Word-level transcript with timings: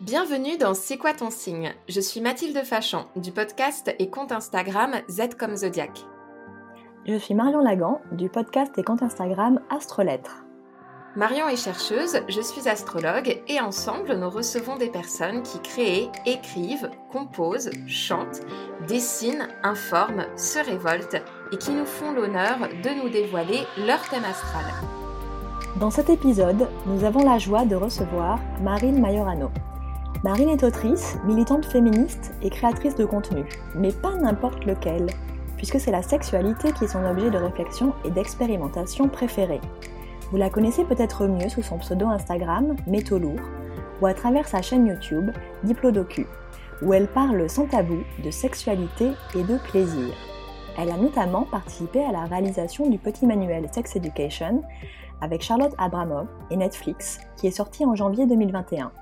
Bienvenue 0.00 0.56
dans 0.56 0.72
C'est 0.72 0.96
quoi 0.96 1.12
ton 1.12 1.28
signe? 1.28 1.74
Je 1.86 2.00
suis 2.00 2.22
Mathilde 2.22 2.64
Fachan 2.64 3.04
du 3.16 3.32
podcast 3.32 3.94
et 3.98 4.08
compte 4.08 4.32
Instagram 4.32 4.92
Z 5.10 5.34
comme 5.38 5.56
Zodiac. 5.56 5.90
Je 7.06 7.16
suis 7.16 7.34
Marion 7.34 7.60
Lagan 7.60 8.00
du 8.10 8.30
podcast 8.30 8.72
et 8.78 8.82
compte 8.82 9.02
Instagram 9.02 9.60
Astrolettre. 9.68 10.46
Marion 11.16 11.48
est 11.48 11.62
chercheuse, 11.62 12.22
je 12.30 12.40
suis 12.40 12.66
astrologue 12.66 13.42
et 13.46 13.60
ensemble 13.60 14.14
nous 14.14 14.30
recevons 14.30 14.78
des 14.78 14.88
personnes 14.88 15.42
qui 15.42 15.60
créent, 15.60 16.08
écrivent, 16.24 16.88
composent, 17.12 17.70
chantent, 17.86 18.40
dessinent, 18.88 19.48
informent, 19.62 20.24
se 20.34 20.64
révoltent 20.64 21.22
et 21.52 21.58
qui 21.58 21.72
nous 21.72 21.84
font 21.84 22.12
l'honneur 22.12 22.56
de 22.82 23.02
nous 23.02 23.10
dévoiler 23.10 23.66
leur 23.76 24.00
thème 24.08 24.24
astral. 24.24 24.64
Dans 25.78 25.90
cet 25.90 26.08
épisode, 26.08 26.68
nous 26.86 27.04
avons 27.04 27.22
la 27.22 27.36
joie 27.36 27.66
de 27.66 27.76
recevoir 27.76 28.40
Marine 28.62 28.98
Majorano. 28.98 29.50
Marine 30.22 30.50
est 30.50 30.64
autrice, 30.64 31.16
militante 31.24 31.64
féministe 31.64 32.34
et 32.42 32.50
créatrice 32.50 32.94
de 32.94 33.06
contenu, 33.06 33.44
mais 33.74 33.90
pas 33.90 34.14
n'importe 34.16 34.66
lequel, 34.66 35.06
puisque 35.56 35.80
c'est 35.80 35.90
la 35.90 36.02
sexualité 36.02 36.72
qui 36.72 36.84
est 36.84 36.88
son 36.88 37.04
objet 37.04 37.30
de 37.30 37.38
réflexion 37.38 37.94
et 38.04 38.10
d'expérimentation 38.10 39.08
préféré. 39.08 39.60
Vous 40.30 40.36
la 40.36 40.50
connaissez 40.50 40.84
peut-être 40.84 41.26
mieux 41.26 41.48
sous 41.48 41.62
son 41.62 41.78
pseudo 41.78 42.06
Instagram, 42.06 42.76
Métolourd, 42.86 43.40
ou 44.00 44.06
à 44.06 44.14
travers 44.14 44.46
sa 44.46 44.62
chaîne 44.62 44.86
YouTube, 44.86 45.30
Diplodocu, 45.64 46.26
où 46.82 46.92
elle 46.92 47.08
parle 47.08 47.48
sans 47.48 47.66
tabou 47.66 47.98
de 48.22 48.30
sexualité 48.30 49.12
et 49.34 49.42
de 49.42 49.56
plaisir. 49.56 50.14
Elle 50.78 50.90
a 50.90 50.96
notamment 50.96 51.44
participé 51.44 52.04
à 52.04 52.12
la 52.12 52.24
réalisation 52.24 52.88
du 52.88 52.98
petit 52.98 53.26
manuel 53.26 53.68
Sex 53.72 53.96
Education 53.96 54.62
avec 55.20 55.42
Charlotte 55.42 55.74
Abramov 55.78 56.26
et 56.50 56.56
Netflix, 56.56 57.20
qui 57.36 57.46
est 57.46 57.50
sorti 57.50 57.84
en 57.84 57.94
janvier 57.94 58.26
2021. 58.26 58.92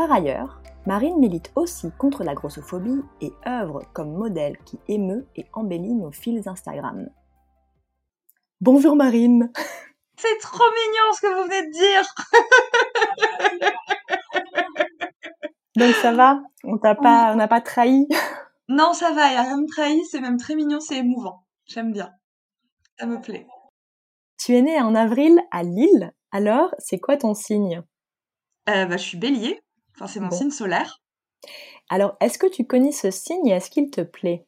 Par 0.00 0.12
ailleurs, 0.12 0.62
Marine 0.86 1.18
milite 1.18 1.52
aussi 1.56 1.90
contre 1.98 2.24
la 2.24 2.32
grossophobie 2.32 3.02
et 3.20 3.34
œuvre 3.46 3.82
comme 3.92 4.14
modèle 4.14 4.56
qui 4.64 4.80
émeut 4.88 5.26
et 5.36 5.44
embellit 5.52 5.92
nos 5.92 6.10
fils 6.10 6.46
Instagram. 6.46 7.10
Bonjour 8.62 8.96
Marine 8.96 9.52
C'est 10.16 10.38
trop 10.40 10.64
mignon 10.64 11.12
ce 11.12 11.20
que 11.20 11.34
vous 11.34 11.42
venez 11.42 11.66
de 11.66 11.72
dire 11.72 12.14
Donc 15.76 15.94
ça 15.96 16.12
va? 16.12 16.40
On 16.64 16.78
t'a 16.78 16.94
pas, 16.94 17.34
on 17.34 17.36
n'a 17.36 17.46
pas 17.46 17.60
trahi? 17.60 18.08
Non, 18.68 18.94
ça 18.94 19.12
va, 19.12 19.26
il 19.26 19.32
n'y 19.32 19.36
a 19.36 19.42
rien 19.42 19.58
de 19.58 19.66
trahi, 19.66 20.02
c'est 20.06 20.22
même 20.22 20.38
très 20.38 20.54
mignon, 20.54 20.80
c'est 20.80 20.96
émouvant. 20.96 21.44
J'aime 21.66 21.92
bien. 21.92 22.10
Ça 22.98 23.04
me 23.04 23.20
plaît. 23.20 23.46
Tu 24.38 24.54
es 24.54 24.62
née 24.62 24.80
en 24.80 24.94
avril 24.94 25.38
à 25.50 25.62
Lille, 25.62 26.14
alors 26.32 26.74
c'est 26.78 27.00
quoi 27.00 27.18
ton 27.18 27.34
signe? 27.34 27.82
Euh, 28.70 28.86
bah, 28.86 28.96
Je 28.96 29.02
suis 29.02 29.18
bélier, 29.18 29.60
enfin 30.00 30.12
c'est 30.12 30.20
mon 30.20 30.30
signe 30.30 30.50
solaire. 30.50 31.00
Alors 31.88 32.16
est-ce 32.20 32.38
que 32.38 32.46
tu 32.46 32.64
connais 32.64 32.92
ce 32.92 33.10
signe 33.10 33.46
et 33.46 33.52
est-ce 33.52 33.70
qu'il 33.70 33.90
te 33.90 34.00
plaît? 34.00 34.46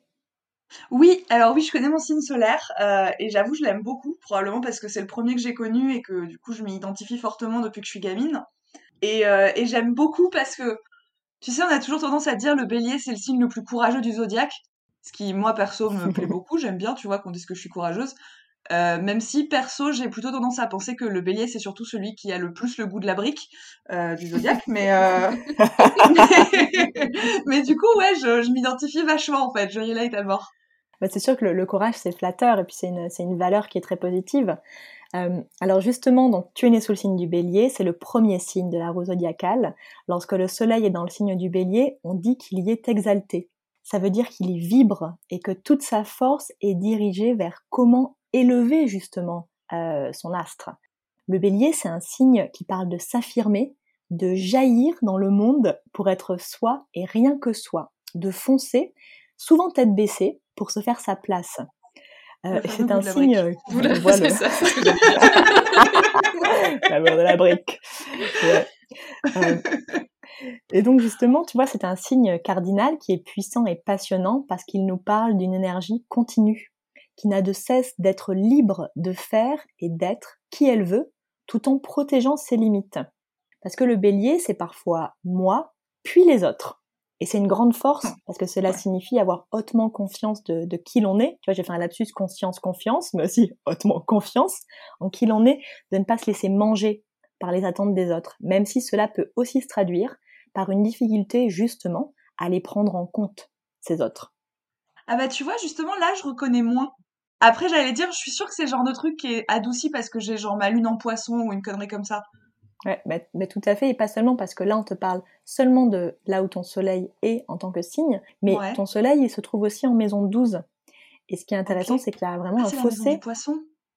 Oui, 0.91 1.25
alors 1.29 1.55
oui, 1.55 1.63
je 1.63 1.71
connais 1.71 1.89
mon 1.89 1.99
signe 1.99 2.21
solaire 2.21 2.73
euh, 2.81 3.11
et 3.19 3.31
j'avoue, 3.31 3.55
je 3.55 3.63
l'aime 3.63 3.83
beaucoup, 3.83 4.17
probablement 4.23 4.61
parce 4.61 4.81
que 4.81 4.89
c'est 4.89 5.01
le 5.01 5.07
premier 5.07 5.35
que 5.35 5.41
j'ai 5.41 5.55
connu 5.55 5.95
et 5.95 6.03
que 6.03 6.25
du 6.27 6.39
coup, 6.39 6.53
je 6.53 6.63
m'y 6.63 6.75
identifie 6.75 7.19
fortement 7.19 7.61
depuis 7.61 7.81
que 7.81 7.87
je 7.87 7.91
suis 7.91 8.01
gamine. 8.01 8.43
Et, 9.03 9.27
euh, 9.27 9.51
et 9.55 9.67
j'aime 9.67 9.95
beaucoup 9.95 10.31
parce 10.31 10.57
que, 10.57 10.79
tu 11.41 11.51
sais, 11.51 11.63
on 11.63 11.69
a 11.69 11.79
toujours 11.79 12.01
tendance 12.01 12.27
à 12.27 12.37
dire 12.37 12.57
le 12.57 12.65
bélier, 12.65 12.99
c'est 12.99 13.11
le 13.11 13.17
signe 13.17 13.41
le 13.41 13.49
plus 13.49 13.65
courageux 13.65 14.01
du 14.01 14.13
zodiaque. 14.13 14.55
Ce 15.03 15.13
qui, 15.13 15.35
moi, 15.35 15.55
perso, 15.55 15.91
me 15.91 16.13
plaît 16.13 16.27
beaucoup. 16.27 16.59
J'aime 16.59 16.79
bien, 16.79 16.95
tu 16.95 17.07
vois, 17.07 17.19
qu'on 17.19 17.33
dise 17.33 17.47
que 17.47 17.55
je 17.55 17.61
suis 17.61 17.69
courageuse. 17.69 18.15
Euh, 18.71 19.01
même 19.03 19.21
si 19.21 19.49
perso 19.49 19.91
j'ai 19.91 20.09
plutôt 20.09 20.31
tendance 20.31 20.61
à 20.61 20.69
penser 20.69 20.95
que 20.95 21.05
le 21.05 21.21
bélier 21.21 21.49
c'est 21.49 21.59
surtout 21.59 21.85
celui 21.85 22.15
qui 22.15 22.31
a 22.31 22.39
le 22.39 22.53
plus 22.53 22.79
le 22.79 22.87
goût 22.87 23.01
de 23.01 23.07
la 23.07 23.15
brique 23.15 23.51
euh, 23.91 24.15
du 24.15 24.29
zodiaque 24.29 24.63
mais, 24.69 24.93
euh... 24.93 25.33
mais, 27.47 27.63
du 27.63 27.77
coup 27.77 27.99
ouais 27.99 28.15
je, 28.21 28.53
m'identifie 28.53 29.03
vachement 29.03 29.49
en 29.49 29.53
fait. 29.53 29.69
Je 29.71 29.81
relate 29.81 30.15
à 30.15 30.23
mort. 30.23 30.53
Bah, 31.01 31.09
c'est 31.11 31.19
sûr 31.19 31.37
que 31.37 31.45
le, 31.45 31.67
courage 31.67 31.95
c'est 31.97 32.17
flatteur 32.17 32.61
et 32.61 32.65
puis 32.65 32.77
c'est 32.79 32.87
une, 32.87 33.09
une 33.19 33.37
valeur 33.37 33.67
qui 33.69 33.79
est 33.79 33.83
très 33.83 33.97
positive. 33.97 34.57
Alors 35.61 35.81
justement 35.81 36.31
donc 36.31 36.47
tu 36.55 36.67
es 36.67 36.71
né 36.71 36.81
sous 36.81 36.93
le 36.93 36.97
signe 36.97 37.17
du 37.17 37.27
bélier 37.27 37.69
c'est 37.69 37.85
le 37.85 37.93
premier 37.93 38.39
signe 38.39 38.71
de 38.71 38.79
la 38.79 38.91
roue 38.91 39.07
zodiacale. 39.07 39.75
Lorsque 40.07 40.33
le 40.33 40.47
soleil 40.47 40.87
est 40.87 40.91
dans 40.91 41.03
le 41.03 41.11
signe 41.11 41.37
du 41.37 41.51
bélier 41.51 41.99
on 42.05 42.15
dit 42.15 42.39
qu'il 42.39 42.61
y 42.61 42.71
est 42.71 42.89
exalté. 42.89 43.51
Ça 43.83 43.99
veut 43.99 44.11
dire 44.11 44.29
qu'il 44.29 44.51
y 44.51 44.61
vibre 44.61 45.17
et 45.31 45.41
que 45.41 45.51
toute 45.51 45.83
sa 45.83 46.05
force 46.05 46.53
est 46.61 46.77
dirigée 46.77 47.35
vers 47.35 47.65
comment 47.69 48.17
élever 48.33 48.87
justement 48.87 49.49
euh, 49.73 50.13
son 50.13 50.33
astre. 50.33 50.71
Le 51.29 51.39
bélier, 51.39 51.73
c'est 51.73 51.89
un 51.89 52.01
signe 52.01 52.49
qui 52.53 52.65
parle 52.65 52.89
de 52.89 52.99
s'affirmer, 52.99 53.75
de 54.11 54.35
jaillir 54.35 54.95
dans 55.03 55.17
le 55.17 55.31
monde 55.31 55.81
pour 55.93 56.09
être 56.11 56.37
soi 56.39 56.87
et 56.95 57.05
rien 57.05 57.39
que 57.39 57.53
soi, 57.53 57.93
de 58.15 58.31
foncer, 58.31 58.93
souvent 59.37 59.71
tête 59.71 59.95
baissée, 59.95 60.41
pour 60.57 60.71
se 60.71 60.81
faire 60.81 61.01
sa 61.01 61.17
place. 61.17 61.59
Euh, 62.45 62.61
c'est 62.69 62.91
un 62.91 63.01
signe. 63.03 63.37
Euh, 63.37 63.53
Vous 63.69 63.81
la 63.81 63.99
voilà. 64.01 64.29
ça, 64.31 64.51
c'est 64.51 64.85
L'amour 66.91 67.11
de 67.17 67.23
la 67.23 67.37
brique. 67.37 67.81
Ouais. 68.43 68.67
Euh, 69.37 69.57
et 70.73 70.83
donc 70.83 71.01
justement, 71.01 71.45
tu 71.45 71.57
vois, 71.57 71.67
c'est 71.67 71.85
un 71.85 71.95
signe 71.95 72.41
cardinal 72.41 72.99
qui 72.99 73.13
est 73.13 73.25
puissant 73.25 73.65
et 73.67 73.77
passionnant 73.77 74.45
parce 74.49 74.65
qu'il 74.65 74.85
nous 74.87 74.97
parle 74.97 75.37
d'une 75.37 75.55
énergie 75.55 76.05
continue 76.09 76.72
qui 77.17 77.29
n'a 77.29 77.43
de 77.43 77.53
cesse 77.53 77.95
d'être 77.99 78.35
libre 78.35 78.91
de 78.97 79.13
faire 79.13 79.59
et 79.79 79.89
d'être 79.89 80.39
qui 80.51 80.69
elle 80.69 80.85
veut, 80.85 81.13
tout 81.47 81.69
en 81.69 81.79
protégeant 81.79 82.37
ses 82.37 82.57
limites. 82.57 82.99
Parce 83.63 83.77
que 83.77 83.85
le 83.85 83.97
bélier, 83.97 84.39
c'est 84.39 84.55
parfois 84.55 85.15
moi, 85.25 85.75
puis 86.03 86.25
les 86.25 86.45
autres. 86.45 86.83
Et 87.21 87.27
c'est 87.27 87.39
une 87.39 87.47
grande 87.47 87.77
force, 87.77 88.07
parce 88.27 88.37
que 88.37 88.47
cela 88.47 88.73
signifie 88.73 89.21
avoir 89.21 89.47
hautement 89.53 89.91
confiance 89.91 90.43
de, 90.43 90.65
de 90.65 90.77
qui 90.77 91.01
l'on 91.01 91.21
est. 91.21 91.39
Tu 91.43 91.51
vois, 91.51 91.55
j'ai 91.55 91.63
fait 91.63 91.73
un 91.73 91.79
lapsus 91.79 92.07
conscience, 92.13 92.59
confiance, 92.59 93.15
mais 93.15 93.25
aussi 93.25 93.53
hautement 93.67 94.01
confiance 94.01 94.59
en 94.99 95.09
qui 95.09 95.27
l'on 95.27 95.47
est, 95.47 95.61
de 95.93 95.99
ne 95.99 96.05
pas 96.05 96.19
se 96.19 96.27
laisser 96.27 96.49
manger 96.49 97.05
par 97.39 97.53
les 97.53 97.65
attentes 97.65 97.95
des 97.95 98.11
autres, 98.11 98.37
même 98.41 98.67
si 98.67 98.81
cela 98.81 99.07
peut 99.07 99.33
aussi 99.37 99.61
se 99.61 99.69
traduire 99.69 100.17
par 100.53 100.71
une 100.71 100.83
difficulté 100.83 101.49
justement 101.49 102.13
à 102.39 102.49
les 102.49 102.61
prendre 102.61 102.95
en 102.97 103.07
compte, 103.07 103.51
ces 103.81 104.01
autres. 104.01 104.35
Ah 105.07 105.17
bah 105.17 105.29
tu 105.29 105.45
vois, 105.45 105.57
justement, 105.61 105.95
là, 105.97 106.13
je 106.19 106.23
reconnais 106.27 106.63
moins. 106.63 106.93
Après, 107.41 107.69
j'allais 107.69 107.93
dire, 107.93 108.07
je 108.13 108.17
suis 108.17 108.31
sûre 108.31 108.47
que 108.47 108.55
c'est 108.55 108.63
le 108.63 108.69
genre 108.69 108.85
de 108.85 108.93
truc 108.93 109.17
qui 109.17 109.35
est 109.35 109.45
adouci 109.49 109.91
parce 109.91 110.09
que 110.09 110.21
j'ai 110.21 110.37
genre 110.37 110.57
ma 110.57 110.71
lune 110.71 110.87
en 110.87 110.97
poisson 110.97 111.35
ou 111.41 111.53
une 111.53 111.61
connerie 111.63 111.89
comme 111.89 112.05
ça. 112.05 112.23
Ouais, 112.85 113.01
mais, 113.07 113.29
mais, 113.35 113.47
tout 113.47 113.61
à 113.67 113.75
fait, 113.77 113.89
et 113.91 113.95
pas 113.95 114.09
seulement 114.09 114.37
parce 114.37 114.55
que 114.55 114.65
là, 114.65 114.77
on 114.77 114.83
te 114.85 114.95
parle 114.95 115.23
seulement 115.45 115.87
de 115.87 116.17
là 116.27 116.43
où 116.43 116.49
ton 116.49 116.63
soleil 116.63 117.11
est 117.23 117.45
en 117.49 117.57
tant 117.57 117.71
que 117.73 117.83
signe, 117.83 118.21
mais 118.43 118.57
Ouais. 118.57 118.73
ton 118.75 118.87
soleil, 118.87 119.21
il 119.23 119.31
se 119.31 119.41
trouve 119.41 119.63
aussi 119.63 119.87
en 119.87 119.95
maison 119.95 120.23
12. 120.23 120.63
Et 121.29 121.37
ce 121.37 121.45
qui 121.45 121.55
est 121.55 121.59
intéressant, 121.59 121.95
Ok. 121.95 122.01
c'est 122.05 122.11
qu'il 122.11 122.23
y 122.23 122.31
a 122.31 122.37
vraiment 122.39 122.59
Ah, 122.61 122.67
un 122.67 122.71
c'est 122.71 122.77
la 122.77 122.85
maison 122.85 123.05
fossé. 123.05 123.15
du 123.15 123.21
poisson? 123.21 123.57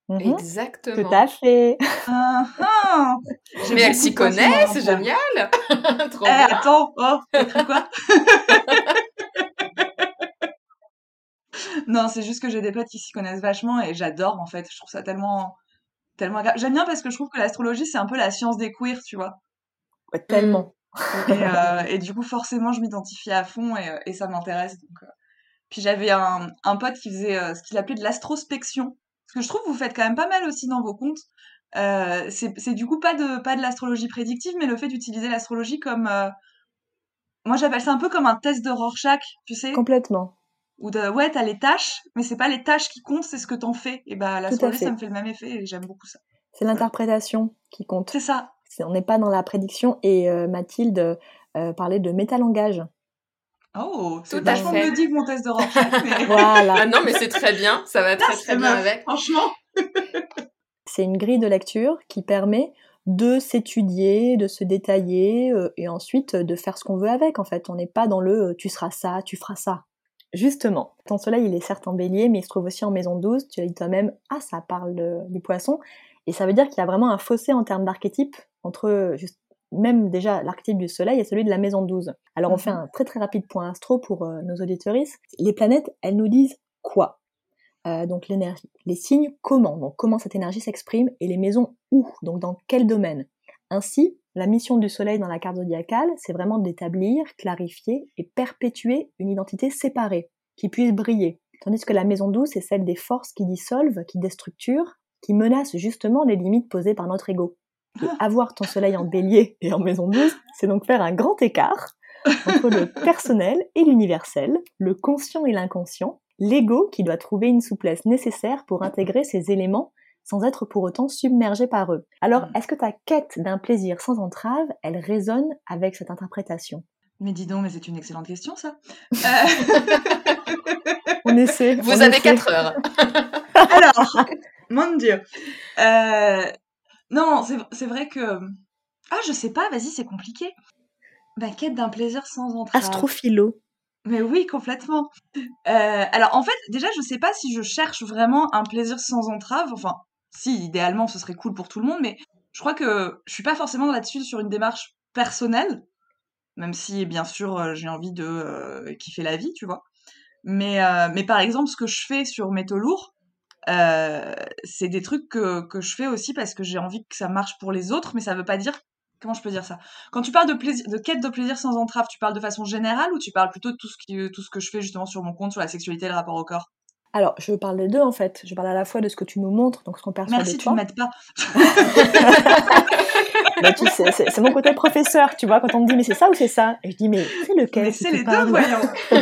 Mhm, 0.09 0.21
Exactement. 0.21 1.09
Tout 1.09 1.15
à 1.15 1.27
fait. 1.27 1.77
J'ai 3.67 3.73
Mais 3.75 3.81
elle 3.81 3.95
s'y 3.95 4.13
connaît, 4.13 4.67
c'est 4.71 4.81
génial. 4.81 5.17
Trop 6.11 6.25
Eh, 6.25 6.29
bien. 6.29 6.47
attends, 6.51 6.93
oh, 6.97 7.19
t'as 7.31 7.45
cru 7.45 7.65
quoi? 7.65 7.89
Non, 11.87 12.07
c'est 12.07 12.21
juste 12.21 12.41
que 12.41 12.49
j'ai 12.49 12.61
des 12.61 12.71
potes 12.71 12.87
qui 12.87 12.99
s'y 12.99 13.11
connaissent 13.11 13.41
vachement 13.41 13.81
et 13.81 13.93
j'adore 13.93 14.39
en 14.39 14.45
fait. 14.45 14.67
Je 14.71 14.77
trouve 14.77 14.89
ça 14.89 15.03
tellement, 15.03 15.55
tellement 16.17 16.39
agréable. 16.39 16.59
J'aime 16.59 16.73
bien 16.73 16.85
parce 16.85 17.01
que 17.01 17.09
je 17.09 17.15
trouve 17.15 17.29
que 17.29 17.39
l'astrologie 17.39 17.85
c'est 17.85 17.97
un 17.97 18.05
peu 18.05 18.17
la 18.17 18.31
science 18.31 18.57
des 18.57 18.71
queers, 18.71 19.01
tu 19.03 19.15
vois. 19.15 19.41
Ouais, 20.13 20.19
tellement. 20.19 20.75
Et, 21.27 21.31
euh, 21.31 21.83
et 21.87 21.97
du 21.97 22.13
coup, 22.13 22.21
forcément, 22.21 22.71
je 22.71 22.81
m'identifie 22.81 23.31
à 23.31 23.43
fond 23.43 23.75
et, 23.75 23.89
euh, 23.89 23.99
et 24.05 24.13
ça 24.13 24.27
m'intéresse. 24.27 24.79
Donc, 24.79 25.03
euh. 25.03 25.07
Puis 25.69 25.81
j'avais 25.81 26.09
un, 26.11 26.49
un 26.63 26.77
pote 26.77 26.93
qui 26.93 27.09
faisait 27.09 27.37
euh, 27.37 27.53
ce 27.53 27.63
qu'il 27.63 27.77
appelait 27.77 27.95
de 27.95 28.03
l'astrospection. 28.03 28.97
Parce 29.27 29.33
que 29.33 29.41
je 29.41 29.47
trouve 29.47 29.61
vous 29.67 29.77
faites 29.77 29.95
quand 29.95 30.03
même 30.03 30.15
pas 30.15 30.27
mal 30.27 30.43
aussi 30.45 30.67
dans 30.67 30.81
vos 30.81 30.95
comptes. 30.95 31.19
C'est 31.73 32.53
c'est 32.57 32.73
du 32.73 32.85
coup 32.85 32.99
pas 32.99 33.15
de, 33.15 33.41
pas 33.41 33.55
de 33.55 33.61
l'astrologie 33.61 34.07
prédictive, 34.07 34.53
mais 34.59 34.67
le 34.67 34.77
fait 34.77 34.87
d'utiliser 34.87 35.27
l'astrologie 35.27 35.79
comme... 35.79 36.09
Moi, 37.45 37.57
j'appelle 37.57 37.81
ça 37.81 37.91
un 37.91 37.97
peu 37.97 38.07
comme 38.07 38.25
un 38.25 38.37
test 38.37 38.63
de 38.63 38.71
Rorschach, 38.71 39.21
tu 39.45 39.55
sais 39.55 39.73
Complètement. 39.73 40.37
Ou 40.77 40.91
de, 40.91 41.09
ouais, 41.09 41.31
t'as 41.31 41.43
les 41.43 41.57
tâches, 41.57 42.01
mais 42.15 42.23
c'est 42.23 42.35
pas 42.35 42.49
les 42.49 42.63
tâches 42.63 42.89
qui 42.89 43.01
comptent, 43.01 43.23
c'est 43.23 43.37
ce 43.37 43.47
que 43.47 43.55
t'en 43.55 43.73
fais. 43.73 44.03
Et 44.05 44.15
bah, 44.15 44.41
l'astrologie, 44.41 44.79
fait. 44.79 44.85
ça 44.85 44.91
me 44.91 44.97
fait 44.97 45.05
le 45.05 45.13
même 45.13 45.27
effet 45.27 45.49
et 45.49 45.65
j'aime 45.65 45.85
beaucoup 45.85 46.07
ça. 46.07 46.19
C'est 46.51 46.65
l'interprétation 46.65 47.53
qui 47.71 47.85
compte. 47.85 48.09
C'est 48.09 48.19
ça. 48.19 48.51
On 48.79 48.91
n'est 48.91 49.01
pas 49.01 49.17
dans 49.17 49.29
la 49.29 49.43
prédiction. 49.43 49.99
Et 50.03 50.29
euh, 50.29 50.47
Mathilde 50.47 51.17
euh, 51.55 51.73
parlait 51.73 51.99
de 51.99 52.11
métalangage. 52.11 52.83
Oh, 53.77 54.21
c'est 54.23 54.41
Tout 54.41 54.47
à 54.47 54.53
vachement 54.53 54.71
fait. 54.71 54.85
mieux 54.85 54.93
dit 54.93 55.07
que 55.07 55.13
mon 55.13 55.25
test 55.25 55.45
de 55.45 55.49
Rorschach, 55.49 56.03
mais 56.03 56.25
Voilà. 56.27 56.75
Ah 56.79 56.85
non, 56.85 56.99
mais 57.03 57.13
c'est 57.13 57.27
très 57.27 57.53
bien. 57.53 57.83
Ça 57.85 58.01
va 58.01 58.15
très 58.15 58.35
très 58.35 58.55
bien 58.55 58.73
avec. 58.73 59.01
franchement. 59.01 59.51
C'est 60.87 61.03
une 61.03 61.17
grille 61.17 61.39
de 61.39 61.47
lecture 61.47 61.97
qui 62.07 62.21
permet 62.21 62.71
de 63.05 63.39
s'étudier, 63.39 64.37
de 64.37 64.47
se 64.47 64.63
détailler 64.63 65.51
euh, 65.51 65.73
et 65.77 65.87
ensuite 65.87 66.35
de 66.35 66.55
faire 66.55 66.77
ce 66.77 66.83
qu'on 66.83 66.97
veut 66.97 67.09
avec. 67.09 67.37
En 67.39 67.43
fait, 67.43 67.69
on 67.69 67.75
n'est 67.75 67.87
pas 67.87 68.07
dans 68.07 68.21
le 68.21 68.49
euh, 68.49 68.55
tu 68.55 68.69
seras 68.69 68.91
ça, 68.91 69.21
tu 69.25 69.35
feras 69.35 69.55
ça. 69.55 69.83
Justement, 70.35 70.93
ton 71.05 71.17
soleil, 71.17 71.45
il 71.45 71.55
est 71.55 71.61
certes 71.63 71.87
en 71.87 71.93
bélier, 71.93 72.29
mais 72.29 72.39
il 72.39 72.43
se 72.43 72.49
trouve 72.49 72.65
aussi 72.65 72.83
en 72.85 72.91
maison 72.91 73.15
12. 73.15 73.47
Tu 73.47 73.61
as 73.61 73.65
dit 73.65 73.73
toi-même, 73.73 74.11
ah, 74.29 74.39
ça 74.41 74.61
parle 74.61 74.95
du 75.29 75.39
poisson. 75.39 75.79
Et 76.27 76.31
ça 76.33 76.45
veut 76.45 76.53
dire 76.53 76.67
qu'il 76.67 76.77
y 76.77 76.81
a 76.81 76.85
vraiment 76.85 77.09
un 77.09 77.17
fossé 77.17 77.53
en 77.53 77.63
termes 77.63 77.85
d'archétype 77.85 78.35
entre 78.63 79.13
juste 79.15 79.39
même 79.71 80.09
déjà 80.09 80.41
l'archétype 80.43 80.77
du 80.77 80.87
soleil 80.87 81.19
est 81.19 81.23
celui 81.25 81.43
de 81.43 81.49
la 81.49 81.57
maison 81.57 81.81
12. 81.81 82.13
Alors 82.35 82.51
on 82.51 82.57
fait 82.57 82.71
Mhm. 82.71 82.77
un 82.77 82.87
très 82.93 83.03
très 83.03 83.19
rapide 83.19 83.45
point 83.47 83.69
astro 83.69 83.97
pour 83.99 84.23
euh, 84.23 84.41
nos 84.43 84.55
auditoristes. 84.55 85.19
Les 85.39 85.53
planètes, 85.53 85.93
elles 86.01 86.15
nous 86.15 86.27
disent 86.29 86.55
quoi? 86.81 87.19
Euh, 87.87 88.05
Donc 88.05 88.27
l'énergie, 88.27 88.69
les 88.85 88.95
signes, 88.95 89.33
comment? 89.41 89.77
Donc 89.77 89.95
comment 89.97 90.17
cette 90.17 90.35
énergie 90.35 90.61
s'exprime 90.61 91.09
et 91.19 91.27
les 91.27 91.37
maisons 91.37 91.75
où? 91.91 92.07
Donc 92.23 92.39
dans 92.39 92.57
quel 92.67 92.87
domaine? 92.87 93.25
Ainsi, 93.69 94.17
la 94.35 94.47
mission 94.47 94.77
du 94.77 94.89
soleil 94.89 95.17
dans 95.17 95.27
la 95.27 95.39
carte 95.39 95.55
zodiacale, 95.55 96.09
c'est 96.17 96.33
vraiment 96.33 96.59
d'établir, 96.59 97.23
clarifier 97.37 98.09
et 98.17 98.29
perpétuer 98.35 99.09
une 99.17 99.29
identité 99.29 99.69
séparée 99.69 100.29
qui 100.57 100.67
puisse 100.67 100.91
briller. 100.91 101.39
Tandis 101.61 101.85
que 101.85 101.93
la 101.93 102.03
maison 102.03 102.27
12, 102.29 102.49
c'est 102.51 102.61
celle 102.61 102.83
des 102.83 102.95
forces 102.97 103.31
qui 103.31 103.45
dissolvent, 103.45 104.03
qui 104.05 104.19
déstructurent, 104.19 104.99
qui 105.21 105.33
menacent 105.33 105.77
justement 105.77 106.25
les 106.25 106.35
limites 106.35 106.69
posées 106.69 106.93
par 106.93 107.07
notre 107.07 107.29
ego. 107.29 107.57
Et 108.03 108.07
avoir 108.19 108.53
ton 108.53 108.65
soleil 108.65 108.97
en 108.97 109.05
bélier 109.05 109.57
et 109.61 109.71
en 109.71 109.79
maison 109.79 110.09
12, 110.09 110.35
c'est 110.59 110.67
donc 110.67 110.85
faire 110.85 111.01
un 111.01 111.13
grand 111.13 111.41
écart 111.41 111.95
entre 112.25 112.69
le 112.69 112.91
personnel 113.05 113.57
et 113.75 113.85
l'universel, 113.85 114.59
le 114.77 114.95
conscient 114.95 115.45
et 115.45 115.53
l'inconscient, 115.53 116.19
l'ego 116.39 116.89
qui 116.89 117.03
doit 117.03 117.17
trouver 117.17 117.47
une 117.47 117.61
souplesse 117.61 118.05
nécessaire 118.05 118.65
pour 118.65 118.83
intégrer 118.83 119.23
ces 119.23 119.49
éléments 119.49 119.93
sans 120.25 120.43
être 120.43 120.65
pour 120.65 120.83
autant 120.83 121.07
submergé 121.07 121.67
par 121.67 121.93
eux. 121.93 122.05
Alors, 122.21 122.47
Mm. 122.47 122.51
est-ce 122.57 122.67
que 122.67 122.75
ta 122.75 122.91
quête 123.05 123.33
d'un 123.37 123.57
plaisir 123.57 124.01
sans 124.01 124.19
entrave, 124.19 124.67
elle 124.83 124.97
résonne 124.97 125.47
avec 125.67 125.95
cette 125.95 126.11
interprétation? 126.11 126.83
Mais 127.21 127.31
dis 127.31 127.45
donc, 127.45 127.63
mais 127.63 127.69
c'est 127.69 127.87
une 127.87 127.95
excellente 127.95 128.27
question, 128.27 128.55
ça. 128.57 128.75
Euh, 129.25 131.15
On 131.25 131.37
essaie. 131.37 131.75
Vous 131.75 131.91
on 131.91 132.01
avez 132.01 132.17
essaie. 132.17 132.21
4 132.35 132.51
heures. 132.51 132.75
Alors, 133.55 134.25
mon 134.69 134.95
Dieu. 134.97 135.21
Euh, 135.79 136.43
Non, 137.11 137.43
c'est 137.43 137.57
c'est 137.71 137.85
vrai 137.85 138.07
que... 138.07 138.39
Ah, 139.11 139.17
je 139.27 139.31
sais 139.31 139.51
pas, 139.53 139.69
vas-y, 139.69 139.89
c'est 139.89 140.05
compliqué. 140.05 140.51
Ma 141.37 141.49
quête 141.49 141.75
d'un 141.75 141.89
plaisir 141.89 142.25
sans 142.25 142.55
entrave. 142.55 142.81
Astrophilo. 142.81 143.55
Mais 144.05 144.21
oui, 144.21 144.45
complètement. 144.45 145.09
Euh, 145.37 146.03
alors, 146.11 146.35
en 146.35 146.43
fait, 146.43 146.51
déjà, 146.69 146.87
je 146.95 147.01
sais 147.01 147.17
pas 147.17 147.31
si 147.33 147.53
je 147.53 147.61
cherche 147.61 148.03
vraiment 148.03 148.47
un 148.53 148.63
plaisir 148.63 148.99
sans 148.99 149.29
entrave. 149.29 149.69
Enfin, 149.73 149.93
si, 150.35 150.63
idéalement, 150.63 151.07
ce 151.07 151.19
serait 151.19 151.35
cool 151.35 151.53
pour 151.53 151.67
tout 151.67 151.79
le 151.79 151.85
monde, 151.87 151.99
mais 152.01 152.17
je 152.51 152.59
crois 152.59 152.73
que 152.73 153.21
je 153.25 153.33
suis 153.33 153.43
pas 153.43 153.55
forcément 153.55 153.91
là-dessus 153.91 154.23
sur 154.23 154.39
une 154.39 154.49
démarche 154.49 154.95
personnelle, 155.13 155.83
même 156.57 156.73
si, 156.73 157.05
bien 157.05 157.25
sûr, 157.25 157.57
euh, 157.57 157.75
j'ai 157.75 157.89
envie 157.89 158.13
de 158.13 158.25
euh, 158.25 158.93
kiffer 158.95 159.23
la 159.23 159.37
vie, 159.37 159.53
tu 159.53 159.65
vois. 159.65 159.83
Mais, 160.43 160.83
euh, 160.83 161.09
mais 161.13 161.25
par 161.25 161.39
exemple, 161.39 161.69
ce 161.69 161.75
que 161.75 161.87
je 161.87 162.05
fais 162.05 162.25
sur 162.25 162.51
Métaux 162.51 162.77
Lourds, 162.77 163.13
c'est 164.63 164.89
des 164.89 165.01
trucs 165.01 165.27
que, 165.27 165.61
que 165.67 165.81
je 165.81 165.95
fais 165.95 166.07
aussi 166.07 166.33
parce 166.33 166.53
que 166.53 166.63
j'ai 166.63 166.77
envie 166.77 167.03
que 167.05 167.15
ça 167.15 167.29
marche 167.29 167.57
pour 167.59 167.71
les 167.71 167.91
autres, 167.91 168.13
mais 168.15 168.21
ça 168.21 168.35
veut 168.35 168.45
pas 168.45 168.57
dire. 168.57 168.79
Comment 169.21 169.33
je 169.33 169.41
peux 169.41 169.49
dire 169.49 169.65
ça? 169.65 169.79
Quand 170.11 170.21
tu 170.21 170.31
parles 170.31 170.47
de 170.47 170.97
quête 170.97 171.23
de 171.23 171.29
plaisir 171.29 171.57
sans 171.57 171.75
entrave, 171.77 172.05
tu 172.09 172.19
parles 172.19 172.35
de 172.35 172.39
façon 172.39 172.63
générale 172.63 173.11
ou 173.13 173.17
tu 173.17 173.31
parles 173.31 173.49
plutôt 173.49 173.71
de 173.71 173.77
tout 173.77 173.87
ce, 173.87 174.27
tout 174.27 174.41
ce 174.43 174.49
que 174.49 174.59
je 174.59 174.69
fais 174.69 174.81
justement 174.81 175.05
sur 175.07 175.23
mon 175.23 175.33
compte, 175.33 175.51
sur 175.51 175.61
la 175.61 175.67
sexualité 175.67 176.05
et 176.05 176.09
le 176.09 176.15
rapport 176.15 176.35
au 176.35 176.45
corps? 176.45 176.71
Alors, 177.15 177.33
je 177.37 177.53
parle 177.53 177.77
des 177.77 177.87
deux 177.87 178.01
en 178.01 178.11
fait. 178.11 178.41
Je 178.43 178.53
parle 178.53 178.67
à 178.67 178.73
la 178.73 178.83
fois 178.83 178.99
de 178.99 179.07
ce 179.07 179.15
que 179.15 179.23
tu 179.23 179.39
nous 179.39 179.49
montres, 179.49 179.83
donc 179.83 179.97
ce 179.97 180.03
qu'on 180.03 180.11
perçoit 180.11 180.35
Merci, 180.35 180.57
de 180.57 180.61
tu 180.61 180.69
ne 180.69 180.75
m'aides 180.75 180.93
pas. 180.95 181.09
Tu 183.77 183.87
sais, 183.87 184.11
c'est 184.11 184.29
c'est 184.29 184.41
mon 184.41 184.51
côté 184.51 184.73
professeur, 184.73 185.35
tu 185.37 185.47
vois, 185.47 185.61
quand 185.61 185.73
on 185.75 185.79
me 185.81 185.87
dit 185.87 185.95
mais 185.95 186.03
c'est 186.03 186.13
ça 186.13 186.29
ou 186.29 186.33
c'est 186.33 186.49
ça? 186.49 186.77
Et 186.83 186.91
je 186.91 186.97
dis 186.97 187.07
mais 187.07 187.25
c'est 187.45 187.55
lequel 187.55 187.85
Mais 187.85 187.91
c'est 187.91 188.11
les 188.11 188.23
deux, 188.23 188.43
voyons 188.45 188.81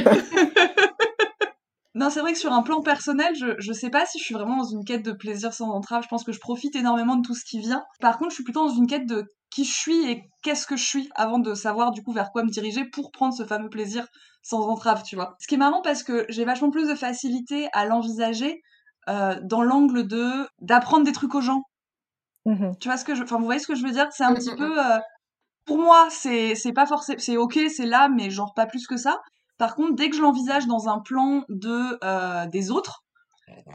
Non, 1.95 2.09
c'est 2.09 2.19
vrai 2.21 2.33
que 2.33 2.39
sur 2.39 2.51
un 2.51 2.63
plan 2.63 2.81
personnel, 2.81 3.35
je, 3.35 3.53
je 3.59 3.71
sais 3.71 3.91
pas 3.91 4.07
si 4.07 4.17
je 4.17 4.23
suis 4.23 4.33
vraiment 4.33 4.57
dans 4.57 4.69
une 4.69 4.83
quête 4.83 5.05
de 5.05 5.11
plaisir 5.11 5.53
sans 5.53 5.69
entrave. 5.69 6.01
Je 6.03 6.07
pense 6.07 6.23
que 6.23 6.31
je 6.31 6.39
profite 6.39 6.75
énormément 6.75 7.15
de 7.15 7.21
tout 7.21 7.35
ce 7.35 7.45
qui 7.45 7.59
vient. 7.59 7.83
Par 8.01 8.17
contre, 8.17 8.31
je 8.31 8.35
suis 8.35 8.43
plutôt 8.43 8.67
dans 8.67 8.73
une 8.73 8.87
quête 8.87 9.05
de 9.05 9.25
qui 9.53 9.65
je 9.65 9.73
suis 9.73 10.09
et 10.09 10.23
qu'est-ce 10.41 10.65
que 10.65 10.75
je 10.75 10.83
suis 10.83 11.09
avant 11.15 11.37
de 11.37 11.53
savoir 11.53 11.91
du 11.91 12.01
coup 12.01 12.11
vers 12.11 12.31
quoi 12.31 12.43
me 12.43 12.49
diriger 12.49 12.85
pour 12.85 13.11
prendre 13.11 13.35
ce 13.35 13.45
fameux 13.45 13.69
plaisir 13.69 14.07
sans 14.41 14.67
entrave, 14.67 15.03
tu 15.03 15.15
vois. 15.15 15.35
Ce 15.39 15.47
qui 15.47 15.55
est 15.55 15.59
marrant 15.59 15.81
parce 15.83 16.01
que 16.03 16.25
j'ai 16.27 16.43
vachement 16.43 16.71
plus 16.71 16.87
de 16.87 16.95
facilité 16.95 17.69
à 17.71 17.85
l'envisager 17.85 18.61
euh, 19.09 19.39
dans 19.43 19.61
l'angle 19.61 20.07
de 20.07 20.47
d'apprendre 20.59 21.05
des 21.05 21.11
trucs 21.11 21.35
aux 21.35 21.41
gens. 21.41 21.61
Mhm. 22.45 22.75
Tu 22.79 22.87
vois 22.89 22.97
ce 22.97 23.05
que 23.05 23.13
je, 23.13 23.23
enfin 23.23 23.37
vous 23.37 23.45
voyez 23.45 23.59
ce 23.59 23.67
que 23.67 23.75
je 23.75 23.83
veux 23.83 23.91
dire? 23.91 24.07
C'est 24.11 24.23
un 24.23 24.33
petit 24.33 24.55
peu, 24.55 24.79
euh, 24.79 24.97
pour 25.65 25.77
moi 25.77 26.07
c'est 26.09 26.55
c'est 26.55 26.73
pas 26.73 26.87
forcément, 26.87 27.19
c'est 27.19 27.37
ok, 27.37 27.59
c'est 27.69 27.85
là, 27.85 28.09
mais 28.09 28.31
genre 28.31 28.53
pas 28.55 28.65
plus 28.65 28.87
que 28.87 28.97
ça. 28.97 29.19
Par 29.59 29.75
contre, 29.75 29.95
dès 29.95 30.09
que 30.09 30.15
je 30.15 30.21
l'envisage 30.21 30.65
dans 30.65 30.89
un 30.89 30.99
plan 30.99 31.43
de 31.49 31.99
euh, 32.03 32.47
des 32.47 32.71
autres, 32.71 33.03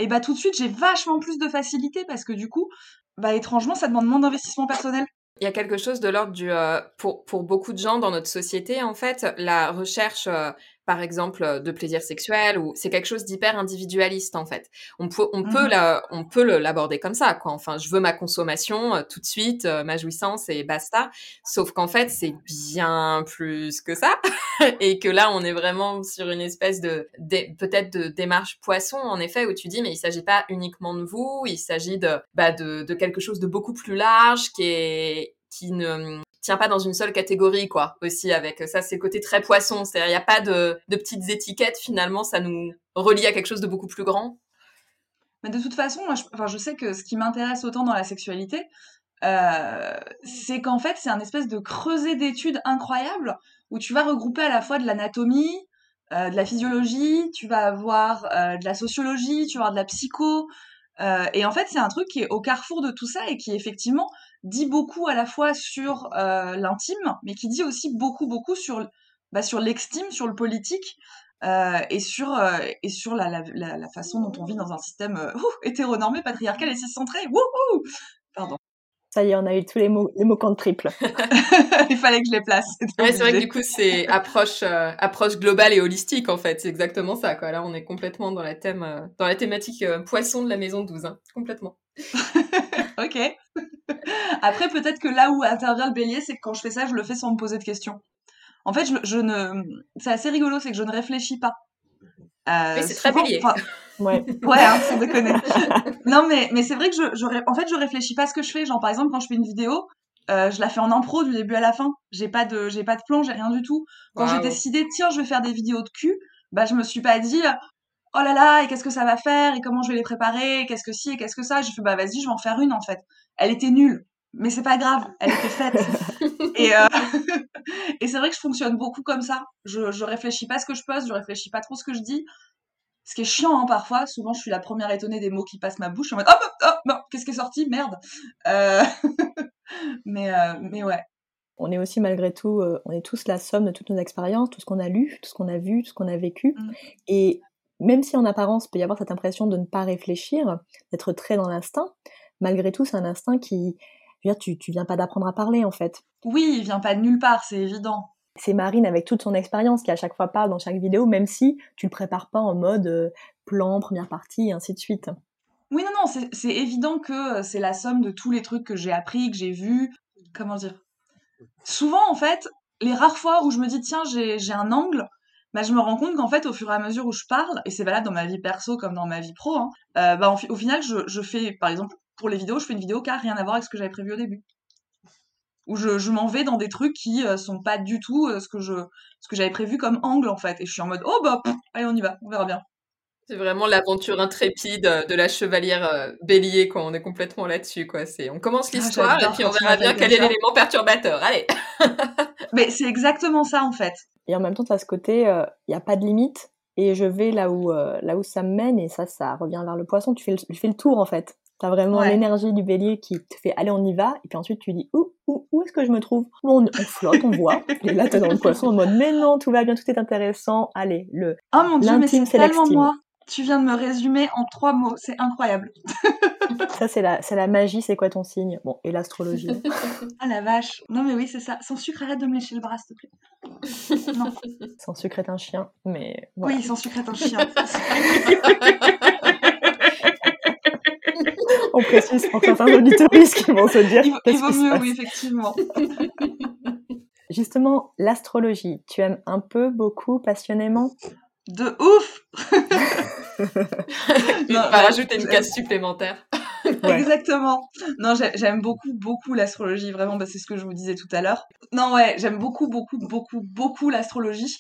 et 0.01 0.09
bah 0.09 0.21
tout 0.21 0.35
de 0.35 0.39
suite 0.39 0.55
j'ai 0.59 0.69
vachement 0.69 1.21
plus 1.21 1.39
de 1.39 1.49
facilité 1.49 2.05
parce 2.07 2.25
que 2.25 2.33
du 2.33 2.49
coup, 2.49 2.69
bah 3.17 3.35
étrangement 3.35 3.75
ça 3.77 3.89
demande 3.89 4.07
moins 4.07 4.21
d'investissement 4.21 4.67
personnel. 4.67 5.07
Il 5.41 5.45
y 5.45 5.47
a 5.47 5.53
quelque 5.53 5.79
chose 5.79 6.01
de 6.01 6.09
l'ordre 6.09 6.33
du 6.33 6.51
euh, 6.51 6.81
pour 6.97 7.25
pour 7.25 7.43
beaucoup 7.45 7.73
de 7.73 7.79
gens 7.79 7.99
dans 7.99 8.11
notre 8.11 8.27
société 8.27 8.83
en 8.83 8.95
fait 8.95 9.27
la 9.37 9.71
recherche 9.71 10.27
euh, 10.27 10.51
par 10.89 11.03
exemple 11.03 11.45
euh, 11.45 11.61
de 11.61 11.71
plaisir 11.71 12.01
sexuel 12.01 12.57
ou 12.59 12.73
c'est 12.75 12.89
quelque 12.89 13.05
chose 13.07 13.27
d'hyper 13.27 13.59
individualiste 13.59 14.35
en 14.37 14.47
fait. 14.47 14.71
On 14.99 15.09
peut 15.11 15.29
on 15.35 15.43
peut 15.45 15.65
Mhm. 15.65 15.69
la, 15.69 16.03
on 16.11 16.25
peut 16.25 16.43
l'aborder 16.59 16.99
comme 16.99 17.13
ça 17.15 17.35
quoi. 17.35 17.53
Enfin, 17.53 17.77
je 17.77 17.91
veux 17.91 18.01
ma 18.01 18.15
consommation 18.15 18.95
euh, 18.95 19.03
tout 19.03 19.21
de 19.21 19.27
suite, 19.27 19.67
euh, 19.67 19.85
ma 19.85 19.99
jouissance 19.99 20.49
et 20.49 20.65
basta. 20.65 21.11
Sauf 21.45 21.73
qu'en 21.73 21.89
fait, 21.89 22.09
c'est 22.09 22.35
bien 22.47 23.23
plus 23.27 23.83
que 23.83 23.95
ça 23.95 24.15
et 24.81 24.99
que 24.99 25.09
là 25.11 25.31
on 25.31 25.43
est 25.45 25.53
vraiment 25.53 26.03
sur 26.03 26.31
une 26.31 26.41
espèce 26.41 26.81
de, 26.81 27.09
dé- 27.19 27.55
peut-être 27.59 27.93
de 27.93 28.09
démarche 28.09 28.59
poisson 28.63 28.97
en 28.97 29.21
effet 29.21 29.45
où 29.45 29.53
tu 29.53 29.69
dis 29.69 29.83
mais 29.83 29.93
il 29.93 29.97
s'agit 29.97 30.23
pas 30.23 30.45
uniquement 30.49 30.95
de 30.95 31.05
vous, 31.05 31.43
il 31.47 31.59
s'agit 31.59 31.99
de 31.99 32.19
bah 32.35 32.51
de, 32.53 32.83
de 32.83 32.95
quelque 32.95 33.21
chose 33.21 33.41
de 33.41 33.47
beaucoup 33.47 33.75
plus 33.75 33.95
large 33.95 34.51
qui 34.55 34.63
est 34.65 35.35
qui 35.51 35.73
ne 35.73 36.21
tient 36.41 36.57
pas 36.57 36.69
dans 36.69 36.79
une 36.79 36.95
seule 36.95 37.13
catégorie 37.13 37.69
quoi 37.69 37.97
aussi 38.03 38.33
avec 38.33 38.67
ça 38.69 38.83
c'est 38.83 38.99
côté 38.99 39.21
très 39.21 39.41
poisson 39.41 39.85
c'est-à-dire 39.85 40.09
il 40.09 40.11
n'y 40.11 40.17
a 40.17 40.21
pas 40.21 40.41
de, 40.41 40.81
petites 40.89 41.29
étiquettes 41.29 41.79
finalement 41.79 42.25
ça 42.25 42.41
nous 42.41 42.73
relie 42.95 43.27
à 43.27 43.33
quelque 43.33 43.47
chose 43.47 43.61
de 43.61 43.67
beaucoup 43.67 43.87
plus 43.87 44.05
grand 44.05 44.39
Mais 45.43 45.51
de 45.51 45.61
toute 45.61 45.75
façon, 45.75 46.01
je, 46.15 46.23
enfin, 46.33 46.47
je 46.47 46.59
sais 46.59 46.75
que 46.75 46.93
ce 46.93 47.05
qui 47.05 47.17
m'intéresse 47.17 47.65
autant 47.65 47.85
dans 47.85 47.93
la 47.93 48.03
sexualité, 48.03 48.67
euh, 49.25 49.97
c'est 50.25 50.61
qu'en 50.61 50.79
fait, 50.79 50.97
c'est 50.97 51.11
un 51.11 51.21
espèce 51.21 51.49
de 51.49 51.59
creuset 51.59 52.17
d'études 52.17 52.61
incroyable 52.65 53.39
où 53.71 53.79
tu 53.79 53.93
vas 53.93 54.05
regrouper 54.05 54.43
à 54.43 54.49
la 54.49 54.63
fois 54.63 54.79
de 54.79 54.87
l'anatomie, 54.87 55.67
euh, 56.13 56.31
de 56.31 56.37
la 56.37 56.47
physiologie, 56.47 57.31
tu 57.35 57.47
vas 57.49 57.67
avoir 57.67 58.25
euh, 58.33 58.57
de 58.57 58.65
la 58.65 58.75
sociologie, 58.75 59.47
tu 59.47 59.59
vas 59.59 59.65
avoir 59.65 59.73
de 59.73 59.79
la 59.79 59.85
psycho. 59.85 60.49
euh, 61.01 61.27
et 61.35 61.45
en 61.45 61.53
fait, 61.53 61.67
c'est 61.71 61.79
un 61.79 61.89
truc 61.89 62.09
qui 62.09 62.21
est 62.23 62.29
au 62.31 62.41
carrefour 62.41 62.83
de 62.83 62.91
tout 62.91 63.07
ça 63.07 63.29
et 63.29 63.37
qui 63.37 63.55
effectivement 63.55 64.09
dit 64.45 64.67
beaucoup 64.67 65.09
à 65.09 65.15
la 65.15 65.27
fois 65.27 65.55
sur 65.55 66.09
euh, 66.17 66.57
l'intime, 66.57 67.17
mais 67.23 67.35
qui 67.35 67.49
dit 67.49 67.63
aussi 67.65 67.97
beaucoup, 67.97 68.27
beaucoup 68.27 68.55
sur, 68.57 68.89
bah, 69.33 69.43
sur 69.43 69.61
l'extime, 69.61 70.11
sur 70.11 70.27
le 70.29 70.35
politique. 70.35 70.97
euh, 71.45 71.79
et 71.91 72.01
sur 72.01 72.35
euh, 72.35 72.59
et 72.83 72.89
sur 72.89 73.15
la, 73.15 73.29
la, 73.29 73.43
la, 73.55 73.77
la 73.79 73.89
façon 73.95 74.21
dont 74.21 74.33
on 74.41 74.45
vit 74.45 74.57
dans 74.57 74.73
un 74.73 74.79
système 74.79 75.17
euh, 75.17 75.33
ouh, 75.35 75.53
hétéronormé, 75.63 76.23
patriarcal 76.23 76.69
et 76.69 76.77
ciscentré. 76.77 77.19
Wouhou 77.31 77.83
Pardon. 78.35 78.57
Ça 79.11 79.25
y 79.25 79.31
est, 79.31 79.37
on 79.37 79.47
a 79.47 79.57
eu 79.57 79.65
tous 79.65 79.79
les 79.79 79.89
mots, 79.89 80.11
les 80.17 80.25
mots 80.25 80.37
compte 80.37 80.59
triple. 80.59 80.89
Il 81.91 81.97
fallait 81.97 82.19
que 82.21 82.27
je 82.31 82.33
les 82.37 82.43
place. 82.43 82.67
ouais 83.01 83.13
c'est 83.13 83.19
vrai 83.21 83.33
que 83.33 83.39
du 83.39 83.49
coup 83.49 83.63
c'est 83.63 84.07
approche 84.09 84.63
euh, 84.63 84.93
approche 84.99 85.39
globale 85.39 85.73
et 85.73 85.81
holistique 85.81 86.29
en 86.29 86.37
fait 86.39 86.61
c'est 86.61 86.69
exactement 86.69 87.17
ça 87.17 87.35
quoi 87.37 87.53
là 87.53 87.63
on 87.65 87.75
est 87.75 87.85
complètement 87.85 88.33
dans 88.33 88.43
la 88.43 88.55
thème 88.55 88.83
euh, 88.83 89.01
dans 89.19 89.27
la 89.27 89.35
thématique 89.37 89.83
euh, 89.83 90.01
poisson 90.01 90.43
de 90.45 90.49
la 90.51 90.57
maison 90.59 90.83
12 90.85 91.07
hein, 91.07 91.19
complètement 91.35 91.79
Ok. 92.99 93.19
Après, 94.43 94.69
peut-être 94.69 94.99
que 94.99 95.09
là 95.09 95.31
où 95.31 95.43
intervient 95.43 95.87
le 95.87 95.93
bélier, 95.93 96.21
c'est 96.21 96.35
que 96.35 96.41
quand 96.43 96.55
je 96.55 96.61
fais 96.61 96.71
ça, 96.71 96.87
je 96.87 96.95
le 96.95 97.03
fais 97.03 97.15
sans 97.15 97.33
me 97.33 97.37
poser 97.37 97.59
de 97.59 97.65
questions. 97.65 98.01
En 98.65 98.73
fait, 98.73 98.87
je, 98.87 98.97
je 99.05 99.19
ne. 99.19 99.63
C'est 99.97 100.11
assez 100.11 100.31
rigolo, 100.31 100.61
c'est 100.61 100.71
que 100.71 100.77
je 100.77 100.83
ne 100.83 100.91
réfléchis 100.91 101.39
pas. 101.39 101.53
Euh, 102.49 102.77
Oui, 102.77 102.83
c'est 102.83 102.95
très 102.95 103.13
bélier. 103.13 103.41
Ouais. 103.99 104.25
Ouais, 104.45 104.61
hein, 104.61 104.79
sans 104.81 104.97
déconner. 104.99 105.33
non, 106.07 106.27
mais, 106.29 106.49
mais 106.53 106.63
c'est 106.63 106.75
vrai 106.75 106.89
que 106.91 106.97
je, 106.97 107.15
je, 107.17 107.27
en 107.47 107.55
fait, 107.55 107.69
je 107.69 107.75
réfléchis 107.75 108.15
pas 108.15 108.25
à 108.25 108.27
ce 108.27 108.35
que 108.35 108.43
je 108.43 108.51
fais. 108.51 108.67
Genre, 108.67 108.81
par 108.81 108.91
exemple, 108.91 109.11
quand 109.13 109.21
je 109.21 109.27
fais 109.29 109.35
une 109.35 109.43
vidéo, 109.45 109.89
euh, 110.31 110.51
je 110.51 110.61
la 110.61 110.69
fais 110.69 110.81
en 110.81 110.93
impro 110.93 111.25
du 111.25 111.33
début 111.33 111.55
à 111.55 111.61
la 111.61 111.73
fin. 111.73 111.91
J'ai 112.13 112.29
pas 112.29 112.45
de, 112.45 112.69
j'ai 112.69 112.85
pas 112.85 112.97
de 112.97 113.03
plan, 113.07 113.23
j'ai 113.23 113.33
rien 113.33 113.51
du 113.51 113.63
tout. 113.63 113.87
Quand 114.15 114.27
j'ai 114.27 114.41
décidé, 114.41 114.87
tiens, 114.95 115.11
je 115.11 115.21
vais 115.21 115.27
faire 115.27 115.41
des 115.41 115.53
vidéos 115.53 115.83
de 115.83 115.89
cul, 115.91 116.17
bah, 116.53 116.65
je 116.65 116.75
me 116.75 116.83
suis 116.83 117.01
pas 117.01 117.19
dit, 117.19 117.43
oh 118.15 118.21
là 118.23 118.35
là, 118.35 118.63
et 118.63 118.67
qu'est-ce 118.67 118.85
que 118.85 118.91
ça 118.91 119.05
va 119.05 119.17
faire, 119.17 119.55
et 119.55 119.61
comment 119.61 119.83
je 119.83 119.89
vais 119.91 119.97
les 119.97 120.03
préparer, 120.03 120.67
qu'est-ce 120.67 120.85
que 120.85 120.93
si, 120.93 121.11
et 121.11 121.17
qu'est-ce 121.17 121.37
que 121.37 121.43
ça. 121.43 121.63
J'ai 121.63 121.73
fait, 121.73 121.83
bah, 121.83 121.97
vas-y, 121.97 122.21
je 122.21 122.27
vais 122.27 122.33
en 122.33 122.39
faire 122.39 122.61
une, 122.61 122.73
en 122.73 122.81
fait. 122.81 122.99
Elle 123.37 123.51
était 123.51 123.71
nulle. 123.71 124.07
Mais 124.35 124.51
c'est 124.51 124.63
pas 124.63 124.77
grave, 124.77 125.05
elle 125.21 125.31
était 125.31 125.49
faite. 125.49 125.75
et 126.57 126.75
euh, 126.77 126.87
et 128.01 128.07
c'est 128.07 128.19
vrai 128.19 128.29
que 128.29 128.35
je 128.35 128.41
fonctionne 128.41 128.77
beaucoup 128.77 129.03
comme 129.03 129.23
ça. 129.23 129.45
Je, 129.65 129.91
je 129.91 130.05
réfléchis 130.05 130.47
pas 130.47 130.57
à 130.57 130.59
ce 130.59 130.67
que 130.67 130.75
je 130.75 130.83
poste, 130.87 131.09
je 131.09 131.13
réfléchis 131.13 131.51
pas 131.51 131.61
trop 131.61 131.75
ce 131.75 131.85
que 131.85 131.95
je 131.95 132.01
dis. 132.01 132.25
Ce 133.05 133.15
qui 133.15 133.23
est 133.23 133.25
chiant 133.25 133.59
hein, 133.59 133.65
parfois, 133.67 134.07
souvent 134.07 134.35
je 134.35 134.41
suis 134.41 134.51
la 134.51 134.59
première 134.59 134.91
étonnée 134.91 135.19
des 135.19 135.31
mots 135.31 135.45
qui 135.45 135.59
passent 135.59 135.79
ma 135.79 135.89
bouche. 135.89 136.09
Je 136.09 136.09
suis 136.09 136.15
en 136.15 136.19
mode 136.19 136.27
oh, 136.29 136.45
oh, 136.45 136.67
oh 136.67 136.79
non, 136.85 136.97
qu'est-ce 137.11 137.25
qui 137.25 137.31
est 137.31 137.35
sorti 137.35 137.67
Merde. 137.71 137.97
Euh, 138.47 138.83
mais 140.05 140.31
euh, 140.31 140.55
mais 140.61 140.85
ouais. 140.85 141.01
On 141.57 141.73
est 141.73 141.79
aussi 141.79 142.01
malgré 142.01 142.35
tout, 142.35 142.61
euh, 142.61 142.81
on 142.85 142.93
est 142.93 143.01
tous 143.01 143.27
la 143.27 143.39
somme 143.39 143.65
de 143.65 143.71
toutes 143.71 143.89
nos 143.89 143.97
expériences, 143.97 144.51
tout 144.51 144.61
ce 144.61 144.67
qu'on 144.67 144.79
a 144.79 144.91
lu, 144.91 145.19
tout 145.23 145.31
ce 145.31 145.35
qu'on 145.35 145.49
a 145.49 145.57
vu, 145.57 145.83
tout 145.83 145.89
ce 145.89 145.95
qu'on 145.95 146.07
a 146.07 146.19
vécu. 146.19 146.55
Mm. 146.57 146.71
Et 147.09 147.41
même 147.81 148.03
si 148.03 148.17
en 148.17 148.25
apparence 148.25 148.69
peut 148.69 148.79
y 148.79 148.83
avoir 148.83 148.99
cette 148.99 149.11
impression 149.11 149.47
de 149.47 149.57
ne 149.57 149.65
pas 149.65 149.85
réfléchir, 149.85 150.59
d'être 150.91 151.13
très 151.13 151.37
dans 151.37 151.49
l'instinct, 151.49 151.93
malgré 152.41 152.73
tout 152.73 152.85
c'est 152.85 152.97
un 152.97 153.05
instinct 153.05 153.39
qui, 153.39 153.77
Je 154.23 154.29
veux 154.29 154.35
dire, 154.35 154.39
tu, 154.39 154.59
tu 154.59 154.73
viens 154.73 154.85
pas 154.85 154.97
d'apprendre 154.97 155.27
à 155.27 155.33
parler 155.33 155.65
en 155.65 155.71
fait. 155.71 156.03
Oui, 156.25 156.57
il 156.59 156.65
vient 156.65 156.81
pas 156.81 156.95
de 156.95 157.01
nulle 157.01 157.19
part, 157.19 157.45
c'est 157.45 157.59
évident. 157.59 158.11
C'est 158.37 158.55
Marine 158.55 158.87
avec 158.87 159.05
toute 159.05 159.23
son 159.23 159.35
expérience 159.35 159.83
qui 159.83 159.91
à 159.91 159.97
chaque 159.97 160.15
fois 160.15 160.29
parle 160.29 160.51
dans 160.51 160.59
chaque 160.59 160.79
vidéo, 160.79 161.07
même 161.07 161.27
si 161.27 161.59
tu 161.77 161.87
le 161.87 161.91
prépares 161.91 162.31
pas 162.31 162.41
en 162.41 162.55
mode 162.55 162.87
euh, 162.87 163.11
plan, 163.45 163.81
première 163.81 164.09
partie, 164.09 164.49
et 164.49 164.53
ainsi 164.53 164.75
de 164.75 164.79
suite. 164.79 165.11
Oui, 165.71 165.83
non, 165.83 165.91
non, 166.01 166.29
c'est 166.33 166.49
évident 166.49 166.99
que 166.99 167.39
euh, 167.39 167.43
c'est 167.43 167.59
la 167.59 167.73
somme 167.73 168.01
de 168.01 168.11
tous 168.11 168.31
les 168.31 168.43
trucs 168.43 168.65
que 168.65 168.77
j'ai 168.77 168.93
appris, 168.93 169.31
que 169.31 169.37
j'ai 169.37 169.51
vus. 169.51 169.93
Comment 170.35 170.57
dire? 170.57 170.75
Souvent, 171.65 172.11
en 172.11 172.15
fait, 172.15 172.49
les 172.81 172.95
rares 172.95 173.19
fois 173.19 173.45
où 173.45 173.51
je 173.51 173.59
me 173.59 173.67
dis, 173.67 173.81
tiens, 173.81 174.03
j'ai 174.05 174.53
un 174.53 174.73
angle, 174.73 175.09
bah, 175.59 175.65
je 175.65 175.73
me 175.73 175.81
rends 175.81 175.97
compte 175.97 176.15
qu'en 176.15 176.29
fait, 176.29 176.47
au 176.47 176.53
fur 176.53 176.71
et 176.71 176.75
à 176.75 176.79
mesure 176.79 177.05
où 177.05 177.11
je 177.11 177.25
parle, 177.29 177.61
et 177.65 177.71
c'est 177.71 177.83
valable 177.83 178.07
dans 178.07 178.13
ma 178.13 178.27
vie 178.27 178.39
perso 178.39 178.77
comme 178.77 178.95
dans 178.95 179.07
ma 179.07 179.19
vie 179.19 179.35
pro, 179.35 179.57
hein, 179.57 179.71
euh, 179.97 180.15
bah, 180.15 180.37
au 180.49 180.55
final, 180.55 180.81
je, 180.85 180.99
je, 181.09 181.21
fais, 181.21 181.51
par 181.61 181.69
exemple, 181.69 181.97
pour 182.17 182.29
les 182.29 182.37
vidéos, 182.37 182.61
je 182.61 182.67
fais 182.67 182.75
une 182.75 182.79
vidéo 182.79 183.03
qui 183.03 183.11
n'a 183.11 183.17
rien 183.17 183.35
à 183.35 183.43
voir 183.43 183.55
avec 183.55 183.65
ce 183.65 183.69
que 183.69 183.77
j'avais 183.77 183.91
prévu 183.91 184.13
au 184.13 184.17
début. 184.17 184.45
Où 185.67 185.75
je, 185.75 185.99
je 185.99 186.13
m'en 186.13 186.29
vais 186.29 186.45
dans 186.45 186.59
des 186.59 186.69
trucs 186.69 186.93
qui 186.95 187.27
euh, 187.27 187.37
sont 187.37 187.61
pas 187.61 187.77
du 187.77 187.99
tout 187.99 188.29
euh, 188.29 188.39
ce 188.39 188.49
que 188.49 188.61
je 188.61 188.73
ce 189.21 189.27
que 189.29 189.35
j'avais 189.35 189.51
prévu 189.51 189.79
comme 189.79 189.99
angle, 190.05 190.29
en 190.29 190.37
fait. 190.37 190.61
Et 190.61 190.67
je 190.67 190.73
suis 190.73 190.81
en 190.81 190.87
mode, 190.87 191.03
oh 191.05 191.19
bah, 191.25 191.43
allez, 191.75 191.87
on 191.87 191.97
y 191.97 192.01
va, 192.03 192.19
on 192.23 192.31
verra 192.31 192.45
bien. 192.45 192.61
C'est 193.27 193.35
vraiment 193.35 193.67
l'aventure 193.67 194.21
intrépide 194.21 195.07
de 195.09 195.15
la 195.17 195.27
chevalière 195.27 196.13
bélier, 196.23 196.69
quoi. 196.69 196.85
On 196.85 196.95
est 196.95 197.03
complètement 197.03 197.49
là-dessus, 197.49 197.89
quoi. 197.89 198.07
C'est, 198.07 198.31
on 198.31 198.39
commence 198.39 198.71
ah, 198.73 198.77
l'histoire 198.77 199.21
et 199.21 199.27
puis 199.35 199.45
on 199.45 199.51
verra 199.51 199.77
bien 199.77 199.93
quel 199.95 200.13
est 200.13 200.21
l'élément 200.21 200.53
perturbateur. 200.55 201.21
Allez. 201.21 201.49
Mais 202.53 202.71
c'est 202.71 202.87
exactement 202.87 203.43
ça, 203.43 203.65
en 203.65 203.73
fait. 203.73 203.95
Et 204.29 204.37
en 204.37 204.41
même 204.41 204.55
temps, 204.55 204.65
tu 204.65 204.73
as 204.73 204.79
ce 204.79 204.87
côté, 204.87 205.23
il 205.23 205.27
euh, 205.27 205.45
n'y 205.69 205.75
a 205.75 205.81
pas 205.81 205.97
de 205.97 206.05
limite, 206.05 206.51
et 206.77 206.95
je 206.95 207.05
vais 207.05 207.31
là 207.31 207.51
où, 207.51 207.73
euh, 207.73 207.99
là 208.03 208.17
où 208.17 208.23
ça 208.23 208.43
me 208.43 208.55
mène, 208.55 208.79
et 208.79 208.89
ça, 208.89 209.07
ça 209.07 209.35
revient 209.37 209.63
vers 209.65 209.77
le 209.77 209.85
poisson. 209.85 210.15
Tu 210.15 210.23
fais 210.23 210.33
le, 210.33 210.39
tu 210.39 210.55
fais 210.55 210.69
le 210.69 210.75
tour, 210.75 210.99
en 210.99 211.07
fait. 211.07 211.37
Tu 211.59 211.67
as 211.67 211.71
vraiment 211.71 212.03
l'énergie 212.03 212.53
du 212.53 212.63
bélier 212.63 213.01
qui 213.01 213.19
te 213.19 213.35
fait 213.43 213.53
aller, 213.57 213.73
on 213.73 213.85
y 213.85 213.93
va, 213.93 214.15
et 214.25 214.29
puis 214.29 214.39
ensuite 214.39 214.61
tu 214.61 214.73
dis 214.73 214.89
où, 214.93 215.13
où, 215.27 215.49
où 215.51 215.63
est-ce 215.63 215.73
que 215.73 215.85
je 215.85 215.91
me 215.91 215.99
trouve? 215.99 216.27
On, 216.45 216.65
flotte, 216.87 217.25
on 217.25 217.33
voit, 217.33 217.63
et 217.83 217.93
là 217.93 218.09
t'es 218.09 218.21
dans 218.21 218.29
le 218.29 218.39
poisson 218.39 218.69
en 218.69 218.73
mode 218.75 218.91
mais 218.97 219.11
non, 219.11 219.41
tout 219.41 219.51
va 219.51 219.65
bien, 219.65 219.75
tout 219.75 219.83
est 219.89 219.99
intéressant, 219.99 220.71
allez, 220.77 221.09
le. 221.13 221.37
Oh 221.53 221.63
mon 221.69 221.79
dieu, 221.81 221.99
mais 221.99 222.07
c'est 222.07 222.23
tellement 222.27 222.69
moi 222.71 222.95
tu 223.29 223.43
viens 223.43 223.61
de 223.61 223.65
me 223.65 223.75
résumer 223.75 224.29
en 224.35 224.45
trois 224.47 224.73
mots, 224.73 224.95
c'est 224.97 225.15
incroyable. 225.19 225.71
ça, 226.79 226.89
c'est 226.89 227.03
la, 227.03 227.21
c'est 227.23 227.37
la 227.37 227.47
magie, 227.47 227.83
c'est 227.83 227.95
quoi 227.95 228.09
ton 228.09 228.25
signe? 228.25 228.59
Bon, 228.65 228.81
et 228.85 228.91
l'astrologie. 228.91 229.51
ah 230.19 230.27
la 230.27 230.41
vache. 230.41 230.83
Non, 230.89 231.03
mais 231.03 231.15
oui, 231.15 231.29
c'est 231.29 231.41
ça. 231.41 231.59
Sans 231.61 231.77
sucre, 231.77 232.03
arrête 232.03 232.19
de 232.19 232.27
me 232.27 232.35
lécher 232.35 232.55
le 232.55 232.61
bras, 232.61 232.77
s'il 232.79 232.97
te 232.97 233.01
plaît. 233.01 234.15
non. 234.19 234.33
Sans 234.79 234.95
sucre 234.95 235.19
est 235.19 235.29
un 235.29 235.37
chien, 235.37 235.71
mais. 235.85 236.31
Oui, 236.37 236.63
sans 236.63 236.77
sucre 236.77 236.99
est 236.99 237.09
un 237.09 237.15
chien. 237.15 237.39
On 241.75 241.83
précise 241.83 242.27
pour 242.31 242.43
certains 242.43 242.73
auditeurs 242.73 243.09
qui 243.11 243.53
vont 243.53 243.69
se 243.69 243.79
dire. 243.79 244.03
Il, 244.27 244.39
vaut 244.39 244.53
mieux, 244.53 244.79
oui, 244.81 244.91
effectivement. 244.99 245.55
Justement, 247.31 247.93
l'astrologie, 247.99 248.83
tu 248.89 249.03
aimes 249.03 249.21
un 249.27 249.39
peu, 249.39 249.71
beaucoup, 249.71 250.19
passionnément? 250.19 250.91
De 251.47 251.77
ouf 251.81 252.27
Il 254.49 254.55
va 254.55 254.69
rajouter 254.69 255.21
une 255.21 255.27
case 255.29 255.51
supplémentaire. 255.51 256.27
Exactement. 256.83 257.69
Non, 257.99 258.15
j'aime 258.35 258.61
beaucoup, 258.61 258.93
beaucoup 258.95 259.35
l'astrologie, 259.35 259.93
vraiment, 259.93 260.17
bah, 260.17 260.27
c'est 260.27 260.39
ce 260.39 260.47
que 260.47 260.57
je 260.57 260.65
vous 260.65 260.75
disais 260.75 260.95
tout 260.95 261.09
à 261.13 261.23
l'heure. 261.23 261.47
Non, 261.73 261.93
ouais, 261.95 262.17
j'aime 262.19 262.39
beaucoup, 262.39 262.69
beaucoup, 262.69 262.99
beaucoup, 262.99 263.41
beaucoup 263.43 263.91
l'astrologie. 263.91 264.57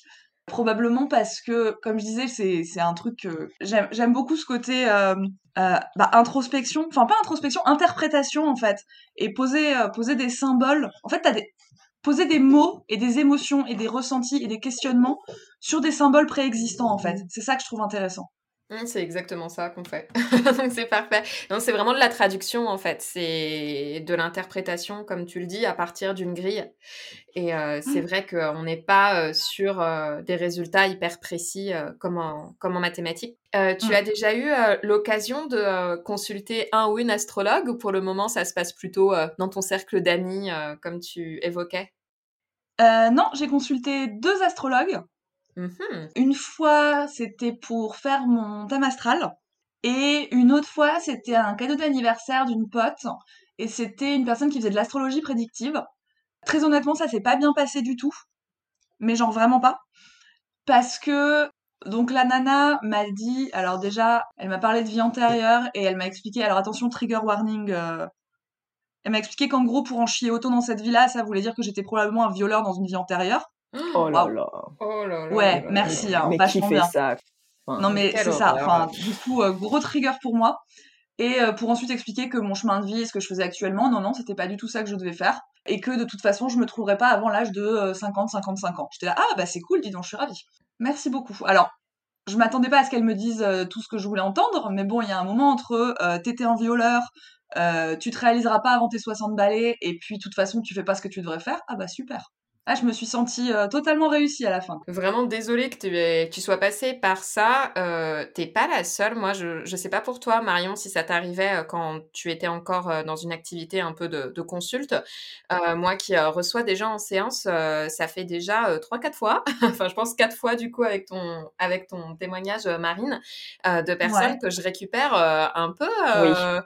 Probablement 0.47 1.07
parce 1.07 1.43
que, 1.43 1.77
comme 1.83 1.99
je 1.99 2.07
disais, 2.07 2.27
c'est 2.27 2.81
un 2.81 2.95
truc 2.95 3.19
que 3.23 3.51
j'aime 3.61 4.13
beaucoup 4.15 4.35
ce 4.35 4.47
côté 4.47 4.89
euh, 4.89 5.15
euh, 5.59 5.77
bah, 5.97 6.11
introspection, 6.13 6.87
enfin 6.89 7.05
pas 7.05 7.17
introspection, 7.21 7.61
interprétation 7.67 8.49
en 8.49 8.57
fait, 8.57 8.79
et 9.17 9.35
poser, 9.35 9.77
euh, 9.77 9.89
poser 9.89 10.17
des 10.17 10.31
symboles. 10.31 10.89
En 11.03 11.11
fait, 11.11 11.21
t'as 11.21 11.33
des, 11.33 11.53
poser 12.03 12.25
des 12.25 12.39
mots 12.39 12.85
et 12.89 12.97
des 12.97 13.19
émotions 13.19 13.67
et 13.67 13.75
des 13.75 13.89
ressentis 13.89 14.43
et 14.43 14.47
des 14.47 14.61
questionnements 14.61 15.19
sur 15.61 15.83
des 15.83 15.93
symboles 15.93 16.27
préexistants 16.27 16.91
en 16.91 16.99
fait. 16.99 17.19
C'est 17.29 17.43
ça 17.43 17.57
que 17.57 17.61
je 17.61 17.67
trouve 17.67 17.83
intéressant. 17.83 18.31
Mmh, 18.71 18.85
c'est 18.85 19.03
exactement 19.03 19.49
ça 19.49 19.71
qu'on 19.71 19.83
fait. 19.83 20.11
Donc 20.59 20.73
c'est 20.73 20.85
parfait. 20.85 21.23
Non, 21.51 21.59
c'est 21.59 21.73
vraiment 21.73 21.95
de 21.95 21.99
la 21.99 22.11
traduction 22.11 22.69
en 22.69 22.77
fait. 22.77 23.01
C'est 23.01 24.05
de 24.07 24.15
l'interprétation, 24.15 25.05
comme 25.05 25.25
tu 25.25 25.41
le 25.41 25.47
dis, 25.47 25.65
à 25.65 25.73
partir 25.73 26.13
d'une 26.13 26.35
grille. 26.35 26.71
Et 27.35 27.55
euh, 27.55 27.81
c'est 27.81 28.03
mmh. 28.03 28.07
vrai 28.07 28.27
qu'on 28.27 28.63
n'est 28.65 28.83
pas 28.83 29.23
euh, 29.23 29.33
sur 29.33 29.81
euh, 29.81 30.21
des 30.21 30.37
résultats 30.37 30.87
hyper 30.87 31.19
précis 31.19 31.73
comme, 31.99 32.19
en, 32.19 32.57
comme 32.59 32.77
en 32.77 32.81
mathématiques. 32.81 33.39
tu 33.55 33.59
mmh. 33.59 33.93
as 33.93 34.03
déjà 34.03 34.35
eu 34.35 34.51
l'occasion 34.83 35.47
de 35.47 35.97
consulter 36.03 36.69
un 36.73 36.89
ou 36.89 36.99
une 36.99 37.11
astrologue 37.11 37.69
ou 37.69 37.79
pour 37.79 37.91
le 37.91 38.03
moment 38.03 38.29
ça 38.29 38.45
se 38.45 38.53
passe 38.53 38.75
plutôt 38.75 39.15
dans 39.39 39.49
ton 39.49 39.63
cercle 39.63 40.03
d'amis 40.03 40.51
comme 40.83 41.01
tu 41.01 41.39
évoquais? 41.43 41.93
Non, 42.81 43.31
j'ai 43.35 43.49
consulté 43.49 44.09
deux 44.09 44.43
astrologues. 44.43 45.01
Mm-hmm. 45.59 46.11
Une 46.17 46.35
fois, 46.35 47.09
c'était 47.09 47.53
pour 47.53 47.97
faire 47.97 48.27
mon 48.27 48.67
thème 48.67 48.85
astral. 48.85 49.37
Et 49.83 50.29
une 50.35 50.53
autre 50.53 50.69
fois, 50.69 51.01
c'était 51.01 51.35
un 51.35 51.55
cadeau 51.55 51.75
d'anniversaire 51.75 52.47
d'une 52.47 52.69
pote. 52.71 53.07
Et 53.59 53.69
c'était 53.69 54.15
une 54.15 54.25
personne 54.25 54.51
qui 54.51 54.59
faisait 54.59 54.71
de 54.71 54.77
l'astrologie 54.77 55.21
prédictive. 55.21 55.83
Très 56.47 56.65
honnêtement, 56.65 56.95
ça 56.95 57.09
s'est 57.09 57.21
pas 57.21 57.37
bien 57.37 57.53
passé 57.53 57.83
du 57.83 57.97
tout. 57.97 58.13
Mais 59.01 59.17
genre 59.17 59.33
vraiment 59.33 59.61
pas. 59.61 59.79
Parce 60.65 60.99
que, 60.99 61.51
donc 61.87 62.11
la 62.13 62.25
nana 62.25 62.79
m'a 62.83 63.11
dit, 63.11 63.51
alors 63.53 63.81
déjà, 63.81 64.25
elle 64.37 64.49
m'a 64.49 64.59
parlé 64.59 64.83
de 64.83 64.89
vie 64.89 65.01
antérieure 65.01 65.69
et 65.75 65.83
elle 65.83 65.97
m'a 65.97 66.07
expliqué, 66.07 66.45
alors 66.45 66.59
attention, 66.59 66.89
trigger 66.89 67.19
warning, 67.23 67.71
euh, 67.71 68.07
elle 69.05 69.13
m'a 69.13 69.19
expliqué 69.19 69.49
qu'en 69.49 69.65
gros, 69.65 69.83
pour 69.83 69.99
en 69.99 70.07
chier 70.07 70.31
autant 70.31 70.51
dans 70.51 70.61
cette 70.61 70.81
vie-là, 70.81 71.09
ça 71.09 71.23
voulait 71.23 71.41
dire 71.41 71.55
que 71.55 71.63
j'étais 71.63 71.83
probablement 71.83 72.27
un 72.27 72.33
violeur 72.33 72.63
dans 72.63 72.75
une 72.75 72.87
vie 72.87 72.97
antérieure. 72.97 73.51
Oh 73.95 74.09
là 74.09 74.27
là. 74.29 74.47
Oh 74.81 75.07
là, 75.07 75.27
là. 75.27 75.35
Ouais, 75.35 75.65
merci. 75.71 76.15
Hein, 76.15 76.29
mais 76.29 76.39
qui 76.47 76.63
fait 76.63 76.81
ça 76.93 77.17
Non 77.67 77.91
mais 77.91 78.13
c'est 78.17 78.33
ça. 78.33 78.55
Enfin, 78.55 78.89
du 78.93 79.15
coup, 79.15 79.43
euh, 79.43 79.53
gros 79.53 79.81
trigger 79.81 80.13
pour 80.23 80.35
moi. 80.35 80.59
Et 81.21 81.41
euh, 81.41 81.53
pour 81.53 81.69
ensuite 81.69 81.91
expliquer 81.91 82.29
que 82.29 82.39
mon 82.39 82.55
chemin 82.55 82.81
de 82.81 82.87
vie 82.87 83.01
et 83.01 83.05
ce 83.05 83.13
que 83.13 83.19
je 83.19 83.27
faisais 83.27 83.43
actuellement, 83.43 83.91
non, 83.91 84.01
non, 84.01 84.13
c'était 84.13 84.37
pas 84.37 84.47
du 84.47 84.57
tout 84.57 84.69
ça 84.69 84.85
que 84.85 84.89
je 84.89 84.95
devais 84.95 85.13
faire. 85.13 85.41
Et 85.67 85.81
que 85.81 85.91
de 85.91 86.05
toute 86.05 86.23
façon, 86.23 86.49
je 86.49 86.59
me 86.59 86.65
trouverais 86.65 86.97
pas 86.97 87.09
avant 87.09 87.29
l'âge 87.29 87.51
de 87.51 87.93
50, 87.93 88.27
euh, 88.27 88.39
55 88.39 88.79
ans. 88.79 88.89
J'étais 88.93 89.07
là, 89.07 89.17
ah 89.19 89.35
bah 89.37 89.45
c'est 89.45 89.61
cool, 89.61 89.81
dis 89.81 89.91
donc, 89.91 90.05
je 90.05 90.09
suis 90.09 90.17
ravie. 90.17 90.45
Merci 90.79 91.11
beaucoup. 91.11 91.37
Alors, 91.45 91.71
je 92.29 92.37
m'attendais 92.37 92.69
pas 92.69 92.81
à 92.81 92.85
ce 92.85 92.91
qu'elle 92.91 93.05
me 93.05 93.15
dise 93.15 93.45
tout 93.69 93.83
ce 93.83 93.89
que 93.89 93.99
je 93.99 94.07
voulais 94.07 94.23
entendre, 94.23 94.71
mais 94.71 94.85
bon, 94.85 95.03
il 95.03 95.09
y 95.09 95.13
a 95.13 95.19
un 95.19 95.25
moment 95.25 95.51
entre 95.51 95.95
t'étais 96.23 96.45
un 96.45 96.55
violeur, 96.55 97.03
euh, 97.57 97.97
tu 97.97 98.11
te 98.11 98.19
réaliseras 98.19 98.61
pas 98.61 98.73
avant 98.73 98.89
tes 98.89 98.99
60 98.99 99.35
balais 99.35 99.77
et 99.81 99.99
puis 99.99 100.19
de 100.19 100.23
toute 100.23 100.35
façon 100.35 100.61
tu 100.61 100.75
fais 100.75 100.85
pas 100.85 100.95
ce 100.95 101.01
que 101.01 101.09
tu 101.09 101.21
devrais 101.21 101.41
faire, 101.41 101.61
ah 101.69 101.77
bah 101.77 101.89
super. 101.89 102.31
Ah, 102.71 102.75
je 102.75 102.85
me 102.85 102.93
suis 102.93 103.07
sentie 103.07 103.51
euh, 103.51 103.67
totalement 103.67 104.09
réussie 104.11 104.45
à 104.45 104.51
la 104.51 104.61
fin. 104.61 104.83
Vraiment 104.89 105.23
désolée 105.23 105.71
que 105.71 106.29
tu 106.29 106.41
sois 106.43 106.59
passée 106.59 106.93
par 106.93 107.25
ça. 107.25 107.73
Euh, 107.79 108.27
T'es 108.35 108.45
pas 108.45 108.69
la 108.69 108.85
seule. 108.85 109.15
Moi, 109.15 109.33
je, 109.33 109.65
je 109.65 109.75
sais 109.75 109.89
pas 109.89 110.03
pour 110.03 110.21
toi, 110.21 110.43
Marion, 110.43 110.77
si 110.77 110.91
ça 110.91 111.03
t'arrivait 111.03 111.61
euh, 111.61 111.65
quand 111.65 112.01
tu 112.13 112.31
étais 112.31 112.47
encore 112.47 113.05
dans 113.05 113.17
une 113.17 113.33
activité 113.33 113.81
un 113.81 113.95
peu 113.95 114.09
de, 114.09 114.35
de 114.35 114.43
consulte. 114.43 114.95
moi 115.77 115.97
qui 115.97 116.15
reçois 116.19 116.63
des 116.63 116.77
gens 116.77 116.93
en 116.93 116.99
séance, 116.99 117.45
ça 117.45 118.07
fait 118.07 118.25
déjà 118.25 118.77
3-4 118.77 119.15
fois. 119.15 119.45
enfin, 119.63 119.89
je 119.89 119.95
pense 119.95 120.15
4 120.15 120.37
fois 120.37 120.55
du 120.55 120.71
coup 120.71 120.83
avec 120.83 121.07
ton, 121.07 121.51
avec 121.59 121.87
ton 121.87 122.17
témoignage, 122.17 122.67
Marine, 122.67 123.19
de 123.65 123.95
personnes 123.95 124.39
que 124.43 124.51
je 124.51 124.61
récupère 124.61 125.15
un 125.15 125.73
peu. 125.73 125.89
Oui 126.21 126.61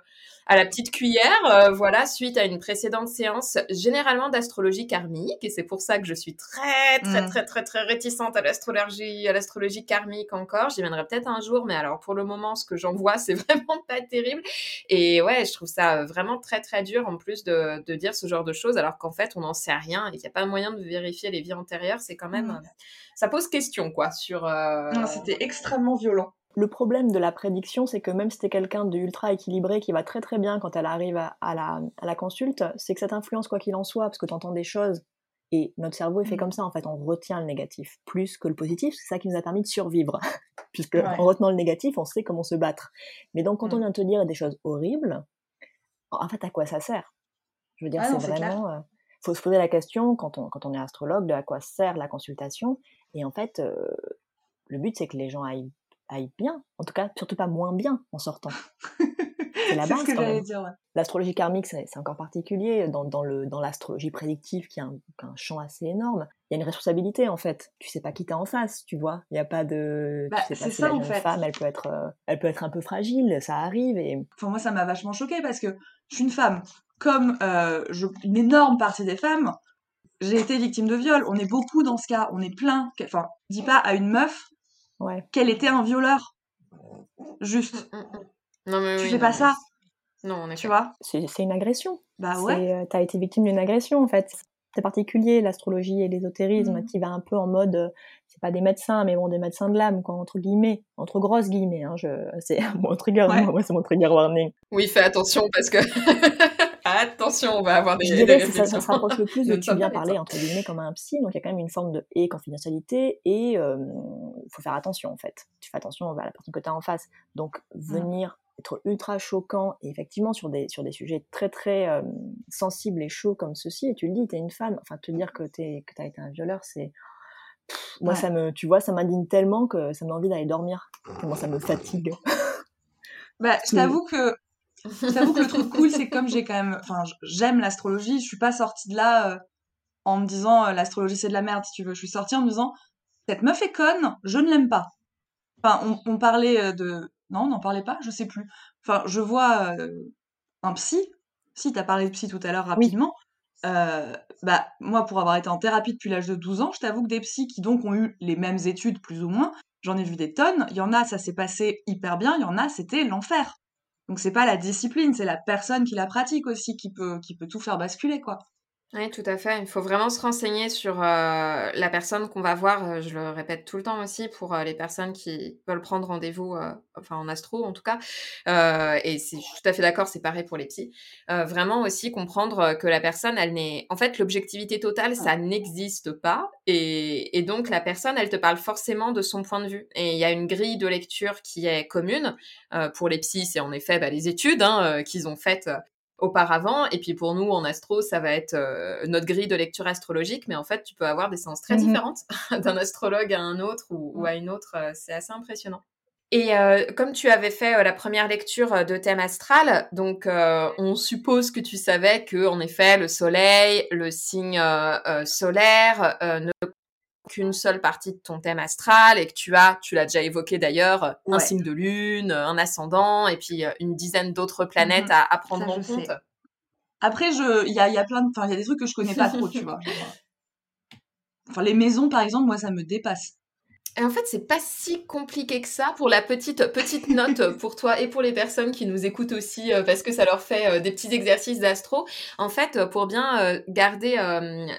à 0.47 0.57
la 0.57 0.67
petite 0.67 0.91
cuillère, 0.91 1.45
euh, 1.47 1.71
voilà, 1.71 2.07
suite 2.07 2.37
à 2.37 2.45
une 2.45 2.59
précédente 2.59 3.09
séance 3.09 3.59
généralement 3.71 4.29
d'astrologie 4.29 4.87
karmique. 4.87 5.43
Et 5.43 5.51
c'est 5.51 5.63
pour 5.63 5.81
ça 5.81 5.99
que 5.99 6.07
je 6.07 6.15
suis 6.15 6.35
très, 6.35 6.99
très, 7.01 7.23
mm. 7.23 7.31
très, 7.31 7.45
très, 7.45 7.63
très 7.63 7.83
réticente 7.83 8.37
à 8.37 8.43
l'astrologie, 8.43 9.29
à 9.29 9.33
l'astrologie 9.33 9.87
karmique 9.87 10.33
encore. 10.33 10.71
J'y 10.71 10.83
viendrai 10.83 11.07
peut-être 11.07 11.29
un 11.29 11.41
jour, 11.41 11.65
mais 11.65 11.75
alors 11.77 12.01
pour 12.01 12.15
le 12.15 12.25
moment, 12.25 12.55
ce 12.55 12.65
que 12.65 12.77
j'en 12.77 12.95
vois, 12.95 13.19
c'est 13.19 13.35
vraiment 13.49 13.83
pas 13.87 14.01
terrible. 14.01 14.43
Et 14.89 15.23
ouais, 15.23 15.45
je 15.45 15.53
trouve 15.53 15.69
ça 15.69 16.05
vraiment 16.05 16.39
très, 16.39 16.61
très 16.61 16.83
dur 16.83 17.07
en 17.07 17.17
plus 17.17 17.45
de, 17.45 17.83
de 17.87 17.95
dire 17.95 18.15
ce 18.15 18.27
genre 18.27 18.45
de 18.45 18.53
choses, 18.53 18.77
alors 18.77 18.99
qu'en 18.99 19.13
fait, 19.13 19.33
on 19.37 19.41
n'en 19.41 19.55
sait 19.55 19.73
rien 19.73 20.09
et 20.09 20.13
qu'il 20.13 20.21
n'y 20.21 20.27
a 20.27 20.31
pas 20.31 20.47
moyen 20.47 20.73
de 20.73 20.83
vérifier 20.83 21.31
les 21.31 21.41
vies 21.41 21.55
antérieures. 21.55 22.01
C'est 22.01 22.17
quand 22.17 22.29
même, 22.29 22.49
mm. 22.49 22.63
ça 23.15 23.29
pose 23.29 23.49
question, 23.49 23.91
quoi, 23.91 24.11
sur. 24.11 24.45
Euh... 24.45 24.91
C'était 25.07 25.37
extrêmement 25.41 25.95
violent. 25.95 26.33
Le 26.55 26.67
problème 26.67 27.11
de 27.11 27.19
la 27.19 27.33
prédiction, 27.33 27.87
c'est 27.87 28.01
que 28.01 28.11
même 28.11 28.31
si 28.31 28.39
t'es 28.39 28.51
quelqu'un 28.51 28.85
de 28.85 28.99
ultra 28.99 29.33
équilibré 29.33 29.81
qui 29.81 29.93
va 29.93 30.03
très 30.03 30.21
très 30.21 30.39
bien 30.39 30.59
quand 30.61 30.77
elle 30.77 30.87
arrive 30.87 31.17
à, 31.17 31.55
la, 32.03 32.15
consulte, 32.15 32.65
c'est 32.77 32.95
que 32.95 33.01
ça 33.01 33.09
t'influence 33.09 33.49
quoi 33.49 33.59
qu'il 33.59 33.75
en 33.75 33.85
soit, 33.85 34.05
parce 34.05 34.19
que 34.19 34.27
t'entends 34.27 34.53
des 34.53 34.65
choses 34.65 35.03
et 35.53 35.75
notre 35.77 35.95
cerveau 35.95 36.23
est 36.23 36.25
fait 36.25 36.37
mmh. 36.37 36.39
comme 36.39 36.53
ça, 36.53 36.65
en 36.65 36.71
fait, 36.71 36.87
on 36.87 36.97
retient 36.97 37.39
le 37.39 37.47
négatif 37.47 37.99
plus 38.07 38.39
que 38.39 38.49
le 38.49 38.55
positif, 38.55 38.95
c'est 38.97 39.15
ça 39.15 39.19
qui 39.19 39.29
nous 39.29 39.37
a 39.37 39.43
permis 39.43 39.61
de 39.61 39.67
survivre. 39.67 40.19
Puisque 40.73 40.97
en 40.97 41.25
retenant 41.25 41.51
le 41.51 41.57
négatif, 41.57 41.99
on 41.99 42.07
sait 42.07 42.23
comment 42.23 42.43
se 42.43 42.55
battre. 42.55 42.91
Mais 43.35 43.43
donc, 43.43 43.61
quand 43.61 43.75
on 43.75 43.77
mmh. 43.77 43.81
vient 43.81 43.93
te 43.93 44.01
dire 44.01 44.25
des 44.25 44.35
choses 44.35 44.59
horribles, 44.65 45.25
en 46.11 46.29
fait, 46.29 46.43
à 46.45 46.51
quoi 46.51 46.65
ça 46.65 46.81
sert? 46.81 47.15
Je 47.77 47.85
veux 47.85 47.91
dire, 47.91 48.03
c'est 48.05 48.17
vraiment. 48.17 48.71
Il 48.71 48.77
euh, 48.77 48.81
faut 49.21 49.35
se 49.35 49.43
poser 49.43 49.59
la 49.59 49.69
question, 49.69 50.17
quand 50.17 50.39
on, 50.39 50.49
quand 50.49 50.65
on 50.65 50.73
est 50.73 50.79
astrologue, 50.79 51.27
de 51.27 51.35
à 51.35 51.43
quoi 51.43 51.61
sert 51.61 51.99
la 51.99 52.09
consultation? 52.09 52.81
Et 53.13 53.25
en 53.25 53.31
fait, 53.31 53.59
euh, 53.59 53.75
le 54.69 54.79
but, 54.79 54.97
c'est 54.97 55.07
que 55.07 55.19
les 55.19 55.29
gens 55.29 55.43
aillent 55.43 55.71
aille 56.13 56.31
bien. 56.39 56.63
En 56.79 56.85
tout 56.85 56.93
cas, 56.93 57.11
surtout 57.17 57.37
pas 57.37 57.47
moins 57.47 57.73
bien 57.73 58.03
en 58.13 58.19
sortant. 58.19 58.51
c'est 59.69 59.75
la 59.75 59.87
base 59.87 60.01
ce 60.01 60.05
que 60.05 60.13
quand 60.13 60.21
j'allais 60.23 60.35
même. 60.35 60.45
dire, 60.45 60.61
ouais. 60.63 60.71
L'astrologie 60.95 61.35
karmique, 61.35 61.67
c'est 61.67 61.87
encore 61.97 62.17
particulier. 62.17 62.87
Dans, 62.89 63.05
dans 63.05 63.23
le- 63.23 63.47
dans 63.47 63.61
l'astrologie 63.61 64.11
prédictive, 64.11 64.67
qui 64.69 64.81
est 64.81 64.83
un, 64.83 64.95
un 65.23 65.33
champ 65.37 65.59
assez 65.59 65.87
énorme, 65.87 66.27
il 66.51 66.55
y 66.55 66.57
a 66.57 66.61
une 66.61 66.67
responsabilité 66.67 67.29
en 67.29 67.37
fait. 67.37 67.73
Tu 67.79 67.89
sais 67.89 68.01
pas 68.01 68.13
qui 68.13 68.27
t'as 68.27 68.35
en 68.37 68.45
face, 68.45 68.85
tu 68.85 68.99
vois. 68.99 69.23
Il 69.31 69.37
y 69.37 69.41
a 69.41 69.45
pas 69.45 69.65
de. 69.65 70.29
Bah, 70.31 70.39
tu 70.47 70.55
sais 70.55 70.65
c'est 70.65 70.71
si 70.71 70.77
ça, 70.83 70.93
en 70.93 71.03
fait. 71.03 71.21
femme, 71.21 71.43
elle 71.45 71.53
peut 71.53 71.65
être, 71.65 71.87
euh, 71.87 72.09
elle 72.27 72.39
peut 72.39 72.49
être 72.49 72.63
un 72.65 72.71
peu 72.71 72.81
fragile, 72.81 73.39
ça 73.41 73.57
arrive. 73.59 73.97
Et 73.99 74.19
Enfin, 74.37 74.51
moi, 74.51 74.59
ça 74.59 74.71
m'a 74.71 74.85
vachement 74.85 75.13
choquée 75.13 75.41
parce 75.43 75.61
que 75.61 75.77
je 76.09 76.17
suis 76.17 76.25
une 76.25 76.31
femme. 76.31 76.63
Comme 76.99 77.37
euh, 77.43 77.85
je- 77.91 78.07
une 78.25 78.37
énorme 78.37 78.77
partie 78.79 79.05
des 79.05 79.17
femmes, 79.17 79.53
j'ai 80.21 80.39
été 80.39 80.57
victime 80.59 80.87
de 80.87 80.95
viol. 80.95 81.25
On 81.27 81.35
est 81.35 81.49
beaucoup 81.49 81.83
dans 81.83 81.97
ce 81.97 82.07
cas. 82.07 82.29
On 82.33 82.41
est 82.41 82.55
plein. 82.55 82.93
Enfin, 83.03 83.27
dis 83.51 83.63
pas 83.63 83.77
à 83.79 83.95
une 83.95 84.09
meuf 84.09 84.49
ouais. 85.03 85.25
qu'elle 85.33 85.51
était 85.51 85.69
un 85.69 85.83
violeur. 85.83 86.35
Juste. 87.41 87.89
Mm, 87.93 87.97
mm, 87.97 88.01
mm. 88.01 88.71
Non, 88.71 88.81
mais 88.81 88.97
Tu 88.97 89.03
oui, 89.05 89.09
fais 89.09 89.15
non, 89.17 89.21
pas 89.21 89.27
mais 89.29 89.33
ça, 89.35 89.55
Non, 90.25 90.37
on 90.45 90.51
est 90.51 90.55
tu 90.55 90.67
vois 90.69 90.95
C'est 91.01 91.25
une 91.41 91.53
agression. 91.53 92.01
Bah 92.19 92.35
C'est, 92.37 92.43
ouais. 92.43 92.73
euh, 92.73 92.85
T'as 92.89 93.03
été 93.03 93.19
victime 93.19 93.45
d'une 93.45 93.59
agression 93.59 94.03
en 94.03 94.09
fait. 94.09 94.33
C'est 94.75 94.81
particulier 94.83 95.43
l'astrologie 95.43 96.01
et 96.01 96.09
l'ésotérisme 96.09 96.83
qui 96.87 96.99
va 96.99 97.09
un 97.09 97.21
peu 97.21 97.37
en 97.37 97.47
mode, 97.47 97.75
euh, 97.77 97.89
c'est 98.27 98.41
pas 98.41 98.51
des 98.51 98.63
médecins, 98.63 99.05
mais 99.05 99.17
bon 99.17 99.29
des 99.29 99.39
médecins 99.39 99.69
de 99.69 99.77
l'âme 99.77 100.03
quoi, 100.03 100.15
entre 100.15 100.39
guillemets, 100.39 100.83
entre 100.97 101.19
grosses 101.21 101.51
guillemets. 101.51 101.83
Hein, 101.83 101.95
je, 101.97 102.09
c'est 102.41 102.59
mon 102.81 102.97
trigger, 102.97 103.27
Ouais. 103.29 103.43
moi 103.45 103.63
c'est 103.63 103.75
mon 103.75 103.83
trigger 103.83 104.07
warning. 104.09 104.51
Oui, 104.71 104.87
fais 104.89 105.01
attention 105.03 105.49
parce 105.53 105.69
que. 105.69 105.79
attention, 107.03 107.57
on 107.57 107.63
va 107.63 107.77
avoir 107.77 107.97
des, 107.99 108.07
Je 108.07 108.15
des 108.15 108.25
dirais 108.25 108.41
que 108.41 108.53
ça, 108.53 108.65
ça 108.65 108.81
se 108.81 108.87
rapproche 108.87 109.19
le 109.19 109.25
plus 109.25 109.47
de 109.47 109.57
tu 109.57 109.77
pas 109.77 109.91
parler 109.91 110.19
entre 110.19 110.37
guillemets 110.37 110.65
comme 110.65 110.79
un 110.79 110.93
psy, 110.93 111.21
donc 111.21 111.31
il 111.33 111.35
y 111.35 111.39
a 111.39 111.41
quand 111.41 111.51
même 111.51 111.59
une 111.59 111.71
forme 111.71 111.93
de 111.93 112.07
et 112.13 112.29
confidentialité 112.29 113.21
et 113.25 113.53
il 113.53 114.49
faut 114.51 114.63
faire 114.63 114.75
attention 114.75 115.13
en 115.13 115.17
fait. 115.17 115.47
Tu 115.61 115.71
fais 115.71 115.77
attention 115.77 116.11
à 116.11 116.25
la 116.25 116.31
personne 116.31 116.53
que 116.53 116.61
tu 116.61 116.69
as 116.69 116.75
en 116.75 116.81
face. 116.81 117.09
Donc 117.35 117.63
venir 117.75 118.39
être 118.59 118.81
ultra 118.85 119.19
choquant 119.19 119.77
et 119.83 119.89
effectivement 119.89 120.33
sur 120.33 120.49
des 120.49 120.69
sur 120.69 120.85
des 120.85 120.93
sujets 120.93 121.25
très 121.31 121.49
très 121.49 121.89
euh, 121.89 122.03
sensibles 122.49 123.03
et 123.03 123.09
chauds 123.09 123.35
comme 123.35 123.55
ceci 123.55 123.89
et 123.89 123.95
tu 123.95 124.07
le 124.09 124.15
dis, 124.15 124.29
tu 124.29 124.37
es 124.37 124.39
une 124.39 124.51
femme, 124.51 124.79
enfin 124.83 124.99
te 124.99 125.11
dire 125.11 125.33
que 125.33 125.45
tu 125.45 125.83
que 125.83 126.03
as 126.03 126.07
été 126.07 126.21
un 126.21 126.31
violeur, 126.31 126.61
c'est 126.63 126.93
moi 128.01 128.13
Ouais. 128.13 128.19
ça 128.19 128.31
me 128.31 128.53
tu 128.53 128.67
vois, 128.67 128.81
ça 128.81 128.93
m'indigne 128.93 129.27
tellement 129.27 129.67
que 129.67 129.93
ça 129.93 130.05
me 130.05 130.11
donne 130.11 130.19
envie 130.19 130.29
d'aller 130.29 130.47
dormir. 130.47 130.91
Tellement 131.21 131.35
ça 131.37 131.47
me 131.49 131.59
fatigue. 131.59 132.13
Bah, 133.41 133.59
je 133.69 133.75
t'avoue 133.75 134.05
que 134.05 134.37
je 134.85 135.13
t'avoue 135.13 135.33
que 135.33 135.41
le 135.41 135.47
truc 135.47 135.69
cool, 135.71 135.91
c'est 135.91 136.09
que 136.09 136.13
comme 136.13 136.29
j'ai 136.29 136.45
quand 136.45 136.55
même, 136.55 136.79
enfin, 136.83 137.03
j'aime 137.23 137.61
l'astrologie. 137.61 138.21
Je 138.21 138.27
suis 138.27 138.39
pas 138.39 138.53
sortie 138.53 138.89
de 138.89 138.97
là 138.97 139.31
euh, 139.31 139.39
en 140.05 140.19
me 140.21 140.27
disant 140.27 140.67
euh, 140.67 140.73
l'astrologie 140.73 141.17
c'est 141.17 141.29
de 141.29 141.33
la 141.33 141.43
merde, 141.43 141.65
si 141.65 141.73
tu 141.73 141.85
veux. 141.85 141.95
Je 141.95 141.99
suis 141.99 142.09
sortie 142.09 142.37
en 142.37 142.43
me 142.43 142.49
disant 142.49 142.73
cette 143.29 143.43
meuf 143.43 143.63
est 143.63 143.73
conne, 143.73 144.17
je 144.25 144.39
ne 144.39 144.51
l'aime 144.51 144.69
pas. 144.69 144.89
Enfin, 145.63 145.81
on, 145.87 146.13
on 146.13 146.19
parlait 146.19 146.61
euh, 146.61 146.73
de, 146.73 147.13
non, 147.31 147.43
on 147.43 147.49
n'en 147.49 147.61
parlait 147.61 147.85
pas, 147.85 147.99
je 148.05 148.11
sais 148.11 148.27
plus. 148.27 148.49
Enfin, 148.85 149.03
je 149.07 149.21
vois 149.21 149.77
euh, 149.79 149.89
un 150.63 150.73
psy. 150.75 151.01
Si 151.55 151.73
t'as 151.73 151.85
parlé 151.85 152.07
de 152.07 152.11
psy 152.11 152.29
tout 152.29 152.41
à 152.43 152.53
l'heure 152.53 152.67
rapidement. 152.67 153.15
Bah 153.63 154.67
moi, 154.81 155.07
pour 155.07 155.21
avoir 155.21 155.37
été 155.37 155.49
en 155.49 155.59
thérapie 155.59 155.93
depuis 155.93 156.11
l'âge 156.11 156.27
de 156.27 156.35
12 156.35 156.63
ans, 156.63 156.73
je 156.73 156.81
t'avoue 156.81 157.03
que 157.05 157.09
des 157.09 157.21
psys 157.21 157.47
qui 157.47 157.61
donc 157.61 157.85
ont 157.85 157.95
eu 157.95 158.17
les 158.21 158.35
mêmes 158.35 158.59
études 158.65 159.01
plus 159.01 159.23
ou 159.23 159.29
moins, 159.29 159.53
j'en 159.83 159.97
ai 159.97 160.03
vu 160.03 160.17
des 160.17 160.35
tonnes. 160.35 160.67
Il 160.71 160.77
y 160.77 160.81
en 160.81 160.93
a, 160.93 161.05
ça 161.05 161.19
s'est 161.19 161.35
passé 161.35 161.83
hyper 161.87 162.19
bien. 162.19 162.35
Il 162.39 162.41
y 162.41 162.45
en 162.45 162.59
a, 162.59 162.69
c'était 162.69 163.05
l'enfer. 163.05 163.62
Donc 164.13 164.21
c'est 164.21 164.31
pas 164.31 164.45
la 164.45 164.59
discipline, 164.59 165.15
c'est 165.15 165.25
la 165.25 165.39
personne 165.39 165.85
qui 165.85 165.95
la 165.95 166.05
pratique 166.05 166.47
aussi 166.47 166.77
qui 166.77 166.93
peut 166.93 167.19
qui 167.21 167.35
peut 167.35 167.49
tout 167.49 167.61
faire 167.61 167.79
basculer 167.79 168.21
quoi. 168.21 168.39
Oui, 168.95 169.09
tout 169.11 169.23
à 169.25 169.39
fait. 169.39 169.59
Il 169.61 169.67
faut 169.67 169.81
vraiment 169.81 170.11
se 170.11 170.21
renseigner 170.21 170.69
sur 170.69 171.01
euh, 171.03 171.71
la 171.73 171.89
personne 171.91 172.29
qu'on 172.29 172.43
va 172.43 172.55
voir. 172.55 172.87
euh, 172.91 173.01
Je 173.01 173.15
le 173.15 173.31
répète 173.31 173.65
tout 173.65 173.79
le 173.79 173.83
temps 173.83 174.03
aussi 174.03 174.29
pour 174.29 174.53
euh, 174.53 174.65
les 174.65 174.75
personnes 174.75 175.15
qui 175.15 175.59
veulent 175.67 175.81
prendre 175.81 176.07
rendez-vous, 176.09 176.55
euh, 176.57 176.73
enfin 176.99 177.17
en 177.17 177.27
astro 177.27 177.65
en 177.65 177.73
tout 177.73 177.81
cas. 177.81 177.99
Euh, 178.49 178.99
et 179.03 179.17
c'est, 179.19 179.37
je 179.39 179.41
suis 179.43 179.63
tout 179.63 179.67
à 179.71 179.73
fait 179.73 179.81
d'accord, 179.81 180.09
c'est 180.09 180.21
pareil 180.21 180.45
pour 180.45 180.59
les 180.59 180.67
psys. 180.67 180.91
Euh, 181.31 181.45
vraiment 181.45 181.81
aussi 181.81 182.13
comprendre 182.13 182.75
que 182.75 182.87
la 182.87 183.01
personne, 183.01 183.39
elle 183.39 183.55
n'est, 183.55 183.87
en 183.89 183.97
fait, 183.97 184.19
l'objectivité 184.19 184.79
totale, 184.79 185.17
ça 185.17 185.37
n'existe 185.39 186.13
pas. 186.13 186.51
Et, 186.67 187.39
et 187.39 187.43
donc 187.43 187.71
la 187.71 187.81
personne, 187.81 188.19
elle 188.19 188.29
te 188.29 188.37
parle 188.37 188.59
forcément 188.59 189.13
de 189.13 189.23
son 189.23 189.43
point 189.43 189.61
de 189.61 189.69
vue. 189.69 189.87
Et 189.95 190.13
il 190.13 190.19
y 190.19 190.25
a 190.25 190.31
une 190.33 190.47
grille 190.47 190.77
de 190.77 190.87
lecture 190.87 191.41
qui 191.41 191.67
est 191.67 191.87
commune 191.87 192.37
euh, 192.75 192.91
pour 192.91 193.09
les 193.09 193.17
psys. 193.21 193.47
C'est 193.47 193.61
en 193.61 193.73
effet 193.73 193.99
bah, 193.99 194.11
les 194.11 194.29
études 194.29 194.61
hein, 194.61 195.03
qu'ils 195.03 195.29
ont 195.29 195.37
faites. 195.37 195.71
Auparavant. 196.23 196.87
Et 196.91 196.99
puis 196.99 197.15
pour 197.15 197.35
nous, 197.35 197.51
en 197.51 197.65
astro, 197.65 198.01
ça 198.01 198.19
va 198.21 198.33
être 198.33 198.55
euh, 198.55 199.05
notre 199.07 199.27
grille 199.27 199.49
de 199.49 199.57
lecture 199.57 199.87
astrologique. 199.87 200.49
Mais 200.49 200.57
en 200.57 200.65
fait, 200.65 200.83
tu 200.85 200.95
peux 200.95 201.07
avoir 201.07 201.29
des 201.29 201.37
séances 201.37 201.61
très 201.61 201.77
Mhm. 201.77 201.81
différentes 201.87 202.21
d'un 202.51 202.77
astrologue 202.79 203.33
à 203.35 203.41
un 203.41 203.61
autre 203.61 203.85
ou, 203.91 204.13
ou 204.15 204.25
à 204.27 204.35
une 204.35 204.49
autre. 204.49 204.73
euh, 204.77 204.93
c'est 204.95 205.13
assez 205.13 205.33
impressionnant. 205.33 205.83
Et 206.35 206.57
euh, 206.57 206.87
comme 206.97 207.13
tu 207.13 207.29
avais 207.29 207.51
fait 207.51 207.75
euh, 207.75 207.83
la 207.83 207.93
première 207.93 208.27
lecture 208.27 208.87
de 208.87 208.97
thème 208.97 209.21
astral, 209.21 209.87
donc 209.93 210.27
euh, 210.27 210.71
on 210.79 210.95
suppose 210.95 211.51
que 211.51 211.61
tu 211.61 211.77
savais 211.77 212.25
que 212.25 212.47
en 212.47 212.59
effet 212.61 212.97
le 212.97 213.07
Soleil, 213.07 213.87
le 213.91 214.11
signe 214.11 214.59
solaire 215.27 216.17
ne 216.23 216.51
qu'une 217.29 217.53
seule 217.53 217.81
partie 217.81 218.13
de 218.13 218.19
ton 218.19 218.41
thème 218.41 218.59
astral 218.59 219.19
et 219.19 219.27
que 219.27 219.33
tu 219.33 219.55
as, 219.55 219.79
tu 219.83 219.95
l'as 219.95 220.07
déjà 220.07 220.23
évoqué 220.23 220.59
d'ailleurs, 220.59 221.17
un 221.29 221.39
signe 221.39 221.63
de 221.63 221.71
lune, 221.73 222.33
un 222.33 222.59
ascendant 222.59 223.29
et 223.29 223.37
puis 223.37 223.65
euh, 223.65 223.71
une 223.81 223.95
dizaine 223.95 224.33
d'autres 224.33 224.65
planètes 224.65 225.05
Mhm. 225.05 225.13
à, 225.13 225.33
à 225.35 225.39
prendre 225.39 225.65
Ça, 225.67 225.71
en 225.71 225.75
compte. 225.77 226.07
sais. 226.07 226.13
Après 227.01 227.33
je 227.33 227.67
il 227.67 227.73
y 227.75 227.81
a 227.81 227.89
y 227.89 227.99
a 227.99 228.05
plein 228.05 228.23
de 228.23 228.29
enfin 228.37 228.47
il 228.47 228.51
y 228.51 228.55
a 228.55 228.57
des 228.57 228.65
trucs 228.65 228.79
que 228.81 228.87
je 228.87 228.95
connais 228.95 229.15
pas 229.15 229.29
trop, 229.29 229.49
tu 229.49 229.61
vois. 229.65 229.79
euh, 229.87 229.91
Enfin 231.51 231.63
les 231.63 231.75
maisons 231.75 232.09
par 232.09 232.21
exemple, 232.21 232.47
moi 232.47 232.59
ça 232.59 232.71
me 232.71 232.83
dépasse. 232.83 233.35
Et 233.99 234.05
en 234.05 234.09
fait, 234.09 234.23
c'est 234.27 234.47
pas 234.47 234.59
si 234.59 235.05
compliqué 235.05 235.61
que 235.61 235.69
ça 235.69 235.95
pour 235.99 236.09
la 236.09 236.23
petite 236.23 236.73
petite 236.73 237.09
note 237.09 237.59
pour 237.59 237.77
toi 237.77 238.01
et 238.01 238.09
pour 238.09 238.23
les 238.23 238.33
personnes 238.33 238.73
qui 238.73 238.87
nous 238.87 239.05
écoutent 239.05 239.33
aussi 239.33 239.73
euh, 239.73 239.83
parce 239.83 240.03
que 240.03 240.13
ça 240.13 240.25
leur 240.25 240.41
fait 240.41 240.67
euh, 240.67 240.81
des 240.81 240.93
petits 240.93 241.13
exercices 241.13 241.59
d'astro. 241.59 242.07
En 242.39 242.49
fait, 242.49 242.77
euh, 242.77 242.87
pour 242.87 243.07
bien 243.07 243.61
garder 243.69 244.17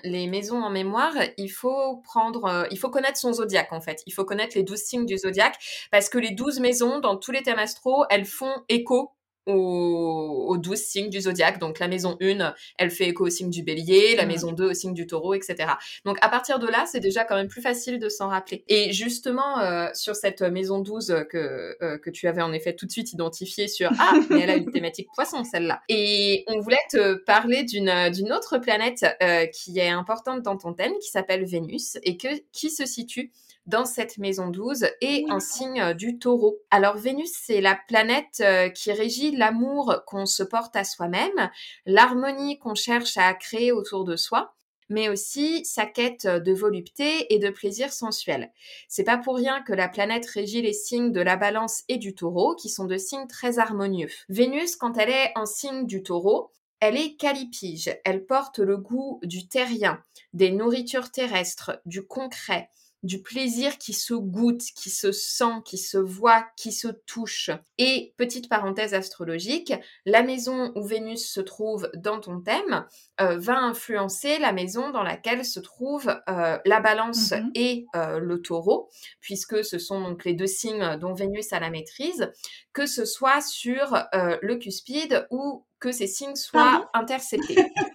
les 0.04 0.28
maisons 0.28 0.62
en 0.62 0.70
mémoire, 0.70 1.14
il 1.38 1.50
faut 1.50 1.98
prendre 1.98 2.68
il 2.72 2.80
faut 2.80 2.90
connaître 2.90 3.18
son 3.18 3.34
zodiaque 3.34 3.72
en 3.72 3.82
fait. 3.82 4.02
Il 4.08 4.14
faut 4.14 4.26
connaître 4.26 4.58
les 4.58 4.64
12 4.64 4.80
signes 4.80 5.06
du 5.06 5.18
zodiaque 5.18 5.58
parce 5.92 6.10
que 6.10 6.18
les 6.18 6.32
12 6.32 6.60
maisons 6.60 7.00
dans 7.00 7.18
tous 7.18 7.32
les 7.32 7.44
thèmes 7.44 7.60
astro, 7.60 8.06
elles 8.10 8.26
font 8.26 8.54
écho 8.70 9.12
aux, 9.46 10.46
aux 10.50 10.58
12 10.58 10.78
signes 10.80 11.10
du 11.10 11.22
zodiaque. 11.22 11.60
Donc 11.60 11.80
la 11.80 11.88
maison 11.88 12.18
1, 12.22 12.54
elle 12.78 12.92
fait 12.92 13.08
écho 13.10 13.26
au 13.26 13.30
signe 13.30 13.50
du 13.50 13.64
bélier, 13.64 14.16
la 14.16 14.24
Mhm. 14.24 14.28
maison 14.30 14.52
2 14.52 14.72
au 14.72 14.74
signe 14.74 14.94
du 14.94 15.08
taureau, 15.08 15.34
etc. 15.34 15.56
Donc 16.06 16.18
à 16.22 16.30
partir 16.30 16.60
de 16.60 16.68
là, 16.68 16.86
c'est 16.86 17.00
déjà 17.00 17.24
quand 17.24 17.36
même 17.36 17.48
plus 17.48 17.62
facile 17.62 18.00
de 18.00 18.10
s'en 18.10 18.30
rappeler. 18.30 18.64
Et 18.68 18.92
justement, 18.94 19.60
euh, 19.60 19.88
sur 19.94 20.16
cette 20.16 20.42
maison 20.42 20.80
12 20.80 21.16
que, 21.30 21.76
euh, 21.82 21.98
que 21.98 22.10
tu 22.10 22.28
avais 22.28 22.42
en 22.42 22.54
effet 22.54 22.74
tout 22.76 22.86
de 22.86 22.92
suite 22.92 23.12
identifiée 23.14 23.68
sur 23.68 23.92
«Ah, 24.00 24.14
mais 24.30 24.42
elle 24.42 24.50
a 24.50 24.56
une 24.56 24.72
thématique 24.72 25.08
poisson, 25.16 25.44
celle-là». 25.44 25.82
Et 25.90 26.44
on 26.48 26.60
voulait 26.60 26.78
te 26.92 27.16
parler 27.16 27.64
d'une 27.64 28.10
d'une 28.12 28.32
autre 28.34 28.58
planète 28.58 29.06
euh, 29.22 29.46
qui 29.48 29.80
est 29.80 29.90
importante 29.90 30.42
dans 30.42 30.58
ton 30.58 30.74
thème, 30.74 30.94
qui 31.02 31.10
s'appelle 31.10 31.46
Vénus, 31.46 31.98
et 32.04 32.18
que, 32.18 32.28
qui 32.52 32.70
se 32.70 32.86
situe 32.86 33.32
dans 33.66 33.86
cette 33.86 34.18
maison 34.18 34.50
12 34.50 34.86
et 35.02 35.26
en 35.30 35.40
signe 35.40 35.82
euh, 35.82 35.94
du 35.94 36.20
taureau. 36.20 36.60
Alors 36.72 36.98
Vénus, 36.98 37.32
c'est 37.34 37.62
la 37.62 37.78
planète 37.88 38.42
euh, 38.42 38.70
qui 38.70 38.92
régit 38.92 39.36
l'amour 39.36 40.02
qu'on 40.06 40.26
se 40.26 40.44
porte 40.44 40.76
à 40.76 40.84
soi-même, 40.84 41.50
l'harmonie 41.86 42.60
qu'on 42.60 42.76
cherche 42.76 43.18
à 43.18 43.34
créer 43.34 43.72
autour 43.72 44.04
de 44.04 44.16
soi, 44.16 44.54
mais 44.90 45.10
aussi 45.10 45.64
sa 45.66 45.86
quête 45.86 46.28
de 46.28 46.54
volupté 46.54 47.34
et 47.34 47.40
de 47.40 47.50
plaisir 47.50 47.92
sensuel. 47.92 48.52
C'est 48.88 49.04
pas 49.04 49.18
pour 49.18 49.36
rien 49.36 49.62
que 49.62 49.74
la 49.74 49.88
planète 49.88 50.26
régit 50.26 50.62
les 50.62 50.74
signes 50.74 51.12
de 51.12 51.22
la 51.22 51.38
balance 51.38 51.84
et 51.88 51.98
du 51.98 52.14
taureau, 52.14 52.56
qui 52.56 52.70
sont 52.70 52.86
deux 52.86 52.98
signes 52.98 53.28
très 53.28 53.60
harmonieux. 53.60 54.10
Vénus, 54.30 54.76
quand 54.76 54.98
elle 54.98 55.10
est 55.10 55.32
en 55.36 55.46
signe 55.46 55.86
du 55.86 56.04
taureau, 56.04 56.52
elle 56.80 56.98
est 56.98 57.16
calipige, 57.16 57.98
elle 58.04 58.26
porte 58.26 58.60
le 58.60 58.76
goût 58.76 59.22
du 59.24 59.48
terrien, 59.48 60.04
des 60.34 60.52
nourritures 60.52 61.12
terrestres, 61.12 61.80
du 61.86 62.06
concret, 62.06 62.70
du 63.04 63.22
plaisir 63.22 63.78
qui 63.78 63.94
se 63.94 64.14
goûte, 64.14 64.64
qui 64.76 64.90
se 64.90 65.12
sent, 65.12 65.62
qui 65.66 65.78
se 65.78 65.98
voit, 65.98 66.46
qui 66.58 66.72
se 66.72 66.88
touche. 66.88 67.52
Et 67.78 68.14
petite 68.18 68.50
parenthèse 68.50 68.94
astrologique, 68.94 69.74
la 70.06 70.24
maison 70.24 70.72
où 70.76 70.84
Vénus 70.84 71.30
se 71.32 71.42
trouve 71.42 71.90
dans 71.96 72.20
ton 72.20 72.40
thème 72.40 72.86
euh, 73.22 73.38
va 73.38 73.58
influencer 73.60 74.40
la 74.40 74.54
maison 74.54 74.90
dans 74.92 75.04
laquelle 75.04 75.46
se 75.46 75.60
trouve 75.60 76.08
euh, 76.30 76.58
la 76.66 76.80
balance 76.80 77.32
Mhm. 77.32 77.52
et 77.56 77.86
euh, 77.96 78.20
le 78.20 78.42
taureau, 78.42 78.90
puisque 79.20 79.64
ce 79.64 79.78
sont 79.80 80.02
donc 80.02 80.26
les 80.26 80.34
deux 80.34 80.48
signes 80.48 80.98
dont 81.00 81.14
Vénus 81.14 81.52
a 81.54 81.60
la 81.60 81.70
maîtrise, 81.70 82.32
que 82.74 82.86
ce 82.86 83.06
soit 83.06 83.42
sur 83.42 83.94
euh, 84.14 84.38
le 84.42 84.56
cuspide 84.58 85.28
ou 85.30 85.66
que 85.80 85.92
ces 85.92 86.08
signes 86.08 86.36
soient 86.36 86.90
interceptés. 86.94 87.56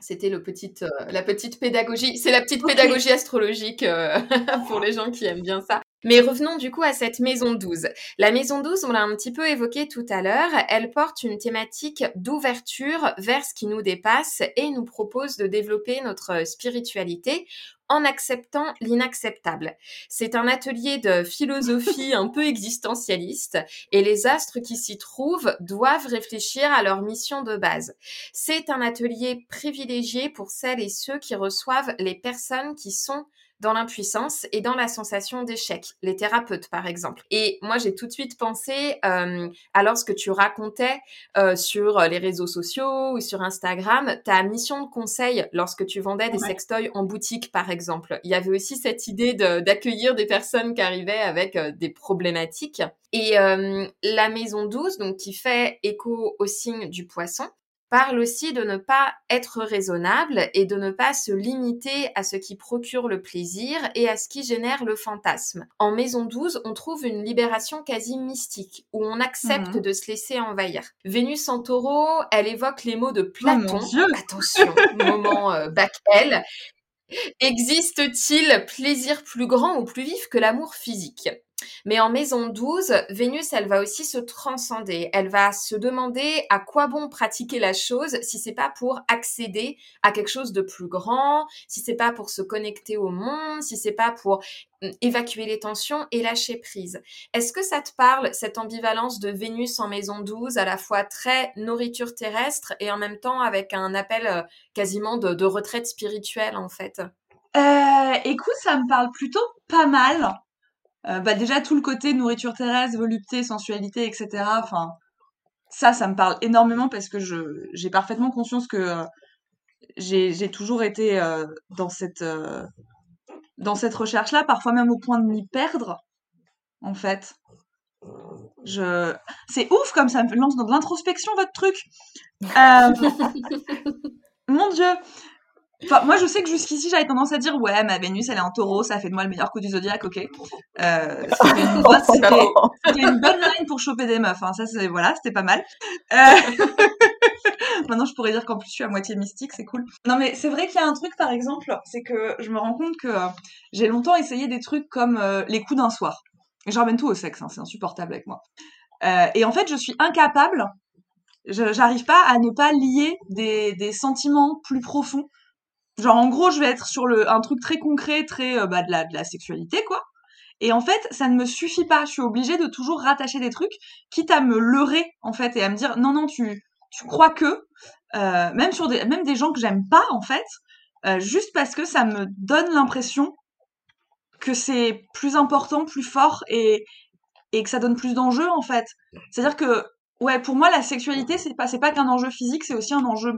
C'était 0.00 0.30
le 0.30 0.42
petit, 0.42 0.74
euh, 0.82 0.88
la 1.10 1.22
petite 1.22 1.60
pédagogie. 1.60 2.18
C'est 2.18 2.32
la 2.32 2.40
petite 2.40 2.64
pédagogie 2.64 3.10
astrologique 3.10 3.82
euh, 3.82 4.18
pour 4.68 4.80
les 4.80 4.92
gens 4.92 5.10
qui 5.10 5.26
aiment 5.26 5.42
bien 5.42 5.60
ça. 5.60 5.82
Mais 6.04 6.20
revenons 6.20 6.56
du 6.56 6.70
coup 6.70 6.82
à 6.82 6.92
cette 6.92 7.20
maison 7.20 7.52
12. 7.52 7.88
La 8.18 8.32
maison 8.32 8.60
12, 8.62 8.84
on 8.84 8.92
l'a 8.92 9.02
un 9.02 9.14
petit 9.16 9.32
peu 9.32 9.46
évoqué 9.46 9.86
tout 9.86 10.06
à 10.08 10.22
l'heure, 10.22 10.50
elle 10.68 10.90
porte 10.90 11.22
une 11.22 11.38
thématique 11.38 12.04
d'ouverture 12.14 13.14
vers 13.18 13.44
ce 13.44 13.52
qui 13.52 13.66
nous 13.66 13.82
dépasse 13.82 14.42
et 14.56 14.70
nous 14.70 14.84
propose 14.84 15.36
de 15.36 15.46
développer 15.46 16.00
notre 16.00 16.46
spiritualité 16.46 17.46
en 17.90 18.04
acceptant 18.04 18.72
l'inacceptable. 18.80 19.76
C'est 20.08 20.36
un 20.36 20.46
atelier 20.46 20.98
de 20.98 21.24
philosophie 21.24 22.12
un 22.14 22.28
peu 22.28 22.46
existentialiste 22.46 23.58
et 23.92 24.02
les 24.02 24.26
astres 24.26 24.60
qui 24.60 24.76
s'y 24.76 24.96
trouvent 24.96 25.56
doivent 25.60 26.06
réfléchir 26.06 26.72
à 26.72 26.82
leur 26.82 27.02
mission 27.02 27.42
de 27.42 27.56
base. 27.56 27.94
C'est 28.32 28.70
un 28.70 28.80
atelier 28.80 29.44
privilégié 29.50 30.30
pour 30.30 30.50
celles 30.50 30.80
et 30.80 30.88
ceux 30.88 31.18
qui 31.18 31.34
reçoivent 31.34 31.94
les 31.98 32.14
personnes 32.14 32.74
qui 32.76 32.92
sont 32.92 33.26
dans 33.60 33.72
l'impuissance 33.72 34.46
et 34.52 34.60
dans 34.60 34.74
la 34.74 34.88
sensation 34.88 35.42
d'échec, 35.42 35.86
les 36.02 36.16
thérapeutes 36.16 36.68
par 36.68 36.86
exemple. 36.86 37.22
Et 37.30 37.58
moi 37.62 37.78
j'ai 37.78 37.94
tout 37.94 38.06
de 38.06 38.12
suite 38.12 38.38
pensé 38.38 38.98
euh, 39.04 39.48
à 39.74 39.82
lorsque 39.82 40.14
tu 40.14 40.30
racontais 40.30 41.00
euh, 41.36 41.56
sur 41.56 42.00
les 42.00 42.18
réseaux 42.18 42.46
sociaux 42.46 43.12
ou 43.12 43.20
sur 43.20 43.42
Instagram 43.42 44.16
ta 44.24 44.42
mission 44.42 44.82
de 44.82 44.90
conseil 44.90 45.46
lorsque 45.52 45.86
tu 45.86 46.00
vendais 46.00 46.30
des 46.30 46.38
sextoys 46.38 46.90
en 46.94 47.04
boutique 47.04 47.52
par 47.52 47.70
exemple. 47.70 48.20
Il 48.24 48.30
y 48.30 48.34
avait 48.34 48.50
aussi 48.50 48.76
cette 48.76 49.06
idée 49.06 49.34
d'accueillir 49.34 50.14
des 50.14 50.26
personnes 50.26 50.74
qui 50.74 50.82
arrivaient 50.82 51.20
avec 51.20 51.56
euh, 51.56 51.72
des 51.72 51.90
problématiques. 51.90 52.82
Et 53.12 53.38
euh, 53.38 53.86
la 54.02 54.28
maison 54.28 54.66
12, 54.66 54.98
donc 54.98 55.16
qui 55.16 55.32
fait 55.32 55.78
écho 55.82 56.36
au 56.38 56.46
signe 56.46 56.88
du 56.88 57.06
poisson, 57.06 57.44
parle 57.90 58.18
aussi 58.20 58.52
de 58.52 58.62
ne 58.62 58.76
pas 58.76 59.14
être 59.28 59.62
raisonnable 59.62 60.48
et 60.54 60.64
de 60.64 60.76
ne 60.76 60.90
pas 60.90 61.12
se 61.12 61.32
limiter 61.32 62.10
à 62.14 62.22
ce 62.22 62.36
qui 62.36 62.56
procure 62.56 63.08
le 63.08 63.20
plaisir 63.20 63.76
et 63.94 64.08
à 64.08 64.16
ce 64.16 64.28
qui 64.28 64.44
génère 64.44 64.84
le 64.84 64.96
fantasme. 64.96 65.66
En 65.78 65.90
Maison 65.90 66.24
12, 66.24 66.62
on 66.64 66.72
trouve 66.72 67.04
une 67.04 67.24
libération 67.24 67.82
quasi 67.82 68.16
mystique, 68.16 68.86
où 68.92 69.04
on 69.04 69.20
accepte 69.20 69.74
mmh. 69.74 69.80
de 69.80 69.92
se 69.92 70.10
laisser 70.10 70.40
envahir. 70.40 70.82
Vénus 71.04 71.48
en 71.48 71.60
taureau, 71.60 72.06
elle 72.30 72.46
évoque 72.46 72.84
les 72.84 72.96
mots 72.96 73.12
de 73.12 73.22
oh 73.22 73.32
Platon. 73.32 73.80
Attention, 74.14 74.74
moment 75.04 75.52
euh, 75.52 75.68
back 75.68 75.92
L. 76.14 76.42
Existe-t-il 77.40 78.66
plaisir 78.66 79.24
plus 79.24 79.46
grand 79.46 79.76
ou 79.78 79.84
plus 79.84 80.04
vif 80.04 80.28
que 80.28 80.38
l'amour 80.38 80.74
physique? 80.74 81.28
Mais 81.84 82.00
en 82.00 82.10
maison 82.10 82.48
12, 82.48 82.92
Vénus, 83.10 83.52
elle 83.52 83.68
va 83.68 83.80
aussi 83.80 84.04
se 84.04 84.18
transcender. 84.18 85.10
Elle 85.12 85.28
va 85.28 85.52
se 85.52 85.74
demander 85.76 86.44
à 86.50 86.58
quoi 86.58 86.86
bon 86.86 87.08
pratiquer 87.08 87.58
la 87.58 87.72
chose 87.72 88.18
si 88.22 88.38
c'est 88.38 88.52
pas 88.52 88.72
pour 88.78 89.00
accéder 89.08 89.76
à 90.02 90.12
quelque 90.12 90.28
chose 90.28 90.52
de 90.52 90.62
plus 90.62 90.88
grand, 90.88 91.46
si 91.68 91.80
c'est 91.80 91.94
pas 91.94 92.12
pour 92.12 92.30
se 92.30 92.42
connecter 92.42 92.96
au 92.96 93.08
monde, 93.08 93.62
si 93.62 93.76
c'est 93.76 93.92
pas 93.92 94.12
pour 94.12 94.42
hum, 94.82 94.90
évacuer 95.00 95.46
les 95.46 95.58
tensions 95.58 96.06
et 96.10 96.22
lâcher 96.22 96.56
prise. 96.56 97.02
Est-ce 97.34 97.52
que 97.52 97.62
ça 97.62 97.80
te 97.80 97.90
parle, 97.96 98.34
cette 98.34 98.58
ambivalence 98.58 99.20
de 99.20 99.30
Vénus 99.30 99.78
en 99.80 99.88
maison 99.88 100.20
12, 100.20 100.58
à 100.58 100.64
la 100.64 100.76
fois 100.76 101.04
très 101.04 101.52
nourriture 101.56 102.14
terrestre 102.14 102.74
et 102.80 102.90
en 102.90 102.96
même 102.96 103.18
temps 103.18 103.40
avec 103.40 103.72
un 103.72 103.94
appel 103.94 104.26
euh, 104.26 104.42
quasiment 104.74 105.16
de, 105.16 105.44
retraite 105.44 105.86
spirituelle 105.86 106.56
en 106.56 106.68
fait? 106.68 107.00
Euh, 107.56 108.14
écoute, 108.24 108.54
ça 108.62 108.76
me 108.76 108.88
parle 108.88 109.10
plutôt 109.10 109.40
pas 109.66 109.86
mal. 109.86 110.40
Euh, 111.06 111.20
bah 111.20 111.34
déjà 111.34 111.60
tout 111.60 111.74
le 111.74 111.80
côté 111.80 112.12
nourriture 112.12 112.54
terrestre, 112.54 112.98
volupté, 112.98 113.42
sensualité, 113.42 114.06
etc. 114.06 114.44
Enfin, 114.62 114.92
ça, 115.70 115.92
ça 115.92 116.08
me 116.08 116.14
parle 116.14 116.36
énormément 116.42 116.88
parce 116.88 117.08
que 117.08 117.18
je 117.18 117.66
j'ai 117.72 117.90
parfaitement 117.90 118.30
conscience 118.30 118.66
que 118.66 118.76
euh, 118.76 119.04
j'ai 119.96 120.50
toujours 120.50 120.82
été 120.82 121.20
euh, 121.20 121.46
dans 121.70 121.88
cette 121.88 122.24
dans 123.58 123.74
cette 123.74 123.94
recherche-là, 123.94 124.44
parfois 124.44 124.72
même 124.72 124.90
au 124.90 124.98
point 124.98 125.18
de 125.18 125.26
m'y 125.26 125.46
perdre, 125.46 125.98
en 126.82 126.94
fait. 126.94 127.34
Je 128.64 129.14
c'est 129.48 129.70
ouf 129.72 129.92
comme 129.92 130.08
ça 130.08 130.22
me 130.22 130.34
lance 130.34 130.56
dans 130.56 130.64
de 130.64 130.70
l'introspection 130.70 131.32
votre 131.36 131.52
truc. 131.52 131.76
Mon 134.48 134.70
Dieu, 134.70 134.92
Enfin, 135.84 136.02
moi, 136.04 136.16
je 136.18 136.26
sais 136.26 136.42
que 136.42 136.48
jusqu'ici, 136.48 136.90
j'avais 136.90 137.06
tendance 137.06 137.32
à 137.32 137.38
dire, 137.38 137.56
ouais, 137.56 137.82
ma 137.84 137.98
Vénus, 137.98 138.28
elle 138.28 138.36
est 138.36 138.42
en 138.42 138.50
taureau, 138.50 138.82
ça 138.82 138.98
fait 138.98 139.08
de 139.08 139.14
moi 139.14 139.24
le 139.24 139.30
meilleur 139.30 139.50
coup 139.50 139.60
du 139.60 139.68
zodiaque, 139.68 140.04
ok. 140.04 140.18
Euh, 140.18 141.26
c'était 141.42 141.62
une, 141.62 141.82
bonne 143.20 143.40
line 143.40 143.66
pour 143.66 143.80
choper 143.80 144.06
des 144.06 144.18
meufs, 144.18 144.42
hein. 144.42 144.52
ça, 144.52 144.66
c'est, 144.66 144.88
voilà, 144.88 145.14
c'était 145.16 145.32
pas 145.32 145.42
mal. 145.42 145.64
Euh... 146.12 146.16
Maintenant, 147.88 148.04
je 148.04 148.14
pourrais 148.14 148.32
dire 148.32 148.44
qu'en 148.44 148.58
plus, 148.58 148.68
je 148.68 148.74
suis 148.74 148.84
à 148.84 148.88
moitié 148.88 149.16
mystique, 149.16 149.52
c'est 149.54 149.64
cool. 149.64 149.84
Non, 150.06 150.18
mais 150.18 150.34
c'est 150.34 150.50
vrai 150.50 150.66
qu'il 150.66 150.76
y 150.76 150.84
a 150.84 150.86
un 150.86 150.92
truc, 150.92 151.16
par 151.16 151.30
exemple, 151.30 151.74
c'est 151.84 152.02
que 152.02 152.36
je 152.38 152.50
me 152.50 152.58
rends 152.58 152.74
compte 152.74 152.96
que 153.00 153.08
euh, 153.08 153.26
j'ai 153.72 153.88
longtemps 153.88 154.16
essayé 154.16 154.48
des 154.48 154.60
trucs 154.60 154.88
comme 154.90 155.16
euh, 155.16 155.44
les 155.48 155.62
coups 155.62 155.78
d'un 155.78 155.90
soir. 155.90 156.22
Et 156.66 156.72
je 156.72 156.78
ramène 156.78 156.98
tout 156.98 157.08
au 157.08 157.14
sexe, 157.14 157.40
hein, 157.40 157.48
c'est 157.48 157.60
insupportable 157.60 158.12
avec 158.12 158.26
moi. 158.26 158.42
Et 159.34 159.46
en 159.46 159.52
fait, 159.52 159.66
je 159.66 159.76
suis 159.76 159.94
incapable, 159.98 160.66
j'arrive 161.46 162.04
pas 162.04 162.22
à 162.26 162.38
ne 162.38 162.50
pas 162.50 162.70
lier 162.70 163.16
des, 163.30 163.72
des 163.72 163.92
sentiments 163.92 164.60
plus 164.62 164.80
profonds 164.80 165.30
Genre, 166.00 166.16
en 166.16 166.28
gros, 166.28 166.50
je 166.50 166.60
vais 166.60 166.66
être 166.66 166.86
sur 166.86 167.04
un 167.28 167.40
truc 167.40 167.60
très 167.60 167.78
concret, 167.78 168.24
très 168.24 168.58
euh, 168.58 168.66
bah, 168.66 168.82
de, 168.82 169.14
la, 169.14 169.24
sexualité, 169.24 169.82
quoi. 169.86 170.02
Et 170.60 170.72
en 170.72 170.80
fait, 170.80 171.00
ça 171.10 171.28
ne 171.28 171.34
me 171.34 171.44
suffit 171.44 171.86
pas. 171.86 172.04
Je 172.04 172.12
suis 172.12 172.22
obligée 172.22 172.58
de 172.58 172.66
toujours 172.66 173.00
rattacher 173.00 173.40
des 173.40 173.50
trucs, 173.50 173.72
quitte 174.10 174.30
à 174.30 174.40
me 174.40 174.58
leurrer, 174.58 175.04
en 175.22 175.32
fait, 175.32 175.56
et 175.56 175.62
à 175.62 175.68
me 175.68 175.76
dire, 175.76 175.98
non, 175.98 176.12
non, 176.12 176.26
tu, 176.26 176.62
crois 177.06 177.30
que, 177.30 177.66
euh, 178.14 178.52
même 178.54 178.72
sur 178.72 178.88
des, 178.88 179.36
gens 179.36 179.52
que 179.52 179.60
j'aime 179.60 179.88
pas, 179.90 180.04
en 180.10 180.20
fait, 180.20 180.44
euh, 181.06 181.18
juste 181.18 181.50
parce 181.54 181.74
que 181.74 181.84
ça 181.84 182.04
me 182.04 182.26
donne 182.38 182.72
l'impression 182.72 183.34
que 184.38 184.54
c'est 184.54 185.02
plus 185.14 185.36
important, 185.36 185.84
plus 185.84 186.02
fort, 186.02 186.44
et, 186.48 186.84
et 187.52 187.62
que 187.62 187.70
ça 187.70 187.78
donne 187.78 187.96
plus 187.96 188.14
d'enjeux, 188.14 188.50
en 188.50 188.62
fait. 188.62 188.86
C'est-à-dire 189.30 189.56
que, 189.56 189.84
ouais, 190.20 190.40
pour 190.40 190.56
moi, 190.56 190.70
la 190.70 190.82
sexualité, 190.82 191.38
c'est 191.38 191.54
pas, 191.54 191.66
c'est 191.66 191.78
pas 191.78 191.90
qu'un 191.90 192.08
enjeu 192.08 192.30
physique, 192.30 192.64
c'est 192.64 192.74
aussi 192.74 192.94
un 192.94 193.04
enjeu 193.04 193.32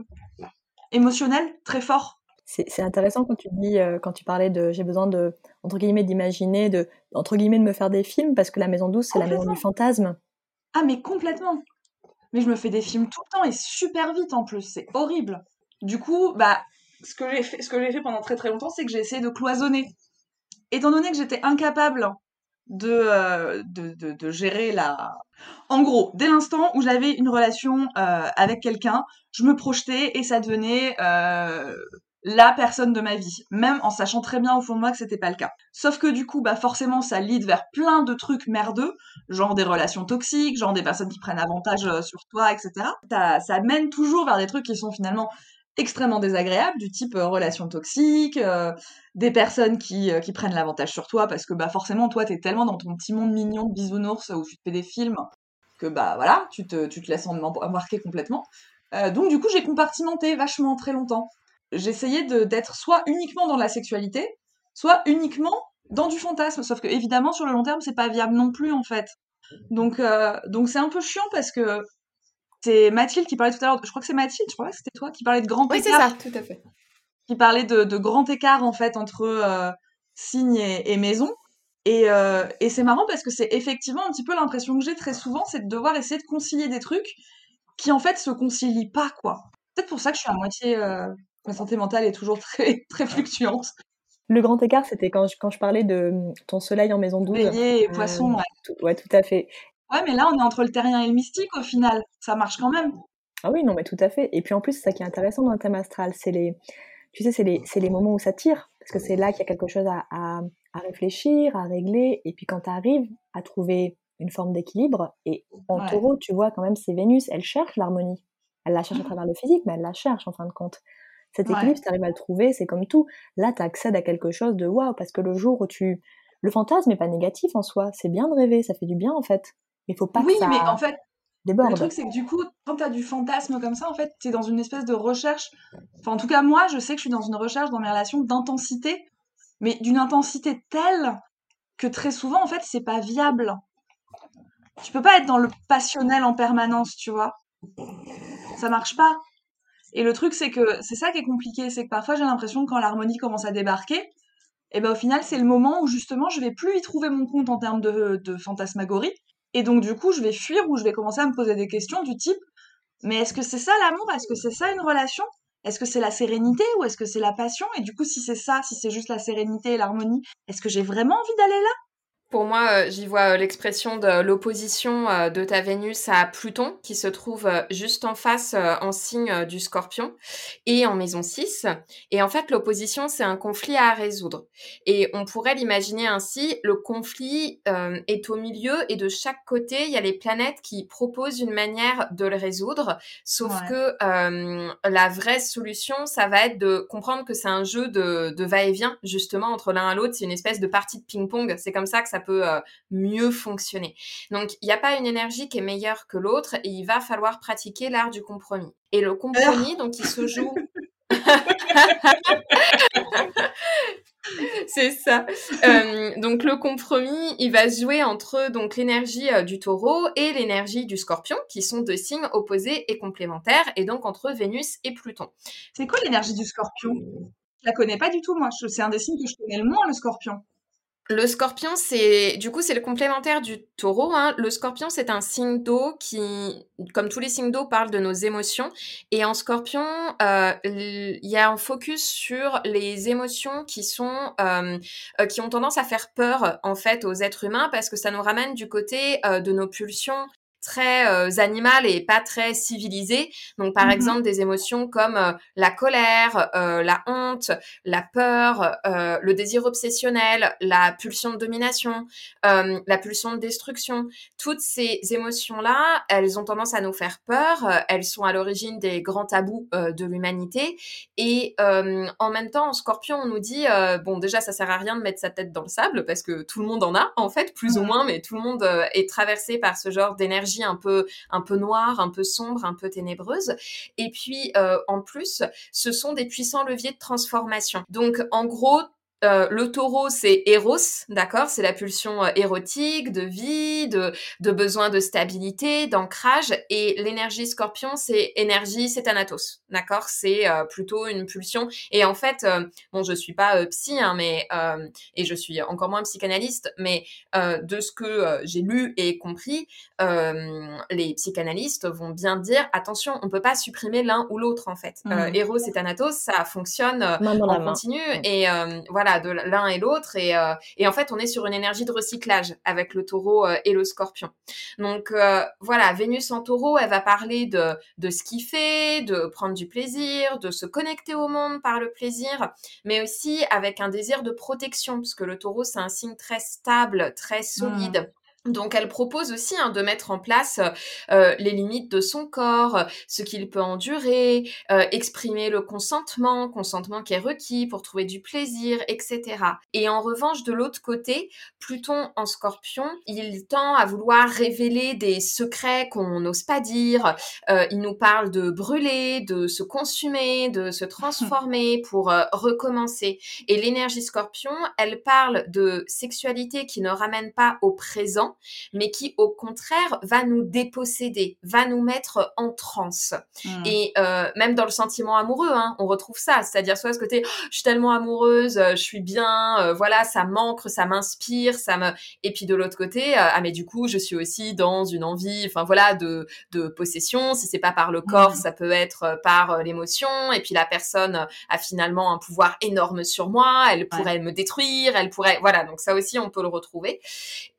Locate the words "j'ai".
4.71-4.83, 17.29-17.41, 17.79-17.91, 18.91-18.99, 59.51-59.63, 84.85-84.95, 152.15-152.23, 170.69-170.81, 308.43-308.61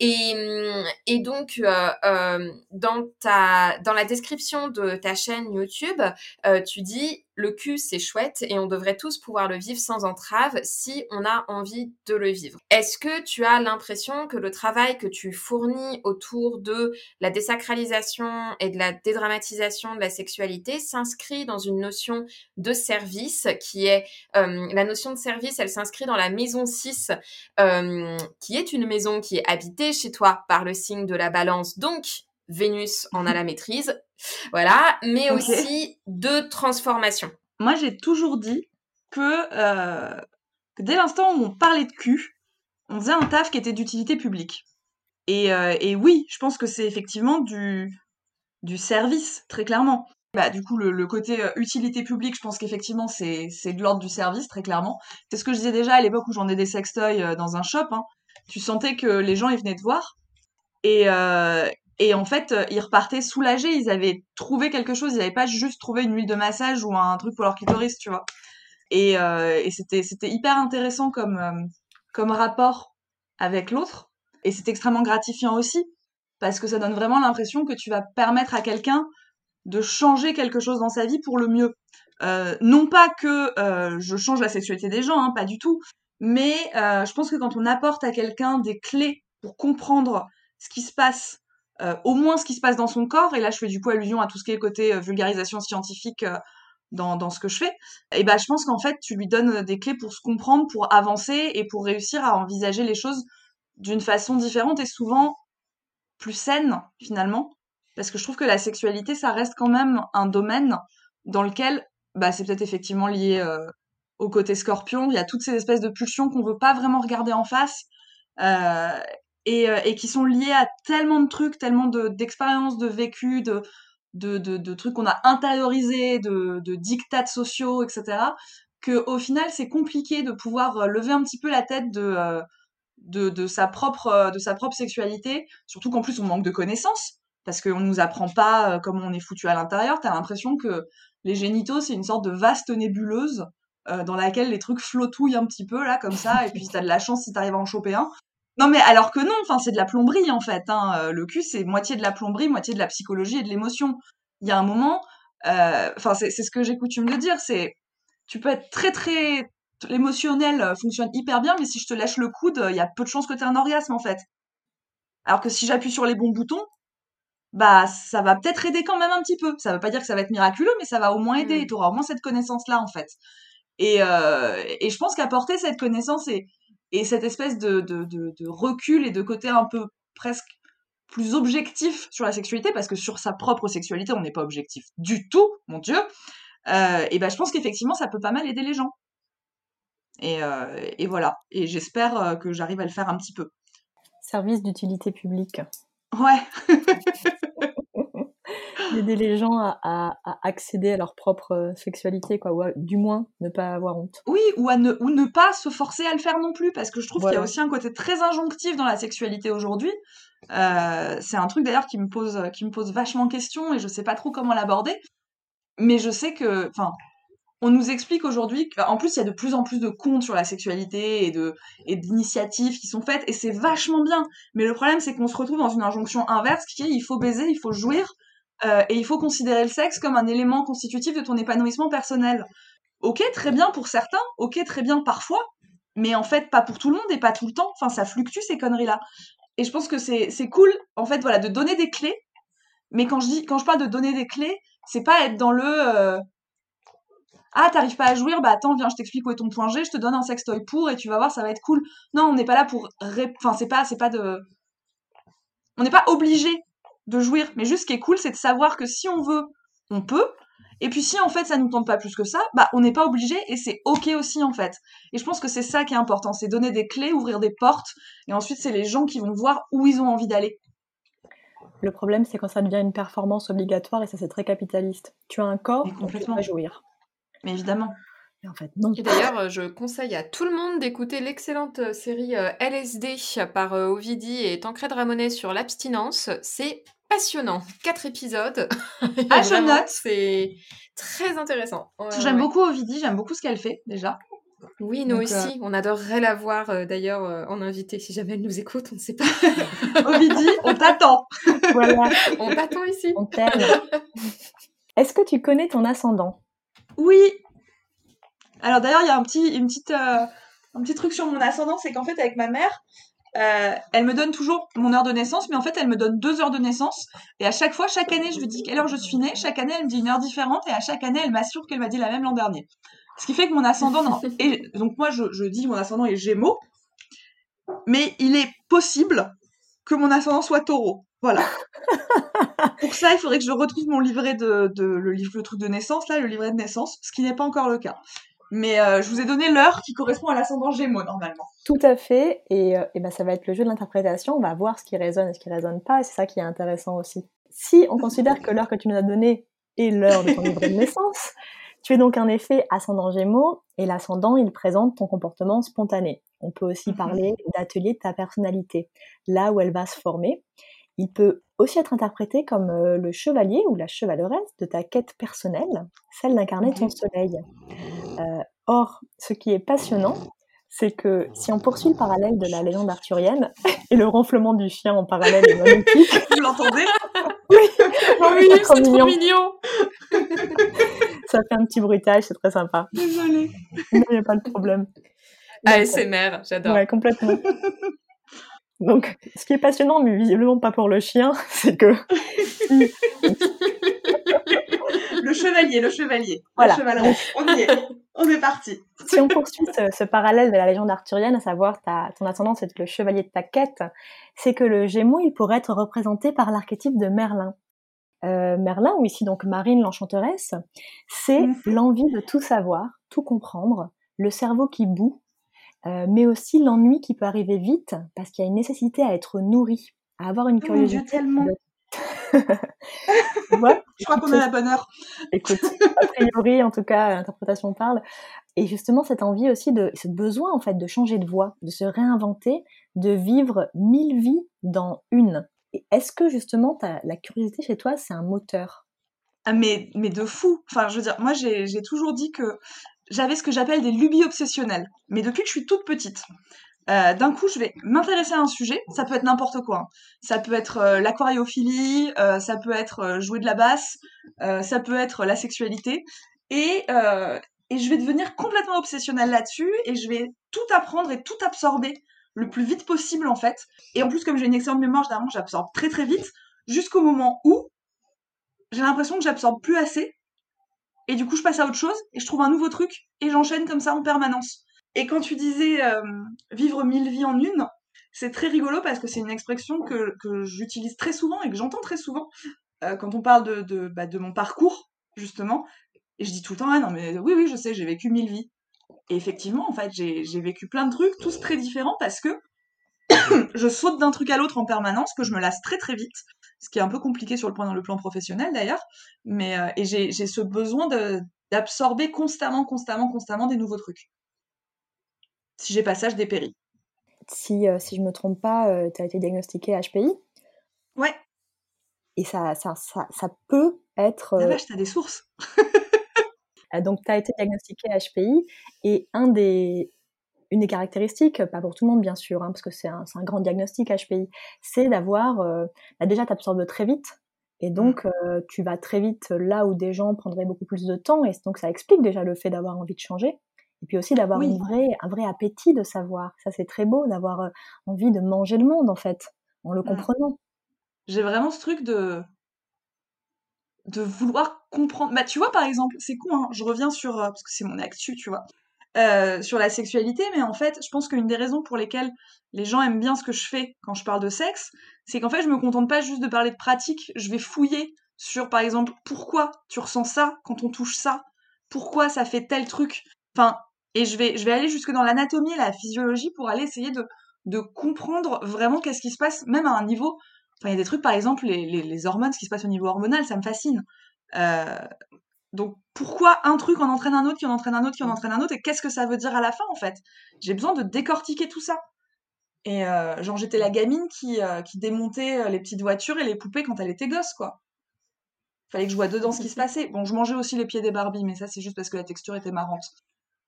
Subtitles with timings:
[0.00, 0.63] Et hum,
[1.06, 6.00] et donc euh, euh, dans ta dans la description de ta chaîne YouTube,
[6.46, 10.04] euh, tu dis le cul, c'est chouette et on devrait tous pouvoir le vivre sans
[10.04, 12.58] entrave si on a envie de le vivre.
[12.70, 18.30] Est-ce que tu as l'impression que le travail que tu fournis autour de la désacralisation
[18.60, 24.04] et de la dédramatisation de la sexualité s'inscrit dans une notion de service qui est
[24.36, 27.10] euh, la notion de service, elle s'inscrit dans la maison 6
[27.60, 31.30] euh, qui est une maison qui est habitée chez toi par le signe de la
[31.30, 31.78] balance.
[31.78, 32.04] Donc,
[32.48, 34.00] Vénus en a la maîtrise,
[34.52, 37.30] voilà, mais aussi de transformation.
[37.58, 38.68] Moi, j'ai toujours dit
[39.10, 40.20] que, euh,
[40.76, 42.36] que dès l'instant où on parlait de cul,
[42.88, 44.64] on faisait un taf qui était d'utilité publique.
[45.26, 47.98] Et, euh, et, oui, je pense que c'est effectivement du,
[48.62, 50.06] du service, très clairement.
[50.34, 53.82] Bah, du coup, le, le côté euh, utilité publique, je pense qu'effectivement, c'est, c'est de
[53.82, 54.98] l'ordre du service, très clairement.
[55.30, 57.62] C'est ce que je disais déjà à l'époque où j'en ai des sextoys dans un
[57.62, 57.86] shop.
[57.92, 58.02] Hein.
[58.48, 60.16] Tu sentais que les gens, ils venaient te voir.
[60.82, 63.72] Et, euh, et en fait, euh, ils repartaient soulagés.
[63.74, 65.12] Ils avaient trouvé quelque chose.
[65.12, 67.98] Ils n'avaient pas juste trouvé une huile de massage ou un truc pour leur clitoris,
[67.98, 68.24] tu vois.
[68.90, 71.52] Et, euh, et c'était, c'était hyper intéressant comme, euh,
[72.12, 72.94] comme rapport
[73.38, 74.10] avec l'autre.
[74.44, 75.84] Et c'est extrêmement gratifiant aussi.
[76.40, 79.06] Parce que ça donne vraiment l'impression que tu vas permettre à quelqu'un
[79.64, 81.74] de changer quelque chose dans sa vie pour le mieux.
[82.22, 85.80] Euh, non pas que euh, je change la sexualité des gens, hein, pas du tout.
[86.20, 90.26] Mais je pense que quand on apporte à quelqu'un des clés pour comprendre
[90.58, 91.43] ce qui se passe
[91.82, 93.80] euh, au moins ce qui se passe dans son corps, et là je fais du
[93.80, 96.38] coup allusion à tout ce qui est côté euh, vulgarisation scientifique euh,
[96.92, 97.72] dans, dans, ce que je fais,
[98.12, 100.92] et ben je pense qu'en fait tu lui donnes des clés pour se comprendre, pour
[100.92, 103.24] avancer et pour réussir à envisager les choses
[103.76, 105.34] d'une façon différente et souvent
[106.18, 107.50] plus saine finalement,
[107.96, 110.78] parce que je trouve que la sexualité ça reste quand même un domaine
[111.24, 111.84] dans lequel
[112.14, 113.42] bah, c'est peut-être effectivement lié
[114.18, 117.00] au côté scorpion, il y a toutes ces espèces de pulsions qu'on veut pas vraiment
[117.00, 117.84] regarder en face.
[118.40, 118.98] Euh,
[119.46, 123.62] et, euh, et qui sont liés à tellement de trucs, tellement d'expériences, de, de,
[124.14, 128.18] de, de, de trucs qu'on a intériorisés, de, de dictats sociaux, etc.,
[128.80, 132.02] que au final c'est compliqué de pouvoir euh, lever un petit peu la tête de,
[132.02, 132.42] euh,
[132.98, 137.20] de, de, sa propre, de sa propre sexualité, surtout qu'en plus on manque de connaissances,
[137.44, 140.86] parce qu'on nous apprend pas comment on est foutu à l'intérieur, t'as l'impression que
[141.24, 143.46] les génitaux c'est une sorte de vaste nébuleuse
[144.06, 146.86] dans laquelle les trucs flottouillent un petit peu là comme ça, et puis t'as de
[146.86, 148.08] la chance si t'arrives à en choper un.
[148.56, 150.62] Non mais alors que non, enfin c'est de la plomberie en fait.
[150.68, 150.92] Hein.
[150.98, 153.98] Euh, le cul c'est moitié de la plomberie, moitié de la psychologie et de l'émotion.
[154.40, 155.00] Il y a un moment,
[155.46, 157.74] euh, enfin c'est ce que j'ai coutume de dire, c'est
[158.26, 159.50] tu peux être très très
[159.88, 162.88] l'émotionnel euh, fonctionne hyper bien, mais si je te lâche le coude, il y a
[162.96, 164.18] peu de chances que tu aies un orgasme en fait.
[165.24, 166.62] Alors que si j'appuie sur les bons boutons,
[167.52, 169.54] bah ça va peut-être aider quand même un petit peu.
[169.58, 171.62] Ça veut pas dire que ça va être miraculeux, mais ça va au moins aider.
[171.62, 171.66] Mmh.
[171.66, 173.08] Tu auras au moins cette connaissance là en fait.
[173.78, 176.46] Et, et je pense qu'apporter cette connaissance et,
[176.94, 180.46] et cette espèce de, de, de, recul et de côté un peu presque
[181.08, 184.84] plus objectif sur la sexualité, parce que sur sa propre sexualité, on n'est pas objectif
[184.96, 185.98] du tout, mon Dieu,
[186.68, 188.90] euh, et ben je pense qu'effectivement, ça peut pas mal aider les gens.
[190.20, 191.34] Et, euh, et voilà.
[191.50, 193.50] Et j'espère euh, que j'arrive à le faire un petit peu.
[194.22, 195.60] Service d'utilité publique.
[196.16, 196.40] Ouais.
[198.92, 203.48] d'aider les gens à, accéder à leur propre euh, sexualité, quoi, ou du moins ne
[203.48, 204.22] pas avoir honte.
[204.26, 206.90] Oui, ou, à ne, ou ne pas se forcer à le faire non plus, parce
[206.90, 209.92] que je trouve qu'il y a aussi un côté très injonctif dans la sexualité aujourd'hui.
[210.52, 213.88] Euh, c'est un truc d'ailleurs qui me pose qui me pose vachement question et je
[213.88, 214.94] sais pas trop comment l'aborder.
[215.78, 216.92] Mais je sais que, enfin,
[217.62, 220.22] on nous explique aujourd'hui qu'en plus il y a de plus en plus de comptes
[220.22, 221.54] sur la sexualité et de
[221.86, 224.26] et d'initiatives qui sont faites et c'est vachement bien.
[224.54, 227.18] Mais le problème c'est qu'on se retrouve dans une injonction inverse qui est il faut
[227.18, 228.12] baiser, il faut jouir
[228.64, 232.44] euh, et il faut considérer le sexe comme un élément constitutif de ton épanouissement personnel.
[233.00, 235.40] Ok, très bien pour certains, ok, très bien parfois,
[235.96, 237.72] mais en fait pas pour tout le monde et pas tout le temps.
[237.74, 239.00] Enfin, ça fluctue ces conneries-là.
[239.56, 242.14] Et je pense que c'est cool, en fait, voilà, de donner des clés.
[242.90, 245.52] Mais quand je dis, quand je parle de donner des clés, c'est pas être dans
[245.52, 246.18] le euh,
[247.54, 249.84] ah t'arrives pas à jouir, bah attends viens je t'explique où est ton point G,
[249.84, 251.82] je te donne un sextoy pour et tu vas voir ça va être cool.
[252.12, 254.40] Non, on n'est pas là pour, enfin c'est pas pas de,
[255.78, 256.50] on n'est pas obligé
[257.06, 257.50] de jouir.
[257.56, 259.44] Mais juste ce qui est cool, c'est de savoir que si on veut,
[259.90, 260.26] on peut.
[260.80, 262.92] Et puis si en fait ça nous tente pas plus que ça, bah on n'est
[262.92, 264.74] pas obligé et c'est ok aussi en fait.
[265.12, 267.50] Et je pense que c'est ça qui est important, c'est donner des clés, ouvrir des
[267.50, 267.94] portes,
[268.28, 270.58] et ensuite c'est les gens qui vont voir où ils ont envie d'aller.
[271.80, 275.14] Le problème c'est quand ça devient une performance obligatoire et ça c'est très capitaliste.
[275.28, 276.82] Tu as un corps, donc tu jouir.
[277.44, 277.88] Mais évidemment.
[278.44, 278.92] Et, en fait, non.
[278.94, 283.16] et d'ailleurs, je conseille à tout le monde d'écouter l'excellente euh, série euh, LSD
[283.52, 286.30] par euh, Ovidie et Tancred Ramonet sur l'abstinence.
[286.42, 287.62] C'est passionnant.
[287.82, 288.68] Quatre épisodes.
[289.30, 289.88] ah, je note.
[289.88, 290.56] C'est
[290.94, 291.92] très intéressant.
[292.20, 294.18] j'aime beaucoup Ovidie, j'aime beaucoup ce qu'elle fait déjà.
[294.80, 295.34] Oui, nous aussi.
[295.34, 297.98] Euh, on adorerait la voir euh, d'ailleurs euh, en invité.
[297.98, 299.24] Si jamais elle nous écoute, on ne sait pas.
[300.06, 301.26] Ovidie, on t'attend.
[301.72, 302.10] voilà.
[302.38, 303.12] On t'attend ici.
[303.16, 303.50] On t'aime.
[304.96, 306.40] Est-ce que tu connais ton ascendant?
[306.96, 307.20] Oui.
[308.64, 310.26] Alors d'ailleurs, il y a un petit, une petite, euh,
[310.74, 312.82] un petit truc sur mon ascendant, c'est qu'en fait, avec ma mère,
[313.36, 316.18] euh, elle me donne toujours mon heure de naissance, mais en fait, elle me donne
[316.18, 317.08] deux heures de naissance.
[317.40, 319.32] Et à chaque fois, chaque année, je lui dis quelle heure je suis née.
[319.34, 320.62] Chaque année, elle me dit une heure différente.
[320.66, 322.66] Et à chaque année, elle m'assure qu'elle m'a dit la même l'an dernier.
[323.18, 324.18] Ce qui fait que mon ascendant...
[324.38, 326.58] Et donc moi, je, je dis mon ascendant est gémeaux.
[327.86, 329.30] Mais il est possible
[329.84, 331.04] que mon ascendant soit taureau.
[331.20, 331.44] Voilà.
[332.80, 335.60] Pour ça, il faudrait que je retrouve mon livret de, de le, livre, le truc
[335.60, 337.96] de naissance, là, le livret de naissance, ce qui n'est pas encore le cas.
[338.50, 341.44] Mais euh, je vous ai donné l'heure qui correspond à l'ascendant Gémeaux normalement.
[341.64, 342.42] Tout à fait.
[342.50, 344.36] Et, euh, et ben, ça va être le jeu de l'interprétation.
[344.36, 346.00] On va voir ce qui résonne et ce qui résonne pas.
[346.00, 347.26] Et c'est ça qui est intéressant aussi.
[347.50, 349.46] Si on considère que l'heure que tu nous as donnée
[349.78, 351.32] est l'heure de ton livret de naissance,
[351.82, 353.62] tu es donc un effet ascendant Gémeaux.
[353.78, 356.22] Et l'ascendant, il présente ton comportement spontané.
[356.40, 356.96] On peut aussi Mhm.
[356.96, 358.88] parler d'atelier de ta personnalité,
[359.26, 360.42] là où elle va se former.
[360.96, 365.14] Il peut aussi être interprété comme euh, le chevalier ou la chevaleresse de ta quête
[365.18, 365.86] personnelle,
[366.20, 367.38] celle d'incarner ton soleil.
[368.18, 370.14] Euh, or, ce qui est passionnant,
[370.68, 373.52] c'est que si on poursuit le parallèle de la légende arthurienne,
[373.90, 376.84] et le ronflement du chien en parallèle est magnifique, Vous l'entendez?
[377.50, 379.06] Oui, c'est trop c'est trop mignon.
[379.06, 379.52] mignon.
[381.26, 382.88] ça fait un petit bruitage, c'est très sympa.
[382.94, 383.50] Désolée.
[383.92, 384.86] Mais il n'y a pas de problème.
[385.66, 386.74] ASMR, j'adore.
[386.74, 387.36] Ouais, complètement.
[388.86, 391.94] Donc, ce qui est passionnant, mais visiblement pas pour le chien, c'est que
[395.22, 396.42] Le chevalier, le chevalier.
[396.56, 396.74] Voilà.
[396.74, 397.12] Le chevaleron.
[397.36, 397.68] On y est.
[398.14, 398.78] On est parti.
[399.08, 402.54] si on poursuit ce, ce parallèle de la légende arthurienne, à savoir ta, ton ascendant
[402.54, 403.82] c'est le chevalier de ta quête,
[404.36, 407.54] c'est que le Gémeaux, il pourrait être représenté par l'archétype de Merlin.
[408.24, 410.54] Euh, Merlin, ou ici donc Marine l'enchanteresse,
[411.08, 411.54] c'est Mhm.
[411.66, 415.20] l'envie de tout savoir, tout comprendre, le cerveau qui bout,
[415.86, 419.14] euh, mais aussi l'ennui qui peut arriver vite parce qu'il y a une nécessité à
[419.14, 421.10] être nourri, à avoir une Oh mon Dieu, curiosité.
[421.10, 421.46] tellement.
[423.52, 424.88] Je crois qu'on a la bonne heure.
[425.32, 425.60] Écoute,
[426.02, 428.02] a priori, en tout cas, l'interprétation parle.
[428.56, 431.70] Et justement, cette envie aussi de, ce besoin en fait de changer de voie, de
[431.70, 432.64] se réinventer,
[432.96, 435.46] de vivre mille vies dans une.
[435.72, 438.86] Et est-ce que justement, la curiosité chez toi, c'est un moteur?
[439.44, 440.64] Ah, mais, mais de fou.
[440.70, 442.58] Enfin, je veux dire, moi, j'ai toujours dit que
[443.10, 444.88] j'avais ce que j'appelle des lubies obsessionnelles.
[445.08, 446.22] Mais depuis que je suis toute petite,
[446.90, 448.80] euh, d'un coup, je vais m'intéresser à un sujet.
[448.94, 449.78] Ça peut être n'importe quoi.
[449.78, 449.86] hein.
[450.22, 453.96] Ça peut être euh, l'aquariophilie, euh, ça peut être jouer de la basse,
[454.40, 456.04] ça peut être la sexualité.
[456.50, 456.84] Et,
[457.70, 461.94] et je vais devenir complètement obsessionnelle là-dessus et je vais tout apprendre et tout absorber
[462.34, 463.56] le plus vite possible, en fait.
[463.94, 466.30] Et en plus, comme j'ai une excellente mémoire, généralement, j'absorbe très très vite
[466.66, 467.68] jusqu'au moment où
[468.72, 470.14] j'ai l'impression que j'absorbe plus assez.
[471.08, 473.30] Et du coup, je passe à autre chose et je trouve un nouveau truc et
[473.30, 474.64] j'enchaîne comme ça en permanence.
[474.94, 476.02] Et quand tu disais euh,
[476.52, 477.66] vivre mille vies en une,
[478.12, 481.56] c'est très rigolo parce que c'est une expression que, que j'utilise très souvent et que
[481.56, 482.28] j'entends très souvent
[482.84, 485.66] euh, quand on parle de, de, bah, de mon parcours, justement.
[486.18, 488.10] Et je dis tout le temps, ah non, mais oui, oui, je sais, j'ai vécu
[488.10, 488.50] mille vies.
[489.10, 492.28] Et effectivement, en fait, j'ai vécu plein de trucs, tous très différents parce que
[493.54, 496.16] je saute d'un truc à l'autre en permanence, que je me lasse très très vite,
[496.64, 498.82] ce qui est un peu compliqué sur le plan, le plan professionnel d'ailleurs.
[499.24, 500.88] Mais euh, et j'ai ce besoin
[501.50, 504.10] d'absorber constamment, constamment, constamment des nouveaux trucs.
[505.56, 506.54] Si j'ai pas ça, je dépéris.
[507.30, 510.12] Si, euh, si je me trompe pas, tu as été diagnostiqué HPI
[510.96, 511.14] Ouais,
[512.16, 514.36] et ça, ça, ça, ça peut être.
[514.36, 515.28] la euh, vache, t'as des sources.
[516.74, 518.46] Euh, Donc, tu as été diagnostiqué HPI
[518.84, 519.90] et un des,
[520.54, 523.04] une des caractéristiques, pas pour tout le monde bien sûr, hein, parce que c'est un,
[523.24, 524.30] grand diagnostic HPI,
[524.62, 525.66] c'est d'avoir, euh,
[525.98, 527.20] bah déjà, tu absorbes très vite
[527.60, 530.96] et donc euh, tu vas très vite là où des gens prendraient beaucoup plus de
[530.96, 533.38] temps et donc ça explique déjà le fait d'avoir envie de changer.
[533.82, 534.58] Et puis aussi d'avoir Oui.
[535.02, 536.32] un vrai appétit de savoir.
[536.42, 537.48] Ça, c'est très beau d'avoir euh,
[537.86, 539.34] envie de manger le monde, en fait,
[539.64, 539.88] en le Mm.
[539.88, 540.38] comprenant.
[541.08, 542.22] J'ai vraiment ce truc de
[543.86, 545.12] de vouloir comprendre.
[545.14, 547.64] Bah, tu vois, par exemple, c'est con, hein, je reviens sur, euh, parce que c'est
[547.64, 548.46] mon actu, tu vois,
[548.96, 552.10] euh, sur la sexualité, mais en fait, je pense qu'une des raisons pour lesquelles
[552.52, 554.70] les gens aiment bien ce que je fais quand je parle de sexe,
[555.06, 557.94] c'est qu'en fait, je me contente pas juste de parler de pratique, je vais fouiller
[558.16, 561.24] sur, par exemple, pourquoi tu ressens ça quand on touche ça,
[561.68, 563.02] pourquoi ça fait tel truc,
[563.36, 563.56] enfin,
[563.94, 566.90] et je vais, je vais aller jusque dans l'anatomie et la physiologie pour aller essayer
[566.90, 567.06] de,
[567.46, 570.18] de comprendre vraiment qu'est-ce qui se passe, même à un niveau.
[570.60, 572.64] Enfin, il y a des trucs, par exemple, les, les, hormones, ce qui se passe
[572.64, 573.82] au niveau hormonal, ça me fascine.
[574.36, 574.78] Euh,
[575.54, 578.10] donc, pourquoi un truc en entraîne un autre, qui en entraîne un autre, qui en
[578.10, 579.94] entraîne un autre, et qu'est-ce que ça veut dire à la fin, en fait?
[580.40, 581.78] J'ai besoin de décortiquer tout ça.
[582.64, 586.34] Et euh, genre, j'étais la gamine qui, euh, démontait euh, les petites voitures et les
[586.34, 587.62] poupées quand elle était gosse, quoi.
[588.70, 589.86] Fallait que je vois dedans ce qui se passait.
[589.88, 592.04] Bon, je mangeais aussi les pieds des Barbie, mais ça, c'est juste parce que la
[592.04, 592.84] texture était marrante.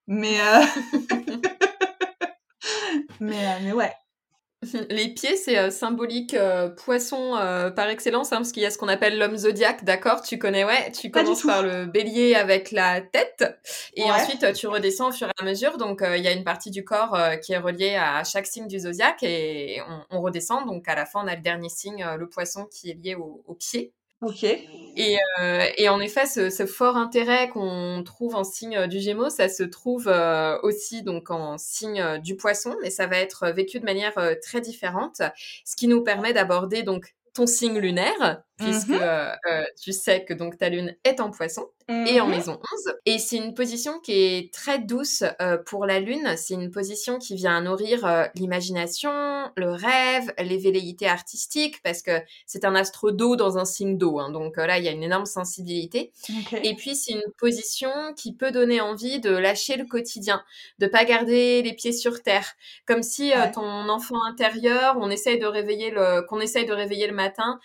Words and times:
Mais, 0.07 0.41
euh... 0.41 0.65
mais, 3.21 3.61
mais 3.63 3.73
ouais. 3.73 3.93
Les 4.91 5.09
pieds, 5.09 5.37
c'est 5.37 5.59
euh, 5.59 5.71
symbolique 5.71 6.33
euh, 6.33 6.71
poisson 6.71 7.37
euh, 7.37 7.71
par 7.71 7.89
excellence, 7.89 8.33
hein, 8.33 8.39
parce 8.39 8.53
qu'il 8.53 8.63
y 8.63 8.67
a 8.67 8.71
ce 8.71 8.79
qu'on 8.79 8.89
appelle 8.89 9.19
l'homme 9.19 9.37
zodiaque, 9.37 9.85
d'accord? 9.85 10.23
Tu 10.23 10.39
connais, 10.39 10.65
ouais. 10.65 10.91
Tu 10.93 11.11
commences 11.11 11.43
par 11.43 11.63
le 11.63 11.85
bélier 11.85 12.35
avec 12.35 12.71
la 12.71 13.03
tête, 13.03 13.45
et 13.95 14.11
ensuite 14.11 14.53
tu 14.55 14.67
redescends 14.67 15.11
au 15.11 15.13
fur 15.13 15.29
et 15.29 15.43
à 15.43 15.45
mesure. 15.45 15.77
Donc 15.77 16.03
il 16.03 16.23
y 16.23 16.29
a 16.29 16.33
une 16.33 16.45
partie 16.45 16.71
du 16.71 16.85
corps 16.85 17.19
qui 17.43 17.53
est 17.53 17.59
reliée 17.59 17.97
à 17.97 18.25
chaque 18.25 18.47
signe 18.47 18.67
du 18.67 18.79
zodiaque, 18.79 19.23
et 19.23 19.83
on, 20.11 20.21
redescend. 20.21 20.67
Donc 20.67 20.89
à 20.89 20.95
la 20.95 21.05
fin, 21.05 21.23
on 21.23 21.29
a 21.29 21.37
le 21.37 21.43
dernier 21.43 21.69
signe, 21.69 22.05
le 22.19 22.29
poisson, 22.29 22.67
qui 22.67 22.91
est 22.91 22.95
lié 22.95 23.15
au, 23.15 23.43
au 23.47 23.55
pied. 23.55 23.93
Ok. 24.23 24.45
Et, 24.45 25.19
euh, 25.41 25.67
et 25.77 25.91
en 25.91 26.01
effet, 26.01 26.25
ce, 26.25 26.67
fort 26.67 26.97
intérêt 26.97 27.51
qu'on 27.51 28.03
trouve 28.03 28.35
en 28.35 28.45
signe 28.45 28.87
du 28.87 28.99
Gémeaux, 28.99 29.29
ça 29.29 29.49
se 29.51 29.63
trouve 29.63 30.09
euh, 30.09 30.59
aussi 30.63 31.03
donc 31.03 31.31
en 31.31 31.59
signe 31.59 32.19
du 32.23 32.35
Poisson, 32.35 32.75
mais 32.83 32.89
ça 32.89 33.07
va 33.07 33.19
être 33.19 33.51
vécu 33.51 33.79
de 33.79 33.85
manière 33.85 34.17
euh, 34.17 34.35
très 34.43 34.63
différente, 34.63 35.21
ce 35.67 35.77
qui 35.77 35.87
nous 35.87 36.03
permet 36.03 36.33
d'aborder 36.33 36.83
donc 36.83 37.15
ton 37.35 37.47
signe 37.47 37.79
lunaire, 37.79 38.43
puisque 38.57 38.89
mmh 38.89 38.99
euh, 39.01 39.33
euh, 39.51 39.65
tu 39.81 39.93
sais 39.93 40.25
que 40.25 40.33
donc 40.33 40.57
ta 40.57 40.69
lune 40.69 40.97
est 41.05 41.21
en 41.21 41.31
poisson 41.31 41.67
et 41.89 42.21
en 42.21 42.27
mmh 42.27 42.31
maison 42.31 42.61
11. 42.87 42.95
Et 43.05 43.19
c'est 43.19 43.37
une 43.37 43.55
position 43.55 44.01
qui 44.01 44.13
est 44.13 44.53
très 44.53 44.81
douce 44.81 45.23
euh, 45.41 45.57
pour 45.59 45.87
la 45.87 46.01
lune. 46.01 46.35
C'est 46.37 46.55
une 46.55 46.71
position 46.71 47.19
qui 47.19 47.37
vient 47.37 47.61
nourrir 47.61 48.29
l'imagination, 48.35 49.11
le 49.57 49.71
rêve, 49.71 50.33
les 50.39 50.59
velléités 50.59 51.07
artistiques, 51.07 51.81
parce 51.85 52.03
que 52.03 52.21
c'est 52.47 52.65
un 52.65 52.75
astre 52.75 53.13
d'eau 53.13 53.37
dans 53.37 53.59
un 53.59 53.65
signe 53.65 53.99
d'eau. 53.99 54.19
Hein. 54.19 54.31
donc 54.31 54.57
là, 54.57 54.79
il 54.79 54.85
y 54.85 54.89
a 54.89 54.91
une 54.91 55.05
énorme 55.05 55.27
sensibilité. 55.27 56.13
Et 56.65 56.75
puis, 56.75 56.97
c'est 56.97 57.13
une 57.13 57.33
position 57.39 57.91
qui 58.17 58.35
peut 58.35 58.51
donner 58.51 58.81
envie 58.81 59.21
de 59.21 59.31
lâcher 59.31 59.77
le 59.77 59.85
quotidien, 59.85 60.43
de 60.81 60.87
pas 60.89 61.05
garder 61.05 61.63
les 61.63 61.73
pieds 61.73 61.93
sur 61.93 62.23
terre. 62.23 62.55
Comme 62.87 63.03
si 63.05 63.33
ton 63.55 63.89
enfant 63.89 64.23
intérieur, 64.29 64.97
on 65.01 65.11
essaye 65.11 65.39
de 65.39 65.47
réveiller 65.47 65.91
le, 65.91 66.27
qu'on 66.27 66.41
essaye 66.41 66.67
de 66.67 66.73
réveiller 66.73 67.07
le 67.07 67.15
matin, 67.15 67.61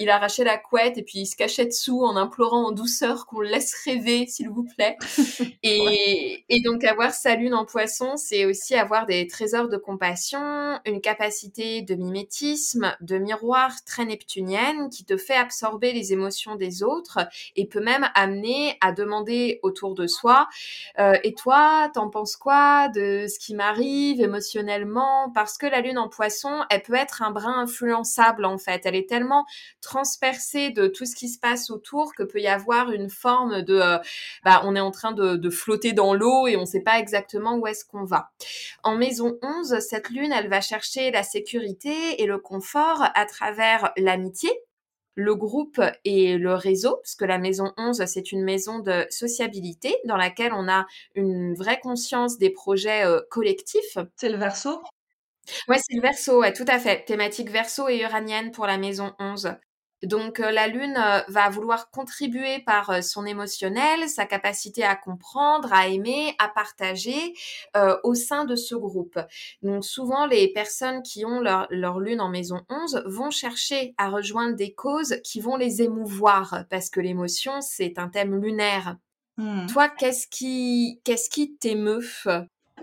il 0.00 0.10
la 0.38 0.56
couette 0.58 0.98
et 0.98 1.02
puis 1.02 1.20
il 1.20 1.26
se 1.26 1.36
cachait 1.36 1.66
dessous 1.66 2.02
en 2.02 2.16
implorant 2.16 2.68
en 2.68 2.72
douceur 2.72 3.26
qu'on 3.26 3.40
le 3.40 3.48
laisse 3.48 3.74
rêver, 3.84 4.26
s'il 4.26 4.48
vous 4.48 4.64
plaît. 4.76 4.96
Et, 5.62 6.44
et, 6.48 6.62
donc 6.62 6.84
avoir 6.84 7.12
sa 7.12 7.34
lune 7.34 7.52
en 7.52 7.66
poisson, 7.66 8.16
c'est 8.16 8.46
aussi 8.46 8.74
avoir 8.74 9.04
des 9.06 9.26
trésors 9.26 9.68
de 9.68 9.76
compassion, 9.76 10.80
une 10.86 11.00
capacité 11.00 11.82
de 11.82 11.94
mimétisme, 11.94 12.96
de 13.00 13.18
miroir 13.18 13.72
très 13.84 14.06
neptunienne 14.06 14.88
qui 14.88 15.04
te 15.04 15.16
fait 15.16 15.34
absorber 15.34 15.92
les 15.92 16.12
émotions 16.12 16.56
des 16.56 16.82
autres 16.82 17.18
et 17.56 17.66
peut 17.66 17.82
même 17.82 18.08
amener 18.14 18.78
à 18.80 18.92
demander 18.92 19.60
autour 19.62 19.94
de 19.94 20.06
soi 20.06 20.48
euh, 20.98 21.14
et 21.24 21.34
toi, 21.34 21.90
t'en 21.94 22.10
penses 22.10 22.36
quoi 22.36 22.88
de 22.88 23.26
ce 23.28 23.38
qui 23.38 23.54
m'arrive 23.54 24.20
émotionnellement? 24.20 25.30
Parce 25.34 25.58
que 25.58 25.66
la 25.66 25.80
lune 25.80 25.98
en 25.98 26.08
poisson, 26.08 26.64
elle 26.70 26.82
peut 26.82 26.94
être 26.94 27.22
un 27.22 27.30
brin 27.30 27.60
influençable 27.60 28.44
en 28.44 28.58
fait. 28.58 28.82
Elle 28.84 28.96
est 28.96 29.08
tellement 29.08 29.44
transparente 30.20 30.74
de 30.74 30.86
tout 30.86 31.06
ce 31.06 31.14
qui 31.14 31.28
se 31.28 31.38
passe 31.38 31.70
autour 31.70 32.14
que 32.14 32.22
peut 32.22 32.40
y 32.40 32.46
avoir 32.46 32.90
une 32.90 33.10
forme 33.10 33.62
de 33.62 33.74
euh, 33.74 33.98
bah, 34.44 34.62
on 34.64 34.76
est 34.76 34.80
en 34.80 34.90
train 34.90 35.12
de, 35.12 35.50
flotter 35.50 35.92
dans 35.92 36.14
l'eau 36.14 36.46
et 36.46 36.56
on 36.56 36.60
ne 36.60 36.66
sait 36.66 36.80
pas 36.80 36.98
exactement 36.98 37.56
où 37.56 37.66
est-ce 37.66 37.84
qu'on 37.84 38.04
va. 38.04 38.30
En 38.82 38.96
maison 38.96 39.38
11, 39.42 39.80
cette 39.80 40.10
lune, 40.10 40.32
elle 40.32 40.48
va 40.48 40.60
chercher 40.60 41.10
la 41.10 41.22
sécurité 41.22 42.22
et 42.22 42.26
le 42.26 42.38
confort 42.38 43.04
à 43.14 43.26
travers 43.26 43.92
l'amitié, 43.96 44.50
le 45.16 45.34
groupe 45.34 45.80
et 46.04 46.38
le 46.38 46.54
réseau, 46.54 46.96
parce 47.02 47.16
que 47.16 47.24
la 47.24 47.38
maison 47.38 47.72
11, 47.76 48.04
c'est 48.06 48.32
une 48.32 48.44
maison 48.44 48.78
de 48.78 49.06
sociabilité 49.10 49.96
dans 50.04 50.16
laquelle 50.16 50.52
on 50.52 50.68
a 50.68 50.86
une 51.14 51.54
vraie 51.54 51.80
conscience 51.80 52.38
des 52.38 52.50
projets 52.50 53.04
euh, 53.04 53.20
collectifs. 53.28 53.98
C'est 54.16 54.30
le 54.30 54.38
verso 54.38 54.80
Ouais, 55.66 55.78
c'est 55.78 55.96
le 55.96 56.02
verso, 56.02 56.40
ouais, 56.40 56.52
tout 56.52 56.66
à 56.68 56.78
fait. 56.78 57.04
Thématique 57.04 57.50
verso 57.50 57.88
et 57.88 58.00
uranienne 58.02 58.52
pour 58.52 58.66
la 58.66 58.78
maison 58.78 59.12
11. 59.18 59.56
Donc 60.02 60.40
euh, 60.40 60.50
la 60.50 60.66
Lune 60.66 60.96
euh, 60.96 61.20
va 61.28 61.50
vouloir 61.50 61.90
contribuer 61.90 62.60
par 62.60 62.90
euh, 62.90 63.00
son 63.02 63.26
émotionnel, 63.26 64.08
sa 64.08 64.24
capacité 64.24 64.82
à 64.82 64.96
comprendre, 64.96 65.72
à 65.72 65.88
aimer, 65.88 66.34
à 66.38 66.48
partager 66.48 67.34
au 68.04 68.14
sein 68.14 68.44
de 68.44 68.56
ce 68.56 68.74
groupe. 68.74 69.18
Donc 69.62 69.84
souvent 69.84 70.26
les 70.26 70.52
personnes 70.52 71.02
qui 71.02 71.24
ont 71.24 71.40
leur, 71.40 71.68
Lune 72.00 72.20
en 72.20 72.28
maison 72.28 72.62
11 72.68 73.04
vont 73.06 73.30
chercher 73.30 73.94
à 73.98 74.08
rejoindre 74.08 74.56
des 74.56 74.72
causes 74.74 75.16
qui 75.24 75.40
vont 75.40 75.56
les 75.56 75.82
émouvoir 75.82 76.64
parce 76.70 76.90
que 76.90 77.00
l'émotion 77.00 77.60
c'est 77.60 77.98
un 77.98 78.08
thème 78.08 78.40
lunaire. 78.40 78.96
Mmh. 79.36 79.66
Toi, 79.66 79.88
qu'est-ce 79.88 80.26
qui 80.28 81.00
qu'est-ce 81.04 81.30
qui 81.30 81.56
t'émeut? 81.56 82.04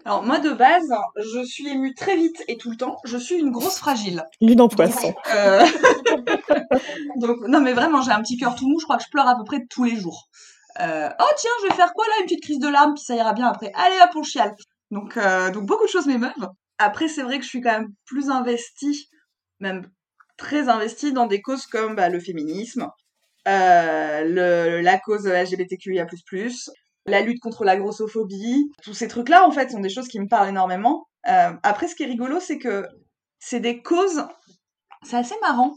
Alors 0.05 0.23
moi 0.23 0.39
de 0.39 0.51
base, 0.51 0.93
je 1.17 1.43
suis 1.43 1.67
émue 1.67 1.93
très 1.93 2.15
vite 2.15 2.43
et 2.47 2.57
tout 2.57 2.69
le 2.69 2.77
temps. 2.77 2.97
Je 3.03 3.17
suis 3.17 3.35
une 3.35 3.51
grosse 3.51 3.77
fragile. 3.77 4.23
Lune 4.41 4.61
en 4.61 4.67
poisson. 4.67 5.13
Euh, 5.33 5.65
donc, 7.17 7.37
non 7.47 7.61
mais 7.61 7.73
vraiment, 7.73 8.01
j'ai 8.01 8.11
un 8.11 8.21
petit 8.21 8.37
cœur 8.37 8.55
tout 8.55 8.67
mou. 8.67 8.79
Je 8.79 8.85
crois 8.85 8.97
que 8.97 9.03
je 9.03 9.09
pleure 9.09 9.27
à 9.27 9.35
peu 9.35 9.43
près 9.43 9.65
tous 9.69 9.83
les 9.83 9.95
jours. 9.95 10.29
Euh, 10.79 11.09
oh 11.19 11.31
tiens, 11.37 11.51
je 11.61 11.67
vais 11.67 11.73
faire 11.73 11.93
quoi 11.93 12.05
là? 12.07 12.13
Une 12.19 12.25
petite 12.25 12.43
crise 12.43 12.59
de 12.59 12.67
larmes, 12.67 12.93
puis 12.93 13.03
ça 13.03 13.15
ira 13.15 13.33
bien 13.33 13.47
après. 13.47 13.71
Allez 13.75 13.97
hop, 14.03 14.11
on 14.15 14.23
chiale. 14.23 14.55
Donc, 14.91 15.17
euh, 15.17 15.51
donc 15.51 15.65
beaucoup 15.65 15.85
de 15.85 15.89
choses 15.89 16.05
m'émeuvent. 16.05 16.31
Après, 16.77 17.07
c'est 17.07 17.23
vrai 17.23 17.39
que 17.39 17.43
je 17.43 17.49
suis 17.49 17.61
quand 17.61 17.71
même 17.71 17.89
plus 18.05 18.29
investie, 18.29 19.09
même 19.59 19.89
très 20.37 20.69
investie 20.69 21.11
dans 21.11 21.25
des 21.25 21.41
causes 21.41 21.65
comme 21.65 21.95
bah, 21.95 22.09
le 22.09 22.19
féminisme, 22.19 22.87
le, 23.45 24.81
la 24.81 24.99
cause 24.99 25.25
LGBTQIA++, 25.25 26.05
la 27.07 27.21
lutte 27.21 27.39
contre 27.39 27.63
la 27.63 27.77
grossophobie, 27.77 28.71
tous 28.83 28.93
ces 28.93 29.07
trucs-là, 29.07 29.45
en 29.47 29.51
fait, 29.51 29.71
sont 29.71 29.79
des 29.79 29.89
choses 29.89 30.07
qui 30.07 30.19
me 30.19 30.27
parlent 30.27 30.49
énormément. 30.49 31.07
Euh, 31.27 31.53
après, 31.63 31.87
ce 31.87 31.95
qui 31.95 32.03
est 32.03 32.07
rigolo, 32.07 32.39
c'est 32.39 32.59
que 32.59 32.85
c'est 33.39 33.59
des 33.59 33.81
causes, 33.81 34.25
c'est 35.03 35.17
assez 35.17 35.35
marrant, 35.41 35.73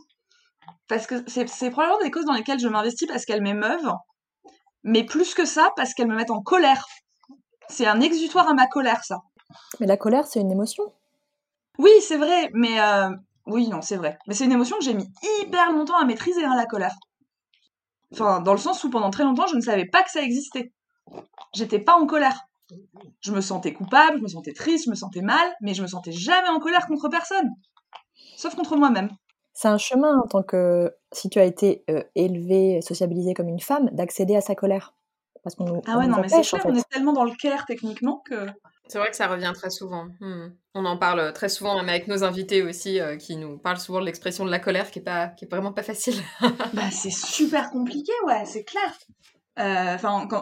parce 0.89 1.07
que 1.07 1.25
c'est 1.29 1.71
probablement 1.71 2.01
des 2.03 2.11
causes 2.11 2.25
dans 2.25 2.35
lesquelles 2.35 2.59
je 2.59 2.69
m'investis 2.69 3.09
parce 3.09 3.25
qu'elles 3.25 3.43
m'émeuvent, 3.43 3.95
mais 4.83 5.05
plus 5.05 5.35
que 5.35 5.45
ça, 5.45 5.71
parce 5.77 5.95
qu'elles 5.95 6.09
me 6.09 6.17
mettent 6.17 6.31
en 6.31 6.43
colère. 6.43 6.85
C'est 7.69 7.87
un 7.87 8.01
exutoire 8.01 8.49
à 8.49 8.55
ma 8.55 8.67
colère, 8.67 9.05
ça. 9.05 9.21
Mais 9.79 9.87
la 9.87 9.97
colère, 9.97 10.27
c'est 10.27 10.41
une 10.41 10.51
émotion. 10.51 10.85
Oui, 11.79 11.91
c'est 12.01 12.17
vrai, 12.17 12.51
mais 12.53 12.81
euh, 12.81 13.11
oui, 13.47 13.69
non, 13.69 13.83
c'est 13.83 13.97
vrai. 13.97 14.19
Mais 14.27 14.35
c'est 14.35 14.45
une 14.45 14.53
émotion 14.53 14.77
que 14.79 14.85
j'ai 14.85 14.95
mis 14.95 15.09
hyper 15.41 15.73
longtemps 15.73 15.99
à 15.99 16.05
maîtriser, 16.05 16.45
hein, 16.45 16.57
la 16.57 16.67
colère. 16.67 16.95
Enfin, 18.13 18.41
dans 18.41 18.53
le 18.53 18.59
sens 18.59 18.83
où 18.83 18.91
pendant 18.91 19.11
très 19.11 19.23
longtemps, 19.23 19.47
je 19.47 19.55
ne 19.55 19.61
savais 19.61 19.87
pas 19.87 20.03
que 20.03 20.11
ça 20.11 20.23
existait 20.23 20.73
j'étais 21.55 21.79
pas 21.79 21.95
en 21.95 22.07
colère. 22.07 22.47
Je 23.21 23.33
me 23.33 23.41
sentais 23.41 23.73
coupable, 23.73 24.19
je 24.19 24.23
me 24.23 24.29
sentais 24.29 24.53
triste, 24.53 24.85
je 24.85 24.91
me 24.91 24.95
sentais 24.95 25.23
mal, 25.23 25.55
mais 25.61 25.75
je 25.75 25.83
me 25.83 25.89
sentais 25.89 26.13
jamais 26.13 26.49
en 26.49 26.61
colère 26.61 26.87
contre 26.87 27.09
personne, 27.09 27.51
sauf 28.37 28.55
contre 28.55 28.77
moi-même. 28.77 29.11
C'est 29.53 29.69
un 29.69 29.79
chemin 29.79 30.21
en 30.21 30.29
tant 30.29 30.43
que, 30.43 30.95
si 31.13 31.29
tu 31.29 31.39
as 31.41 31.45
été 31.45 31.85
euh, 31.91 32.03
élevée, 32.15 32.81
sociabilisée 32.81 33.35
comme 33.35 33.49
une 33.49 33.61
femme, 33.61 33.91
d'accéder 33.93 34.37
à 34.37 34.41
sa 34.41 34.55
colère. 34.55 34.95
Parce 35.43 35.57
qu'on 35.57 35.83
ah 35.87 35.99
ouais, 35.99 36.07
non, 36.07 36.19
mais 36.21 36.29
c'est 36.29 36.43
clair, 36.43 36.63
on 36.67 36.75
est 36.75 36.89
tellement 36.91 37.13
dans 37.13 37.25
le 37.25 37.35
care 37.35 37.65
techniquement 37.67 38.23
que. 38.25 38.47
C'est 38.89 38.99
vrai 38.99 39.11
que 39.11 39.17
ça 39.17 39.29
revient 39.29 39.53
très 39.55 39.71
souvent. 39.71 40.07
Hmm. 40.21 40.49
On 40.75 40.85
en 40.85 40.97
parle 40.97 41.33
très 41.33 41.49
souvent, 41.49 41.77
même 41.77 41.89
avec 41.89 42.09
nos 42.09 42.25
invités 42.25 42.63
aussi, 42.63 43.01
euh, 43.01 43.17
qui 43.17 43.37
nous 43.37 43.57
parlent 43.57 43.79
souvent 43.79 44.01
de 44.01 44.07
l'expression 44.07 44.45
de 44.45 44.51
la 44.51 44.59
colère, 44.59 44.91
qui 44.91 44.99
est 44.99 45.03
pas, 45.03 45.29
qui 45.29 45.45
est 45.45 45.49
vraiment 45.49 45.73
pas 45.73 45.83
facile. 45.83 46.15
bah, 46.75 46.91
c'est 46.91 47.13
super 47.13 47.71
compliqué, 47.71 48.13
ouais, 48.27 48.45
c'est 48.45 48.65
clair. 48.65 48.93
Euh, 49.59 49.97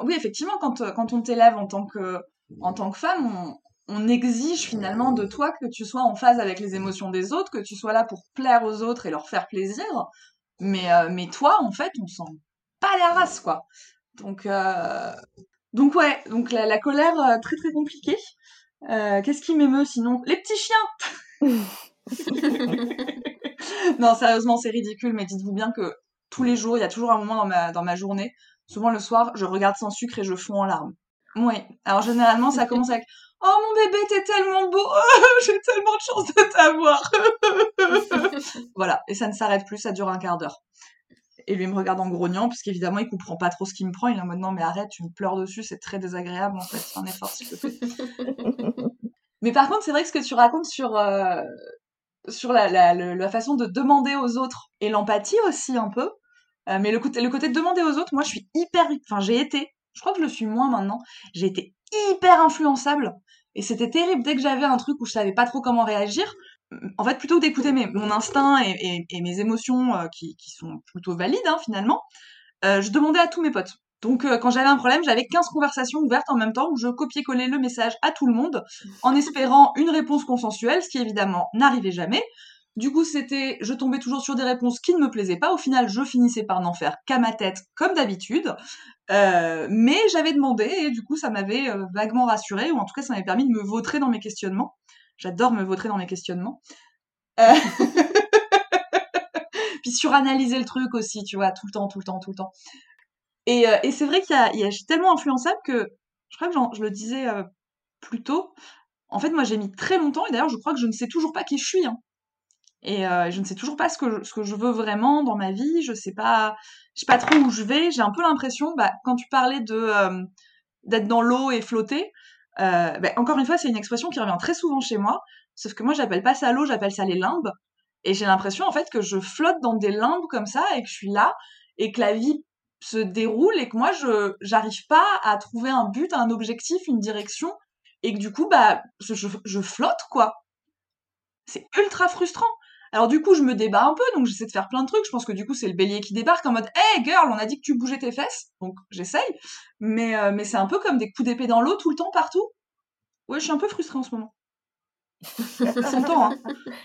oui, 0.04 0.14
effectivement, 0.16 0.58
quand, 0.60 0.80
euh, 0.80 0.92
quand 0.92 1.12
on 1.12 1.22
t'élève 1.22 1.56
en 1.56 1.66
tant 1.66 1.86
que 1.86 2.20
en 2.60 2.72
tant 2.72 2.90
que 2.90 2.98
femme, 2.98 3.26
on, 3.26 3.58
on 3.88 4.08
exige 4.08 4.62
finalement 4.62 5.12
de 5.12 5.24
toi 5.24 5.52
que 5.60 5.66
tu 5.66 5.84
sois 5.84 6.02
en 6.02 6.14
phase 6.14 6.40
avec 6.40 6.60
les 6.60 6.74
émotions 6.74 7.10
des 7.10 7.32
autres, 7.32 7.50
que 7.50 7.58
tu 7.58 7.76
sois 7.76 7.92
là 7.92 8.04
pour 8.04 8.22
plaire 8.34 8.64
aux 8.64 8.82
autres 8.82 9.06
et 9.06 9.10
leur 9.10 9.28
faire 9.28 9.46
plaisir. 9.48 9.84
Mais, 10.60 10.92
euh, 10.92 11.08
mais 11.10 11.28
toi, 11.28 11.58
en 11.62 11.72
fait, 11.72 11.92
on 12.02 12.06
sent 12.06 12.30
pas 12.80 12.96
la 12.98 13.14
race, 13.14 13.40
quoi. 13.40 13.66
Donc, 14.14 14.46
euh... 14.46 15.12
donc 15.72 15.94
ouais, 15.94 16.22
donc 16.30 16.52
la, 16.52 16.66
la 16.66 16.78
colère, 16.78 17.14
très 17.42 17.56
très 17.56 17.72
compliquée. 17.72 18.16
Qu'est-ce 18.88 19.42
qui 19.42 19.54
m'émeut 19.54 19.84
sinon? 19.84 20.22
Les 20.26 20.36
petits 20.36 20.56
chiens 20.56 21.40
Non, 23.98 24.14
sérieusement, 24.14 24.56
c'est 24.56 24.70
ridicule, 24.70 25.12
mais 25.12 25.24
dites-vous 25.24 25.52
bien 25.52 25.72
que 25.72 25.94
tous 26.30 26.44
les 26.44 26.56
jours, 26.56 26.76
il 26.76 26.80
y 26.80 26.84
a 26.84 26.88
toujours 26.88 27.10
un 27.10 27.18
moment 27.18 27.36
dans 27.36 27.46
ma, 27.46 27.72
dans 27.72 27.82
ma 27.82 27.96
journée 27.96 28.34
Souvent 28.68 28.90
le 28.90 28.98
soir, 28.98 29.32
je 29.34 29.44
regarde 29.44 29.76
sans 29.76 29.90
sucre 29.90 30.18
et 30.18 30.24
je 30.24 30.34
fonds 30.36 30.60
en 30.60 30.64
larmes. 30.64 30.92
Oui. 31.36 31.54
Alors 31.84 32.02
généralement, 32.02 32.50
ça 32.50 32.66
commence 32.66 32.90
avec 32.90 33.04
Oh 33.40 33.56
mon 33.62 33.74
bébé, 33.84 33.98
t'es 34.08 34.24
tellement 34.24 34.68
beau, 34.68 34.84
j'ai 35.46 35.60
tellement 35.60 35.94
de 35.94 36.00
chance 36.00 36.26
de 36.26 36.52
t'avoir. 36.52 37.00
voilà, 38.74 39.00
et 39.06 39.14
ça 39.14 39.28
ne 39.28 39.32
s'arrête 39.32 39.64
plus, 39.64 39.78
ça 39.78 39.92
dure 39.92 40.08
un 40.08 40.18
quart 40.18 40.38
d'heure. 40.38 40.56
Et 41.46 41.54
lui 41.54 41.64
il 41.64 41.70
me 41.70 41.76
regarde 41.76 42.00
en 42.00 42.08
grognant, 42.08 42.48
parce 42.48 42.62
qu'évidemment 42.62 42.98
il 42.98 43.08
comprend 43.08 43.36
pas 43.36 43.48
trop 43.48 43.64
ce 43.64 43.74
qu'il 43.74 43.86
me 43.86 43.92
prend. 43.92 44.08
Il 44.08 44.18
est 44.18 44.20
en 44.20 44.26
mode 44.26 44.40
non 44.40 44.50
mais 44.50 44.62
arrête, 44.62 44.88
tu 44.90 45.04
me 45.04 45.10
pleures 45.10 45.36
dessus, 45.36 45.62
c'est 45.62 45.78
très 45.78 46.00
désagréable 46.00 46.58
en 46.58 46.64
fait, 46.64 46.78
c'est 46.78 46.98
un 46.98 47.04
effort 47.04 47.30
s'il 47.30 47.48
te 47.48 47.54
plaît. 47.54 47.78
mais 49.40 49.52
par 49.52 49.68
contre, 49.68 49.84
c'est 49.84 49.92
vrai 49.92 50.02
que 50.02 50.08
ce 50.08 50.12
que 50.12 50.24
tu 50.24 50.34
racontes 50.34 50.66
sur 50.66 50.96
euh, 50.96 51.40
sur 52.28 52.52
la, 52.52 52.68
la, 52.68 52.92
la, 52.92 53.28
façon 53.28 53.54
de 53.54 53.66
demander 53.66 54.16
aux 54.16 54.36
autres 54.36 54.70
et 54.80 54.88
l'empathie 54.88 55.38
aussi 55.46 55.76
un 55.76 55.90
peu, 55.90 56.10
euh, 56.68 56.78
mais 56.80 56.90
le 56.92 56.98
côté, 56.98 57.20
de 57.48 57.54
demander 57.54 57.82
aux 57.82 57.98
autres, 57.98 58.12
moi, 58.12 58.22
je 58.22 58.28
suis 58.28 58.48
hyper, 58.54 58.86
enfin, 59.10 59.20
j'ai 59.20 59.40
été, 59.40 59.68
je 59.94 60.00
crois 60.00 60.12
que 60.12 60.18
je 60.18 60.24
le 60.24 60.28
suis 60.28 60.46
moins 60.46 60.70
maintenant, 60.70 60.98
j'ai 61.34 61.46
été 61.46 61.74
hyper 62.10 62.40
influençable. 62.40 63.14
Et 63.54 63.62
c'était 63.62 63.90
terrible. 63.90 64.22
Dès 64.22 64.34
que 64.34 64.42
j'avais 64.42 64.64
un 64.64 64.76
truc 64.76 65.00
où 65.00 65.06
je 65.06 65.12
savais 65.12 65.32
pas 65.32 65.46
trop 65.46 65.60
comment 65.60 65.84
réagir, 65.84 66.32
en 66.98 67.04
fait, 67.04 67.18
plutôt 67.18 67.36
que 67.36 67.46
d'écouter 67.46 67.72
mon 67.72 68.10
instinct 68.10 68.60
et, 68.62 69.20
mes 69.22 69.40
émotions 69.40 69.94
euh, 69.94 70.06
qui, 70.12 70.36
sont 70.38 70.80
plutôt 70.92 71.16
valides 71.16 71.40
hein, 71.46 71.56
finalement, 71.64 72.02
euh, 72.64 72.82
je 72.82 72.90
demandais 72.90 73.20
à 73.20 73.26
tous 73.26 73.42
mes 73.42 73.50
potes. 73.50 73.72
Donc 74.00 74.24
quand 74.24 74.50
j'avais 74.50 74.68
un 74.68 74.76
problème, 74.76 75.02
j'avais 75.04 75.26
15 75.26 75.48
conversations 75.48 75.98
ouvertes 75.98 76.28
en 76.28 76.36
même 76.36 76.52
temps 76.52 76.68
où 76.70 76.76
je 76.76 76.86
copiais-collais 76.86 77.48
le 77.48 77.58
message 77.58 77.94
à 78.02 78.12
tout 78.12 78.28
le 78.28 78.32
monde 78.32 78.62
en 79.02 79.16
espérant 79.16 79.72
une 79.74 79.90
réponse 79.90 80.24
consensuelle, 80.24 80.84
ce 80.84 80.88
qui 80.88 80.98
évidemment 80.98 81.48
n'arrivait 81.52 81.90
jamais. 81.90 82.22
Du 82.78 82.92
coup, 82.92 83.04
c'était, 83.04 83.58
je 83.60 83.74
tombais 83.74 83.98
toujours 83.98 84.22
sur 84.22 84.36
des 84.36 84.44
réponses 84.44 84.78
qui 84.78 84.94
ne 84.94 85.00
me 85.00 85.10
plaisaient 85.10 85.36
pas. 85.36 85.52
Au 85.52 85.56
final, 85.56 85.88
je 85.88 86.04
finissais 86.04 86.44
par 86.44 86.60
n'en 86.60 86.72
faire 86.72 86.96
qu'à 87.06 87.18
ma 87.18 87.32
tête, 87.32 87.64
comme 87.74 87.92
d'habitude. 87.94 88.54
mais 89.10 89.98
j'avais 90.12 90.32
demandé 90.32 90.64
et 90.64 90.92
du 90.92 91.02
coup, 91.02 91.16
ça 91.16 91.28
m'avait 91.28 91.72
vaguement 91.92 92.26
rassuré, 92.26 92.70
ou 92.70 92.78
en 92.78 92.84
tout 92.84 92.94
cas, 92.94 93.02
ça 93.02 93.14
m'avait 93.14 93.24
permis 93.24 93.48
de 93.48 93.50
me 93.50 93.64
vautrer 93.64 93.98
dans 93.98 94.08
mes 94.08 94.20
questionnements. 94.20 94.76
J'adore 95.16 95.50
me 95.50 95.64
vautrer 95.64 95.88
dans 95.88 95.98
mes 95.98 96.06
questionnements. 96.06 96.62
Euh... 97.40 97.52
Puis 99.82 99.90
suranalyser 99.90 100.60
le 100.60 100.64
truc 100.64 100.94
aussi, 100.94 101.24
tu 101.24 101.34
vois, 101.34 101.50
tout 101.50 101.66
le 101.66 101.72
temps, 101.72 101.88
tout 101.88 101.98
le 101.98 102.04
temps, 102.04 102.20
tout 102.20 102.30
le 102.30 102.36
temps. 102.36 102.52
Et, 103.46 103.68
euh, 103.68 103.76
c'est 103.90 104.06
vrai 104.06 104.22
qu'il 104.22 104.36
y 104.36 104.64
a, 104.64 104.70
tellement 104.86 105.12
influençable 105.12 105.58
que, 105.64 105.88
je 106.28 106.36
crois 106.36 106.48
que 106.48 106.76
je 106.76 106.82
le 106.82 106.90
disais 106.90 107.26
euh, 107.26 107.42
plus 108.00 108.22
tôt, 108.22 108.54
en 109.08 109.18
fait, 109.18 109.30
moi 109.30 109.44
j'ai 109.44 109.56
mis 109.56 109.72
très 109.72 109.98
longtemps, 109.98 110.26
et 110.26 110.30
d'ailleurs 110.30 110.48
je 110.48 110.58
crois 110.58 110.74
que 110.74 110.80
je 110.80 110.86
ne 110.86 110.92
sais 110.92 111.08
toujours 111.08 111.32
pas 111.32 111.42
qui 111.42 111.58
je 111.58 111.66
suis. 111.66 111.84
Hein. 111.84 111.96
Et 112.82 113.06
euh, 113.06 113.30
je 113.30 113.40
ne 113.40 113.44
sais 113.44 113.54
toujours 113.56 113.76
pas 113.76 113.88
ce 113.88 113.98
que, 113.98 114.18
je, 114.18 114.24
ce 114.24 114.32
que 114.32 114.42
je 114.44 114.54
veux 114.54 114.70
vraiment 114.70 115.24
dans 115.24 115.36
ma 115.36 115.50
vie, 115.52 115.82
je 115.82 115.92
sais 115.94 116.12
pas, 116.14 116.56
je 116.94 117.00
sais 117.00 117.06
pas 117.06 117.18
trop 117.18 117.36
où 117.36 117.50
je 117.50 117.62
vais. 117.62 117.90
J'ai 117.90 118.02
un 118.02 118.12
peu 118.12 118.22
l'impression, 118.22 118.72
bah, 118.76 118.92
quand 119.04 119.16
tu 119.16 119.26
parlais 119.30 119.60
de 119.60 119.92
d'être 120.84 121.08
dans 121.08 121.22
l'eau 121.22 121.50
et 121.50 121.60
flotter, 121.60 122.12
euh, 122.60 122.90
ben, 122.98 123.12
encore 123.16 123.38
une 123.38 123.46
fois, 123.46 123.58
c'est 123.58 123.68
une 123.68 123.76
expression 123.76 124.10
qui 124.10 124.20
revient 124.20 124.36
très 124.38 124.54
souvent 124.54 124.80
chez 124.80 124.98
moi, 124.98 125.20
sauf 125.54 125.74
que 125.74 125.82
moi, 125.82 125.94
j'appelle 125.94 126.22
pas 126.22 126.34
ça 126.34 126.52
l'eau, 126.52 126.66
j'appelle 126.66 126.92
ça 126.92 127.04
les 127.04 127.18
limbes. 127.18 127.52
Et 128.04 128.14
j'ai 128.14 128.26
l'impression, 128.26 128.66
en 128.66 128.72
fait, 128.72 128.88
que 128.90 129.00
je 129.02 129.18
flotte 129.20 129.60
dans 129.62 129.74
des 129.74 129.90
limbes 129.90 130.26
comme 130.30 130.46
ça 130.46 130.64
et 130.76 130.82
que 130.82 130.88
je 130.88 130.94
suis 130.94 131.10
là 131.10 131.34
et 131.78 131.92
que 131.92 132.00
la 132.00 132.14
vie 132.14 132.44
se 132.80 132.98
déroule 132.98 133.56
et 133.58 133.68
que 133.68 133.76
moi, 133.76 133.92
je 133.92 134.34
j'arrive 134.40 134.86
pas 134.88 135.06
à 135.24 135.36
trouver 135.36 135.70
un 135.70 135.88
but, 135.88 136.12
un 136.12 136.30
objectif, 136.30 136.80
une 136.86 137.00
direction 137.00 137.52
et 138.02 138.14
que 138.14 138.18
du 138.18 138.32
coup, 138.32 138.48
bah, 138.48 138.82
je, 139.00 139.14
je 139.14 139.60
flotte, 139.60 140.00
quoi. 140.10 140.34
C'est 141.46 141.66
ultra 141.76 142.08
frustrant. 142.08 142.46
Alors 142.92 143.08
du 143.08 143.20
coup, 143.20 143.34
je 143.34 143.42
me 143.42 143.54
débat 143.54 143.84
un 143.84 143.94
peu, 143.94 144.02
donc 144.14 144.26
j'essaie 144.26 144.46
de 144.46 144.50
faire 144.50 144.68
plein 144.68 144.82
de 144.82 144.88
trucs. 144.88 145.04
Je 145.04 145.10
pense 145.10 145.24
que 145.24 145.32
du 145.32 145.46
coup, 145.46 145.54
c'est 145.54 145.68
le 145.68 145.74
bélier 145.74 146.00
qui 146.00 146.14
débarque 146.14 146.44
en 146.46 146.52
mode 146.52 146.68
Hey 146.74 147.04
girl, 147.04 147.28
on 147.30 147.36
a 147.36 147.46
dit 147.46 147.56
que 147.56 147.64
tu 147.64 147.76
bougeais 147.76 147.98
tes 147.98 148.12
fesses. 148.12 148.48
Donc 148.60 148.74
j'essaye. 148.90 149.20
Mais, 149.80 150.16
euh, 150.16 150.32
mais 150.32 150.44
c'est 150.44 150.56
un 150.56 150.66
peu 150.66 150.78
comme 150.78 150.98
des 150.98 151.10
coups 151.12 151.28
d'épée 151.28 151.46
dans 151.46 151.60
l'eau 151.60 151.76
tout 151.76 151.90
le 151.90 151.96
temps, 151.96 152.10
partout. 152.12 152.50
Ouais, 153.28 153.38
je 153.38 153.44
suis 153.44 153.52
un 153.52 153.58
peu 153.58 153.68
frustrée 153.68 153.98
en 153.98 154.02
ce 154.02 154.14
moment. 154.14 154.34
ça 155.22 155.82
s'entend, 155.82 156.30
hein. 156.30 156.36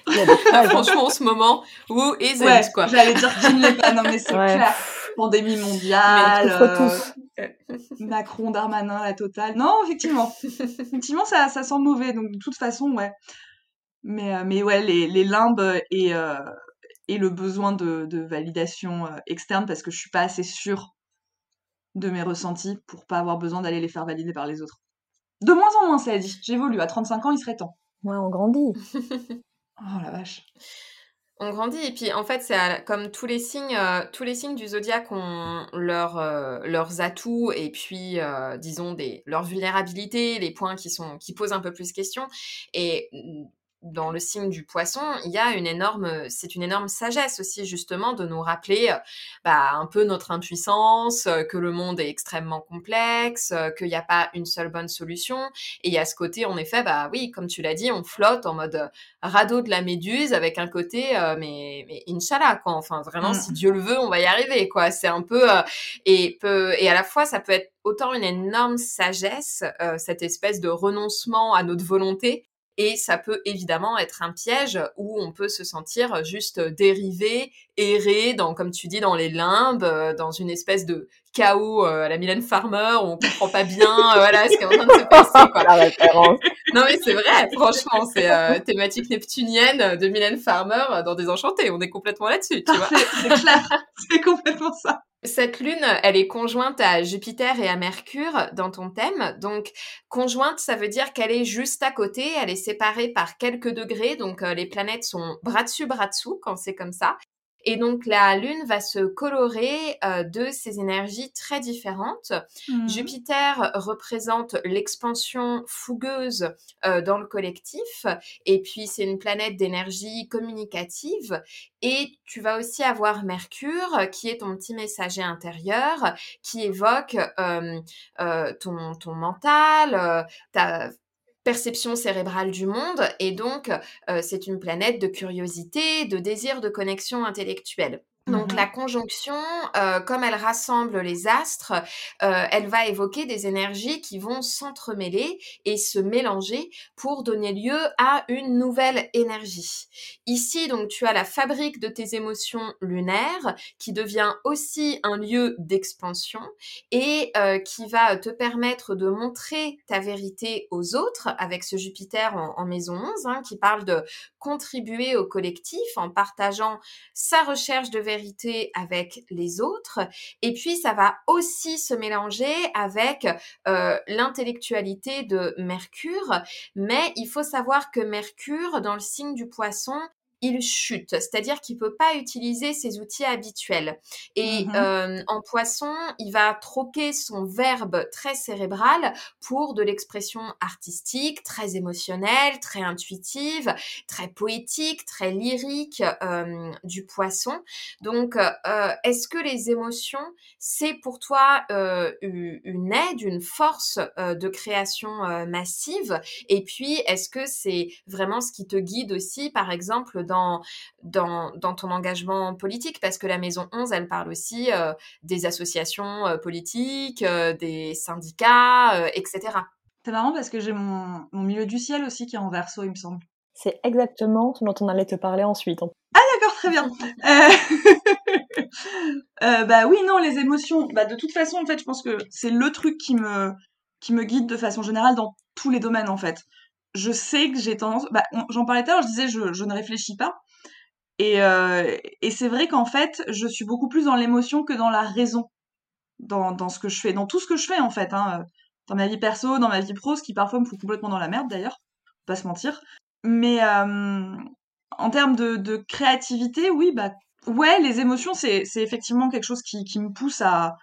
franchement, 0.70 1.06
en 1.06 1.10
ce 1.10 1.24
moment, 1.24 1.64
où 1.90 2.02
et 2.20 2.36
ouais, 2.40 2.62
quoi. 2.74 2.88
J'allais 2.88 3.14
dire 3.14 3.32
l'est 3.60 3.74
pas, 3.74 3.92
non 3.92 4.02
mais 4.04 4.18
c'est 4.18 4.34
clair. 4.34 4.74
Pandémie 5.16 5.58
mondiale, 5.58 6.50
euh, 7.40 7.48
Macron, 8.00 8.50
Darmanin, 8.50 9.04
la 9.04 9.14
totale. 9.14 9.56
Non, 9.56 9.84
effectivement. 9.86 10.34
effectivement, 10.44 11.26
ça, 11.26 11.50
ça 11.50 11.62
sent 11.62 11.78
mauvais. 11.78 12.14
Donc 12.14 12.32
de 12.32 12.38
toute 12.40 12.56
façon, 12.56 12.90
ouais. 12.94 13.12
Mais, 14.04 14.36
euh, 14.36 14.44
mais 14.46 14.64
ouais, 14.64 14.82
les, 14.82 15.08
les 15.08 15.24
limbes 15.24 15.82
et, 15.90 16.14
euh, 16.14 16.36
et 17.08 17.18
le 17.18 17.30
besoin 17.30 17.72
de, 17.72 18.06
de 18.06 18.20
validation 18.20 19.06
euh, 19.06 19.18
externe 19.28 19.66
parce 19.66 19.82
que 19.82 19.92
je 19.92 19.98
suis 19.98 20.10
pas 20.10 20.22
assez 20.22 20.44
sûre 20.44 20.94
de 21.96 22.10
mes 22.10 22.22
ressentis 22.22 22.78
pour 22.88 23.06
pas 23.06 23.20
avoir 23.20 23.38
besoin 23.38 23.62
d'aller 23.62 23.80
les 23.80 23.88
faire 23.88 24.06
valider 24.06 24.34
par 24.34 24.46
les 24.46 24.62
autres. 24.62 24.82
De 25.42 25.54
moins 25.54 25.70
en 25.82 25.88
moins, 25.88 25.98
ça 25.98 26.14
a 26.14 26.18
dit. 26.18 26.38
J'évolue. 26.42 26.82
À 26.82 26.88
35 26.88 27.26
ans, 27.26 27.32
il 27.32 27.38
serait 27.38 27.56
temps. 27.56 27.78
Ouais, 28.04 28.18
on 28.18 28.30
grandit. 28.30 28.74
oh 29.80 30.00
la 30.04 30.12
vache. 30.12 30.46
On 31.40 31.52
grandit 31.52 31.84
et 31.84 31.94
puis 31.94 32.14
en 32.14 32.24
fait 32.24 32.42
c'est 32.42 32.86
comme 32.86 33.10
tous 33.10 33.26
les 33.26 33.40
signes, 33.40 33.78
tous 34.14 34.24
les 34.24 34.36
signes 34.36 34.56
du 34.56 34.68
zodiaque 34.68 35.12
ont 35.12 35.66
leur, 35.74 36.16
leurs 36.64 37.02
atouts 37.02 37.52
et 37.52 37.70
puis 37.72 38.20
disons 38.60 38.94
des 38.94 39.24
leurs 39.26 39.44
vulnérabilités, 39.44 40.40
les 40.40 40.52
points 40.52 40.76
qui 40.76 40.90
sont 40.90 41.18
qui 41.18 41.34
posent 41.34 41.52
un 41.52 41.60
peu 41.60 41.74
plus 41.74 41.92
question 41.92 42.28
et 42.74 43.10
dans 43.84 44.12
le 44.12 44.20
signe 44.20 44.50
du 44.50 44.64
poisson, 44.64 45.02
il 45.26 45.32
y 45.32 45.38
a 45.38 45.54
une 45.56 45.68
énorme, 45.68 46.30
c'est 46.30 46.56
une 46.56 46.64
énorme 46.64 46.88
sagesse 46.88 47.40
aussi 47.40 47.66
justement 47.66 48.14
de 48.14 48.26
nous 48.26 48.42
rappeler 48.42 48.88
euh, 48.90 48.98
bah, 49.44 49.72
un 49.74 49.86
peu 49.86 50.06
notre 50.06 50.32
impuissance, 50.32 51.28
euh, 51.28 51.44
que 51.44 51.58
le 51.58 51.72
monde 51.72 52.00
est 52.00 52.10
extrêmement 52.10 52.62
complexe, 52.62 53.52
euh, 53.52 53.72
qu'il 53.72 53.88
n'y 53.88 53.96
a 53.96 54.02
pas 54.02 54.30
une 54.34 54.46
seule 54.46 54.70
bonne 54.70 54.88
solution. 54.88 55.38
Et 55.84 55.90
il 55.90 55.94
y 55.94 55.98
a 55.98 56.06
ce 56.06 56.16
côté, 56.16 56.46
en 56.46 56.58
effet, 56.58 56.84
bah 56.84 57.10
oui, 57.12 57.32
comme 57.32 57.48
tu 57.48 57.62
l'as 57.62 57.74
dit, 57.74 57.92
on 57.92 58.04
flotte 58.04 58.46
en 58.46 58.54
mode 58.54 58.90
radeau 59.22 59.62
de 59.62 59.70
la 59.70 59.82
méduse 59.82 60.34
avec 60.34 60.58
un 60.58 60.68
côté, 60.68 61.12
mais, 61.38 61.86
mais 61.88 62.04
Inch'Allah, 62.08 62.60
quoi. 62.64 62.74
Enfin, 62.74 63.02
vraiment, 63.02 63.34
si 63.34 63.52
mmh. 63.52 63.54
Dieu 63.54 63.72
le 63.72 63.80
veut, 63.80 64.00
on 64.00 64.10
va 64.10 64.20
y 64.20 64.26
arriver, 64.26 64.68
quoi. 64.70 64.92
C'est 64.92 65.08
un 65.08 65.22
peu, 65.22 65.48
et, 66.06 66.38
peu, 66.40 66.74
et 66.78 66.90
à 66.90 66.94
la 66.94 67.04
fois, 67.04 67.26
ça 67.26 67.40
peut 67.40 67.52
être 67.52 67.72
autant 67.84 68.14
une 68.14 68.24
énorme 68.24 68.78
sagesse, 68.78 69.64
cette 69.98 70.22
espèce 70.22 70.60
de 70.60 70.70
renoncement 70.70 71.54
à 71.54 71.64
notre 71.64 71.86
volonté, 71.86 72.46
et 72.78 72.96
ça 72.96 73.18
peut 73.18 73.42
évidemment 73.46 73.98
être 73.98 74.24
un 74.24 74.32
piège 74.32 74.80
où 74.98 75.22
on 75.22 75.32
peut 75.32 75.48
se 75.48 75.64
sentir 75.64 76.24
juste 76.24 76.60
dérivé, 76.60 77.52
erré, 77.78 78.34
dans, 78.34 78.54
comme 78.54 78.72
tu 78.72 78.88
dis, 78.88 79.00
dans 79.00 79.16
les 79.16 79.30
limbes, 79.30 79.84
euh, 79.84 80.16
dans 80.16 80.32
une 80.32 80.50
espèce 80.50 80.86
de 80.86 81.08
chaos 81.34 81.86
euh, 81.86 82.06
à 82.06 82.10
la 82.10 82.18
Mylène 82.18 82.42
Farmer 82.42 82.96
où 83.02 83.06
on 83.06 83.18
comprend 83.18 83.50
pas 83.50 83.64
bien 83.64 83.88
euh, 83.88 84.16
voilà 84.16 84.48
ce 84.48 84.58
qui 84.58 84.64
est 84.64 84.66
en 84.66 84.70
train 84.70 84.86
de 84.86 84.92
se 84.92 85.06
passer. 85.06 85.52
Quoi. 85.52 85.64
La 85.68 85.76
référence. 85.76 86.40
non 86.74 86.84
mais 86.88 86.98
c'est 87.04 87.14
vrai, 87.14 87.50
franchement, 87.54 88.10
c'est 88.14 88.64
thématique 88.66 89.10
neptunienne 89.10 89.98
de 89.98 90.08
Mylène 90.08 90.38
Farmer 90.38 91.04
dans 91.06 91.16
Désenchanté. 91.16 91.70
On 91.70 91.80
est 91.80 91.90
complètement 91.90 92.28
là-dessus, 92.28 92.64
tu 92.64 92.76
vois. 92.76 92.90
C'est 93.22 93.30
clair, 93.30 93.70
c'est 94.10 94.22
complètement 94.22 94.74
ça. 94.74 95.04
Cette 95.26 95.60
lune, 95.60 95.86
elle 96.04 96.18
est 96.18 96.28
conjointe 96.28 96.82
à 96.82 97.02
Jupiter 97.02 97.60
et 97.60 97.70
à 97.70 97.78
Mercure 97.78 98.50
dans 98.54 98.72
ton 98.72 98.90
thème. 98.90 99.38
Donc, 99.40 99.72
conjointe, 100.10 100.60
ça 100.60 100.76
veut 100.76 100.90
dire 100.90 101.14
qu'elle 101.14 101.32
est 101.32 101.46
juste 101.46 101.82
à 101.82 101.92
côté, 101.92 102.30
elle 102.42 102.50
est 102.50 102.56
séparée 102.58 103.10
par 103.10 103.38
quelques 103.38 103.74
degrés. 103.74 104.18
Donc, 104.18 104.42
les 104.42 104.66
planètes 104.66 105.06
sont 105.06 105.38
bras 105.44 105.64
dessus, 105.64 105.86
bras 105.88 106.08
dessous 106.08 106.40
quand 106.42 106.58
c'est 106.58 106.76
comme 106.76 106.92
ça. 106.92 107.18
Et 107.64 107.78
donc 107.78 108.06
la 108.06 108.36
Lune 108.38 108.64
va 108.66 108.80
se 108.80 109.00
colorer 109.00 109.98
euh, 110.04 110.24
de 110.24 110.50
ces 110.52 110.80
énergies 110.80 111.32
très 111.34 111.60
différentes. 111.60 112.34
Mmh. 112.68 112.90
Jupiter 112.90 113.72
représente 113.76 114.56
l'expansion 114.66 115.64
fougueuse 115.68 116.54
euh, 116.86 117.02
dans 117.02 117.18
le 117.18 117.26
collectif, 117.26 118.06
et 118.46 118.62
puis 118.62 118.88
c'est 118.88 119.04
une 119.04 119.20
planète 119.20 119.58
d'énergie 119.58 120.28
communicative. 120.28 121.42
Et 121.82 122.18
tu 122.26 122.42
vas 122.42 122.58
aussi 122.58 122.84
avoir 122.84 123.24
Mercure, 123.24 124.10
qui 124.12 124.30
est 124.30 124.38
ton 124.40 124.56
petit 124.56 124.74
messager 124.74 125.22
intérieur, 125.22 126.14
qui 126.42 126.64
évoque 126.64 127.18
euh, 127.40 127.82
ton, 128.60 128.96
ton 128.96 129.14
mental, 129.14 130.28
ta 130.52 130.90
perception 131.44 131.96
cérébrale 131.96 132.52
du 132.52 132.66
monde 132.66 133.02
et 133.20 133.32
donc 133.32 133.70
euh, 134.10 134.22
c'est 134.22 134.48
une 134.48 134.60
planète 134.60 135.00
de 135.00 135.08
curiosité, 135.08 136.06
de 136.06 136.18
désir 136.18 136.62
de 136.62 136.70
connexion 136.70 137.26
intellectuelle. 137.26 138.04
Donc 138.28 138.54
mmh 138.54 138.56
la 138.56 138.68
conjonction, 138.68 139.36
euh, 139.76 140.00
comme 140.00 140.24
elle 140.24 140.36
rassemble 140.36 141.02
les 141.02 141.28
astres, 141.28 141.74
euh, 142.22 142.46
elle 142.52 142.68
va 142.68 142.86
évoquer 142.86 143.26
des 143.26 143.48
énergies 143.48 144.00
qui 144.00 144.20
vont 144.20 144.42
s'entremêler 144.42 145.40
et 145.66 145.76
se 145.76 146.00
mélanger 146.00 146.70
pour 146.96 147.24
donner 147.24 147.52
lieu 147.52 147.78
à 147.98 148.24
une 148.30 148.58
nouvelle 148.58 149.10
énergie. 149.14 149.88
Ici, 150.28 150.68
donc, 150.68 150.88
tu 150.88 151.06
as 151.06 151.14
la 151.14 151.26
fabrique 151.26 151.80
de 151.80 151.88
tes 151.88 152.16
émotions 152.16 152.74
lunaires 152.80 153.56
qui 153.80 153.92
devient 153.92 154.34
aussi 154.44 155.00
un 155.04 155.18
lieu 155.18 155.56
d'expansion 155.58 156.42
et 156.92 157.32
euh, 157.36 157.60
qui 157.60 157.88
va 157.88 158.16
te 158.16 158.30
permettre 158.30 158.96
de 158.96 159.10
montrer 159.10 159.80
ta 159.88 160.00
vérité 160.00 160.68
aux 160.72 160.96
autres 160.96 161.30
avec 161.40 161.64
ce 161.64 161.76
Jupiter 161.76 162.36
en, 162.36 162.66
maison 162.66 162.94
11 162.96 163.26
hein, 163.26 163.42
qui 163.46 163.58
parle 163.58 163.84
de 163.84 164.04
contribuer 164.40 165.16
au 165.18 165.26
collectif 165.26 165.80
en 165.98 166.10
partageant 166.10 166.80
sa 167.14 167.44
recherche 167.44 167.90
de 167.90 168.00
vérité 168.00 168.13
avec 168.76 169.24
les 169.30 169.62
autres. 169.62 170.00
Et 170.42 170.54
puis, 170.54 170.78
ça 170.78 170.94
va 170.94 171.16
aussi 171.28 171.78
se 171.78 171.94
mélanger 171.94 172.54
avec 172.74 173.28
euh, 173.68 173.98
l'intellectualité 174.08 175.24
de 175.24 175.54
Mercure. 175.58 176.42
Mais 176.76 177.14
il 177.16 177.28
faut 177.28 177.44
savoir 177.44 177.92
que 177.92 178.02
Mercure, 178.02 178.82
dans 178.82 178.94
le 178.94 179.00
signe 179.00 179.36
du 179.36 179.48
poisson, 179.48 180.00
il 180.44 180.62
chute, 180.62 181.10
c'est-à-dire 181.12 181.60
qu'il 181.62 181.78
peut 181.78 181.96
pas 181.96 182.16
utiliser 182.16 182.74
ses 182.74 183.00
outils 183.00 183.26
habituels. 183.26 184.00
Et 184.36 184.68
Mhm. 184.68 184.76
euh, 184.76 185.24
en 185.28 185.42
poisson, 185.42 185.94
il 186.20 186.32
va 186.32 186.54
troquer 186.54 187.14
son 187.14 187.46
verbe 187.46 188.06
très 188.12 188.36
cérébral 188.36 189.14
pour 189.42 189.74
de 189.74 189.82
l'expression 189.82 190.42
artistique, 190.62 191.44
très 191.44 191.76
émotionnelle, 191.76 192.60
très 192.62 192.82
intuitive, 192.82 193.74
très 194.08 194.28
poétique, 194.28 195.06
très 195.06 195.32
lyrique 195.32 196.04
euh, 196.22 196.72
du 196.84 197.06
poisson. 197.06 197.62
Donc, 198.02 198.36
euh, 198.36 198.92
est-ce 199.04 199.28
que 199.28 199.38
les 199.38 199.70
émotions, 199.72 200.20
c'est 200.60 200.94
pour 200.96 201.20
toi 201.20 201.66
une 202.22 202.94
aide, 202.94 203.22
une 203.22 203.42
force 203.42 204.00
de 204.18 204.48
création 204.50 205.10
massive? 205.48 206.20
Et 206.50 206.64
puis, 206.64 206.96
est-ce 207.08 207.30
que 207.30 207.46
c'est 207.46 207.90
vraiment 208.08 208.42
ce 208.42 208.52
qui 208.52 208.68
te 208.68 208.76
guide 208.76 209.12
aussi, 209.14 209.50
par 209.50 209.72
exemple, 209.72 210.24
dans, 210.24 210.33
dans, 211.04 211.52
dans 211.56 211.76
ton 211.76 211.92
engagement 211.92 212.56
politique 212.56 213.00
Parce 213.00 213.18
que 213.18 213.28
la 213.28 213.38
Maison 213.38 213.68
11, 213.72 213.92
elle 213.92 214.08
parle 214.08 214.30
aussi 214.30 214.72
euh, 214.72 214.94
des 215.24 215.46
associations 215.46 216.28
euh, 216.28 216.38
politiques, 216.38 217.24
euh, 217.24 217.54
des 217.54 217.94
syndicats, 217.96 218.96
euh, 218.96 219.10
etc. 219.14 219.42
C'est 220.06 220.12
marrant 220.12 220.34
parce 220.34 220.50
que 220.50 220.60
j'ai 220.60 220.74
mon, 220.74 221.26
mon 221.32 221.44
milieu 221.44 221.66
du 221.66 221.80
ciel 221.80 222.04
aussi 222.04 222.26
qui 222.26 222.36
est 222.36 222.40
en 222.40 222.50
verso, 222.50 222.84
il 222.84 222.90
me 222.90 222.96
semble. 222.96 223.24
C'est 223.54 223.80
exactement 223.84 224.54
ce 224.56 224.66
dont 224.66 224.74
on 224.82 224.88
allait 224.88 225.06
te 225.06 225.16
parler 225.16 225.44
ensuite. 225.44 225.80
D'accord, 226.34 226.56
très 226.56 226.70
bien. 226.70 226.90
Euh, 227.26 228.64
euh, 229.44 229.66
bah 229.66 229.88
oui, 229.88 229.98
non, 230.06 230.18
les 230.18 230.40
émotions. 230.40 230.88
Bah 230.94 231.06
de 231.06 231.16
toute 231.16 231.32
façon, 231.32 231.58
en 231.58 231.66
fait, 231.66 231.78
je 231.80 231.84
pense 231.84 232.02
que 232.02 232.18
c'est 232.30 232.50
le 232.50 232.72
truc 232.72 232.98
qui 232.98 233.16
me 233.16 233.54
qui 234.00 234.14
me 234.14 234.24
guide 234.24 234.48
de 234.48 234.58
façon 234.58 234.82
générale 234.82 235.16
dans 235.16 235.36
tous 235.56 235.70
les 235.70 235.80
domaines, 235.80 236.10
en 236.10 236.18
fait. 236.18 236.44
Je 236.96 237.12
sais 237.12 237.52
que 237.52 237.60
j'ai 237.60 237.78
tendance. 237.78 238.06
Bah, 238.12 238.24
j'en 238.50 238.66
parlais 238.66 238.84
tout 238.84 238.92
à 238.92 238.96
l'heure. 238.96 239.04
Je 239.04 239.08
disais, 239.08 239.28
je, 239.28 239.64
ne 239.64 239.74
réfléchis 239.74 240.16
pas. 240.16 240.36
Et 241.20 241.42
euh, 241.42 241.98
et 242.22 242.32
c'est 242.32 242.48
vrai 242.48 242.68
qu'en 242.68 242.86
fait, 242.86 243.24
je 243.28 243.48
suis 243.48 243.66
beaucoup 243.66 243.88
plus 243.88 244.06
dans 244.06 244.16
l'émotion 244.16 244.64
que 244.64 244.74
dans 244.74 244.90
la 244.90 245.02
raison, 245.02 245.50
dans 246.20 246.70
ce 246.70 246.80
que 246.80 246.90
je 246.90 247.00
fais, 247.00 247.14
dans 247.14 247.28
tout 247.28 247.40
ce 247.40 247.48
que 247.48 247.58
je 247.58 247.68
fais, 247.68 247.80
en 247.80 247.90
fait. 247.90 248.14
Hein, 248.14 248.42
euh, 248.42 248.44
dans 248.88 248.96
ma 248.96 249.08
vie 249.08 249.18
perso, 249.18 249.60
dans 249.60 249.70
ma 249.70 249.80
vie 249.80 249.94
pro, 249.94 250.16
ce 250.16 250.24
qui 250.24 250.34
parfois 250.34 250.60
me 250.60 250.66
fout 250.66 250.80
complètement 250.80 251.10
dans 251.10 251.20
la 251.20 251.28
merde, 251.28 251.50
d'ailleurs. 251.50 251.82
Pas 252.26 252.36
se 252.36 252.48
mentir. 252.48 252.82
Mais 253.24 253.64
euh, 253.64 254.36
en 254.98 255.10
termes 255.10 255.36
de, 255.36 255.78
créativité, 255.88 256.70
oui, 256.70 256.92
bah 256.94 257.12
ouais, 257.48 257.80
les 257.82 258.00
émotions, 258.00 258.34
c'est 258.34 258.66
effectivement 258.76 259.30
quelque 259.30 259.46
chose 259.46 259.62
qui, 259.62 259.84
qui 259.86 260.00
me 260.00 260.12
pousse 260.12 260.42
à 260.42 260.76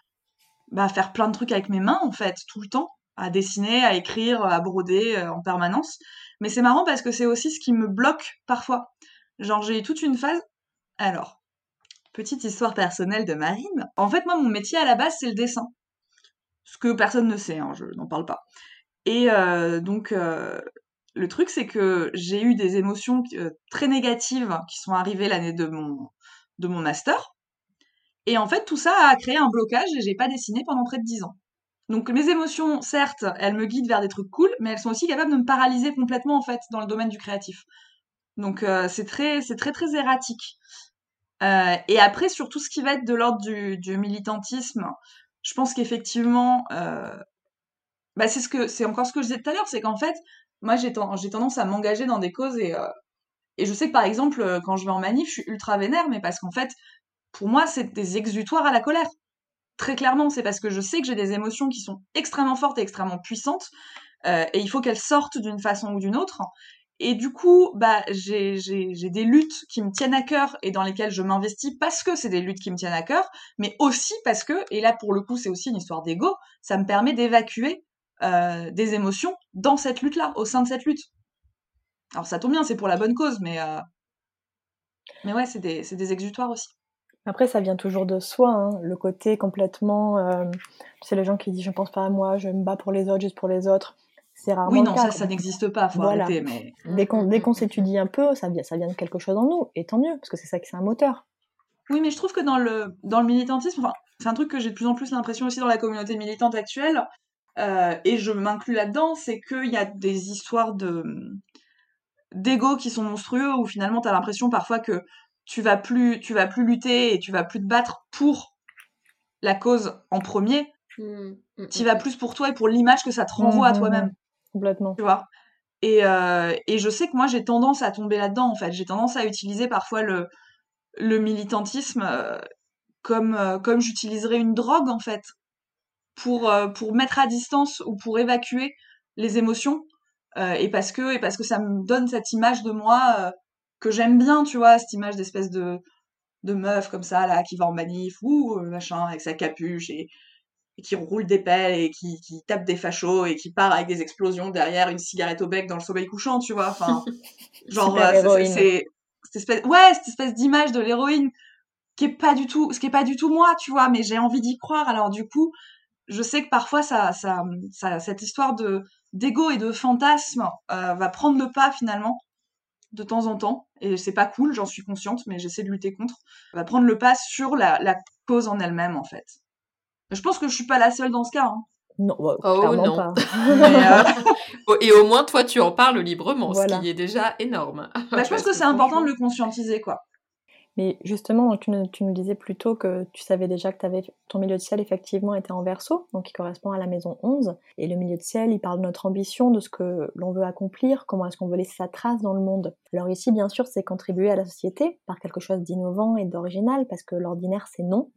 bah, 0.71 0.89
faire 0.89 1.13
plein 1.13 1.29
de 1.29 1.33
trucs 1.33 1.53
avec 1.53 1.69
mes 1.69 1.81
mains, 1.81 2.01
en 2.03 2.13
fait, 2.13 2.37
tout 2.49 2.61
le 2.61 2.69
temps, 2.69 2.91
à 3.21 3.31
dessiner, 3.31 3.85
à 3.85 3.95
écrire, 3.95 4.45
à 4.45 4.61
broder 4.61 5.17
euh, 5.17 5.33
en 5.33 5.43
permanence. 5.43 5.99
Mais 6.41 6.49
c'est 6.49 6.63
marrant 6.63 6.85
parce 6.85 7.03
que 7.03 7.13
c'est 7.13 7.27
aussi 7.27 7.51
ce 7.51 7.61
qui 7.61 7.73
me 7.73 7.87
bloque 7.87 8.41
parfois. 8.47 8.93
Genre, 9.39 9.63
j'ai 9.63 9.79
eu 9.79 9.83
toute 9.83 10.03
une 10.03 10.17
phase. 10.17 10.41
Alors, 10.99 11.41
petite 12.13 12.45
histoire 12.45 12.75
personnelle 12.75 13.27
de 13.27 13.35
Marine. 13.35 13.89
En 13.97 14.09
fait, 14.09 14.25
moi, 14.27 14.37
mon 14.37 14.49
métier 14.49 14.79
à 14.79 14.85
la 14.85 14.95
base, 14.95 15.17
c'est 15.19 15.29
le 15.29 15.35
dessin. 15.35 15.69
Ce 16.65 16.79
que 16.79 16.93
personne 16.93 17.29
ne 17.29 17.37
sait, 17.37 17.59
hein, 17.59 17.73
je 17.75 17.85
n'en 17.97 18.07
parle 18.07 18.27
pas. 18.27 18.41
Et 19.05 19.31
euh, 19.31 19.81
donc, 19.81 20.13
euh, 20.13 20.61
le 21.15 21.29
truc, 21.29 21.51
c'est 21.51 21.67
que 21.67 22.11
j'ai 22.15 22.43
eu 22.43 22.55
des 22.55 22.77
émotions 22.77 23.23
très 23.71 23.89
négatives 23.89 24.59
qui 24.71 24.79
sont 24.79 24.93
arrivées 24.93 25.29
l'année 25.29 25.53
de 25.53 25.67
mon, 25.67 26.09
de 26.59 26.69
mon 26.69 26.81
master. 26.81 27.35
Et 28.27 28.39
en 28.39 28.47
fait, 28.47 28.65
tout 28.65 28.77
ça 28.77 28.95
a 29.09 29.17
créé 29.17 29.37
un 29.37 29.49
blocage 29.49 29.89
et 29.97 30.01
j'ai 30.03 30.15
pas 30.15 30.29
dessiné 30.29 30.63
pendant 30.67 30.85
près 30.85 30.99
de 30.99 31.05
10 31.05 31.25
ans. 31.25 31.37
Donc 31.91 32.09
mes 32.11 32.31
émotions, 32.31 32.81
certes, 32.83 33.27
elles 33.39 33.55
me 33.55 33.67
guident 33.67 33.89
vers 33.89 34.01
des 34.01 34.09
trucs 34.09 34.31
cool, 34.31 34.51
mais 34.61 34.73
elles 34.73 34.79
sont 34.79 34.91
aussi 34.93 35.07
capables 35.09 35.33
de 35.33 35.37
me 35.39 35.45
paralyser 35.45 35.95
complètement 35.95 36.39
en 36.39 36.43
fait 36.43 36.61
dans 36.73 36.81
le 36.81 36.87
domaine 36.87 37.11
du 37.11 37.19
créatif. 37.19 37.65
Donc 38.39 38.63
euh, 38.65 38.89
c'est 38.89 39.05
très, 39.07 39.43
très 39.43 39.97
erratique. 39.97 40.59
Euh, 41.43 41.77
et 41.89 42.01
après, 42.01 42.29
sur 42.31 42.49
tout 42.49 42.61
ce 42.61 42.71
qui 42.71 42.83
va 42.83 42.95
être 42.95 43.07
de 43.07 43.15
l'ordre 43.15 43.41
du, 43.41 43.99
militantisme, 43.99 44.87
je 45.43 45.55
pense 45.55 45.75
qu'effectivement, 45.75 46.65
euh, 46.73 47.17
bah 48.17 48.29
c'est 48.29 48.41
ce 48.41 48.49
que, 48.49 48.69
c'est 48.69 48.85
encore 48.85 49.07
ce 49.07 49.13
que 49.13 49.23
je 49.23 49.29
disais 49.29 49.41
tout 49.43 49.51
à 49.51 49.55
l'heure, 49.55 49.69
c'est 49.69 49.81
qu'en 49.81 49.97
fait, 49.97 50.15
moi 50.63 50.77
j'ai 50.77 50.93
ten- 50.93 51.17
j'ai 51.17 51.31
tendance 51.31 51.59
à 51.59 51.65
m'engager 51.65 52.07
dans 52.07 52.19
des 52.19 52.33
causes 52.33 52.59
et, 52.59 52.75
et 53.59 53.67
je 53.67 53.75
sais 53.75 53.89
que 53.89 53.93
par 53.93 54.05
exemple, 54.05 54.61
quand 54.65 54.77
je 54.77 54.87
vais 54.87 54.93
en 54.93 55.01
manif, 55.01 55.29
je 55.29 55.33
suis 55.35 55.45
ultra 55.49 55.79
vénère, 55.79 56.09
mais 56.11 56.21
parce 56.21 56.41
qu'en 56.41 56.53
fait, 56.53 56.71
pour 57.33 57.49
moi, 57.49 57.67
c'est 57.69 57.93
des 57.95 58.19
exutoires 58.19 58.67
à 58.67 58.73
la 58.73 58.81
colère. 58.81 59.09
Très 59.81 59.97
clairement, 59.97 60.29
c'est 60.29 60.43
parce 60.43 60.61
que 60.61 60.69
je 60.69 60.83
sais 60.83 61.01
que 61.01 61.07
j'ai 61.07 61.15
des 61.15 61.33
émotions 61.33 61.71
qui 61.71 61.81
sont 61.81 62.03
extrêmement 62.15 62.55
fortes 62.55 62.77
et 62.77 62.83
extrêmement 62.83 63.17
puissantes, 63.17 63.71
euh, 64.27 64.45
et 64.53 64.61
il 64.61 64.69
faut 64.69 64.83
qu'elles 64.83 64.99
sortent 64.99 65.39
d'une 65.39 65.59
façon 65.59 65.95
ou 65.95 65.99
d'une 65.99 66.17
autre. 66.17 66.43
Et 66.99 67.15
du 67.15 67.33
coup, 67.33 67.73
bah, 67.77 68.05
j'ai 68.11 68.59
des 68.59 69.25
luttes 69.25 69.65
qui 69.71 69.81
me 69.81 69.91
tiennent 69.91 70.13
à 70.13 70.21
cœur 70.21 70.59
et 70.61 70.71
dans 70.71 70.83
lesquelles 70.83 71.11
je 71.11 71.23
m'investis 71.23 71.73
parce 71.81 72.03
que 72.03 72.15
c'est 72.15 72.29
des 72.29 72.43
luttes 72.43 72.61
qui 72.61 72.71
me 72.71 72.77
tiennent 72.77 72.93
à 72.93 73.01
cœur, 73.01 73.27
mais 73.57 73.75
aussi 73.79 74.13
parce 74.23 74.45
que, 74.45 74.67
et 74.71 74.83
là 74.83 74.93
pour 74.93 75.15
le 75.15 75.23
coup 75.23 75.39
c'est 75.39 75.49
aussi 75.49 75.71
une 75.71 75.77
histoire 75.77 76.03
d'ego, 76.03 76.37
ça 76.61 76.77
me 76.77 76.85
permet 76.85 77.15
d'évacuer 77.15 77.83
euh, 78.23 78.71
des 78.73 78.93
émotions 78.93 79.35
dans 79.55 79.79
cette 79.79 80.03
lutte-là, 80.03 80.35
au 80.37 80.45
sein 80.45 80.61
de 80.61 80.69
cette 80.69 80.85
lutte. 80.85 81.01
Alors 82.13 82.27
ça 82.27 82.39
tombe 82.39 82.53
bien, 82.53 82.65
c'est 82.65 82.77
pour 82.77 82.89
la 82.89 82.99
bonne 82.99 83.15
cause, 83.15 83.41
mais, 83.41 83.59
euh, 83.59 83.81
mais 85.25 85.33
ouais, 85.33 85.47
c'est 85.47 85.61
des, 85.61 85.85
c'est 85.85 85.97
des 85.97 86.13
exutoires 86.13 86.51
aussi. 86.51 86.69
Après, 87.27 87.47
ça 87.47 87.61
vient 87.61 87.77
toujours 87.77 88.07
de 88.07 88.19
soi, 88.19 88.51
hein, 88.51 88.71
le 88.83 88.97
côté 88.97 89.37
complètement. 89.37 90.19
Euh, 90.19 90.45
tu 91.03 91.09
sais, 91.09 91.17
les 91.17 91.25
gens 91.25 91.37
qui 91.37 91.53
disent 91.53 91.65
je 91.65 91.71
pense 91.71 91.91
pas 91.91 92.05
à 92.05 92.11
moi, 92.11 92.39
je 92.39 92.49
me 92.49 92.65
bats 92.65 92.77
pour 92.77 92.93
les 92.93 93.09
autres, 93.09 93.21
juste 93.21 93.37
pour 93.37 93.49
les 93.49 93.69
autres. 93.69 93.97
C'est 94.35 94.55
rarement 94.55 94.73
Oui, 94.73 94.83
non, 94.83 94.95
cas, 94.95 95.03
ça, 95.03 95.11
ça 95.11 95.27
n'existe 95.27 95.69
pas, 95.69 95.91
faut 95.91 96.01
Voilà. 96.01 96.25
arrêter, 96.25 96.41
mais... 96.41 96.73
Dès 96.87 97.07
qu'on 97.07 97.53
s'étudie 97.53 97.99
un 97.99 98.07
peu, 98.07 98.35
ça 98.35 98.49
vient, 98.49 98.63
ça 98.63 98.77
vient 98.79 98.87
de 98.89 98.95
quelque 98.95 99.19
chose 99.19 99.37
en 99.37 99.45
nous, 99.45 99.71
et 99.75 99.85
tant 99.85 99.99
mieux, 99.99 100.17
parce 100.19 100.31
que 100.31 100.39
c'est 100.39 100.47
ça 100.47 100.59
qui 100.59 100.71
c'est 100.71 100.77
un 100.77 100.83
moteur. 100.83 101.27
Oui, 101.91 102.01
mais 102.01 102.11
je 102.11 102.17
trouve 102.17 102.33
que 102.33 102.41
dans 102.41 102.57
le, 102.57 102.97
dans 103.03 103.21
le 103.21 103.27
militantisme, 103.27 103.85
enfin, 103.85 103.93
c'est 104.19 104.29
un 104.29 104.35
truc 104.35 104.51
que 104.51 104.59
j'ai 104.59 104.71
de 104.71 104.75
plus 104.75 104.87
en 104.87 104.95
plus 104.95 105.11
l'impression 105.11 105.47
aussi 105.47 105.61
dans 105.61 105.67
la 105.67 105.77
communauté 105.77 106.17
militante 106.17 106.55
actuelle, 106.55 107.07
euh, 107.59 107.95
et 108.05 108.17
je 108.17 108.33
m'inclus 108.33 108.75
là-dedans, 108.75 109.15
c'est 109.15 109.41
qu'il 109.41 109.71
y 109.71 109.77
a 109.77 109.85
des 109.85 110.31
histoires 110.31 110.73
de 110.75 111.05
d'ego 112.33 112.77
qui 112.77 112.91
sont 112.91 113.03
monstrueux, 113.03 113.53
où 113.59 113.67
finalement 113.67 114.01
t'as 114.01 114.13
l'impression 114.13 114.49
parfois 114.49 114.79
que 114.79 115.03
tu 115.51 115.63
vas 115.63 115.77
plus, 115.77 116.21
tu 116.21 116.33
vas 116.33 116.47
plus 116.47 116.65
lutter 116.65 117.13
et 117.13 117.19
tu 117.19 117.33
vas 117.33 117.43
plus 117.43 117.59
te 117.59 117.67
battre 117.67 118.07
pour 118.13 118.55
la 119.43 119.57
cause 119.57 120.01
en 120.13 120.21
premier, 120.21 120.73
Mm, 120.99 121.35
mm, 121.59 121.69
tu 121.69 121.85
vas 121.85 121.95
mm. 121.95 121.99
plus 121.99 122.17
pour 122.17 122.35
toi 122.35 122.49
et 122.51 122.55
pour 122.55 122.69
l'image 122.69 123.03
que 123.05 123.11
ça 123.11 123.25
te 123.25 123.33
renvoie 123.33 123.69
à 123.69 123.73
toi-même. 123.73 124.13
Complètement. 124.53 124.95
tu 124.95 125.03
vois? 125.03 125.27
Et, 125.83 126.05
euh, 126.05 126.55
et 126.67 126.79
je 126.79 126.91
sais 126.91 127.07
que 127.09 127.17
moi, 127.17 127.27
j'ai 127.27 127.45
tendance 127.45 127.83
à 127.83 127.91
tomber 127.91 128.19
là-dedans, 128.19 128.51
en 128.51 128.55
fait. 128.55 128.73
J'ai 128.73 128.85
tendance 128.85 129.17
à 129.17 129.25
utiliser 129.25 129.67
parfois 129.67 130.03
le, 130.03 130.29
le 130.99 131.19
militantisme 131.19 132.03
euh, 132.05 132.39
comme, 133.03 133.35
euh, 133.35 133.59
comme 133.59 133.81
j'utiliserais 133.81 134.39
une 134.39 134.53
drogue, 134.53 134.89
en 134.89 134.99
fait, 134.99 135.23
pour, 136.17 136.51
euh, 136.51 136.69
pour 136.69 136.95
mettre 136.95 137.19
à 137.19 137.27
distance 137.27 137.81
ou 137.87 137.97
pour 137.97 138.19
évacuer 138.19 138.75
les 139.17 139.39
émotions. 139.39 139.85
Euh, 140.37 140.53
et, 140.53 140.69
parce 140.71 140.93
que, 140.93 141.15
et 141.15 141.19
parce 141.19 141.37
que 141.37 141.45
ça 141.45 141.59
me 141.59 141.87
donne 141.87 142.09
cette 142.09 142.33
image 142.33 142.63
de 142.63 142.73
moi 142.73 143.17
euh, 143.19 143.31
que 143.81 143.91
j'aime 143.91 144.19
bien, 144.19 144.45
tu 144.45 144.59
vois, 144.59 144.79
cette 144.79 144.93
image 144.95 145.17
d'espèce 145.17 145.51
de, 145.51 145.79
de 146.45 146.55
meuf 146.55 146.89
comme 146.91 147.03
ça, 147.05 147.27
là, 147.27 147.43
qui 147.45 147.57
va 147.57 147.67
en 147.67 147.73
manif, 147.75 148.17
ou 148.23 148.61
machin, 148.61 149.05
avec 149.07 149.21
sa 149.23 149.35
capuche, 149.35 149.91
et, 149.91 150.09
et 150.79 150.83
qui 150.83 150.97
roule 150.97 151.27
des 151.27 151.39
pelles 151.41 151.79
et 151.81 151.91
qui, 151.91 152.21
qui 152.23 152.43
tape 152.47 152.65
des 152.65 152.77
fachos 152.77 153.27
et 153.27 153.37
qui 153.37 153.53
part 153.53 153.73
avec 153.73 153.87
des 153.87 154.03
explosions 154.03 154.51
derrière 154.51 154.89
une 154.89 154.99
cigarette 154.99 155.43
au 155.43 155.49
bec 155.49 155.67
dans 155.69 155.77
le 155.77 155.81
sommeil 155.83 156.07
couchant, 156.07 156.39
tu 156.39 156.53
vois. 156.55 156.71
Enfin, 156.71 157.05
genre, 157.69 157.99
euh, 158.01 158.13
c'est- 158.45 158.85
espèce, 159.35 159.65
ouais, 159.67 159.95
cette 159.95 160.09
espèce 160.09 160.35
d'image 160.35 160.73
de 160.73 160.81
l'héroïne 160.81 161.31
qui 161.97 162.07
est 162.07 162.09
pas 162.17 162.35
du 162.35 162.47
tout, 162.47 162.73
ce 162.73 162.81
qui 162.81 162.87
est 162.87 162.91
pas 162.91 163.05
du 163.05 163.17
tout 163.17 163.31
moi, 163.33 163.55
tu 163.61 163.71
vois. 163.73 163.89
Mais 163.89 164.03
j'ai 164.03 164.19
envie 164.19 164.41
d'y 164.41 164.59
croire. 164.59 164.89
Alors 164.89 165.11
du 165.11 165.29
coup, 165.29 165.53
je 166.09 166.23
sais 166.23 166.45
que 166.45 166.51
parfois 166.51 166.83
ça, 166.83 167.13
ça, 167.13 167.43
ça 167.73 168.01
cette 168.01 168.23
histoire 168.23 168.55
de 168.57 168.83
d'ego 169.15 169.51
et 169.51 169.59
de 169.59 169.73
fantasme 169.73 170.49
euh, 170.73 170.95
va 170.95 171.09
prendre 171.11 171.39
le 171.39 171.51
pas 171.53 171.73
finalement 171.73 172.21
de 172.93 173.03
temps 173.03 173.27
en 173.27 173.37
temps. 173.37 173.69
Et 173.81 173.97
c'est 173.97 174.13
pas 174.13 174.27
cool, 174.27 174.53
j'en 174.55 174.67
suis 174.67 174.83
consciente, 174.85 175.21
mais 175.27 175.39
j'essaie 175.39 175.63
de 175.63 175.71
lutter 175.71 175.95
contre. 175.95 176.15
Va 176.53 176.65
prendre 176.65 176.87
le 176.87 176.99
pas 176.99 177.15
sur 177.15 177.57
la, 177.57 177.79
la 177.83 177.97
cause 178.27 178.47
en 178.49 178.59
elle-même, 178.61 178.97
en 178.97 179.05
fait. 179.05 179.25
Je 180.11 180.21
pense 180.21 180.39
que 180.39 180.49
je 180.49 180.55
suis 180.55 180.67
pas 180.67 180.79
la 180.79 180.91
seule 180.91 181.11
dans 181.11 181.25
ce 181.25 181.31
cas. 181.31 181.47
Hein. 181.47 181.63
Non, 181.99 182.17
bah, 182.19 182.37
Oh, 182.43 182.59
clairement 182.61 182.87
non. 182.87 182.97
pas. 182.97 183.15
Euh, 183.49 184.03
Oh, 184.67 184.77
Et 184.81 184.93
au 184.93 185.07
moins, 185.07 185.25
toi, 185.25 185.45
tu 185.45 185.61
en 185.61 185.73
parles 185.73 185.99
librement, 186.01 186.53
Voilà. 186.53 186.77
ce 186.77 186.81
qui 186.83 186.89
est 186.89 186.95
déjà 186.95 187.35
énorme. 187.39 187.89
bah, 188.11 188.23
je 188.23 188.29
pense 188.29 188.43
que 188.43 188.53
c'est 188.53 188.65
important 188.65 189.01
de 189.01 189.07
le 189.07 189.15
conscientiser, 189.15 189.81
quoi. 189.81 189.99
Mais 190.81 190.97
justement, 191.05 191.55
tu 191.59 191.71
nous, 191.71 191.87
tu 191.89 192.05
nous 192.05 192.15
disais 192.15 192.35
plus 192.35 192.57
tôt 192.57 192.75
que 192.75 193.05
tu 193.13 193.23
savais 193.23 193.49
déjà 193.49 193.71
que 193.71 193.85
avais, 193.85 194.03
ton 194.29 194.39
milieu 194.39 194.57
de 194.57 194.63
ciel 194.63 194.81
effectivement 194.81 195.35
était 195.35 195.53
en 195.53 195.63
verso, 195.63 196.07
donc 196.15 196.25
qui 196.25 196.33
correspond 196.33 196.73
à 196.73 196.79
la 196.79 196.87
maison 196.87 197.19
11. 197.23 197.55
Et 197.77 197.87
le 197.87 197.97
milieu 197.97 198.17
de 198.17 198.23
ciel, 198.23 198.51
il 198.51 198.61
parle 198.61 198.79
de 198.79 198.85
notre 198.85 199.05
ambition, 199.05 199.51
de 199.51 199.61
ce 199.61 199.69
que 199.69 200.11
l'on 200.15 200.33
veut 200.33 200.43
accomplir, 200.43 201.05
comment 201.05 201.27
est-ce 201.27 201.37
qu'on 201.37 201.49
veut 201.49 201.59
laisser 201.59 201.75
sa 201.77 201.87
trace 201.87 202.23
dans 202.23 202.33
le 202.33 202.41
monde. 202.41 202.75
Alors 202.95 203.11
ici, 203.11 203.31
bien 203.31 203.51
sûr, 203.51 203.67
c'est 203.67 203.83
contribuer 203.83 204.31
à 204.31 204.37
la 204.37 204.47
société 204.47 204.99
par 205.05 205.21
quelque 205.21 205.39
chose 205.39 205.61
d'innovant 205.61 206.17
et 206.17 206.25
d'original, 206.25 206.87
parce 206.89 207.03
que 207.03 207.15
l'ordinaire, 207.15 207.67
c'est 207.71 207.83
non. 207.83 208.09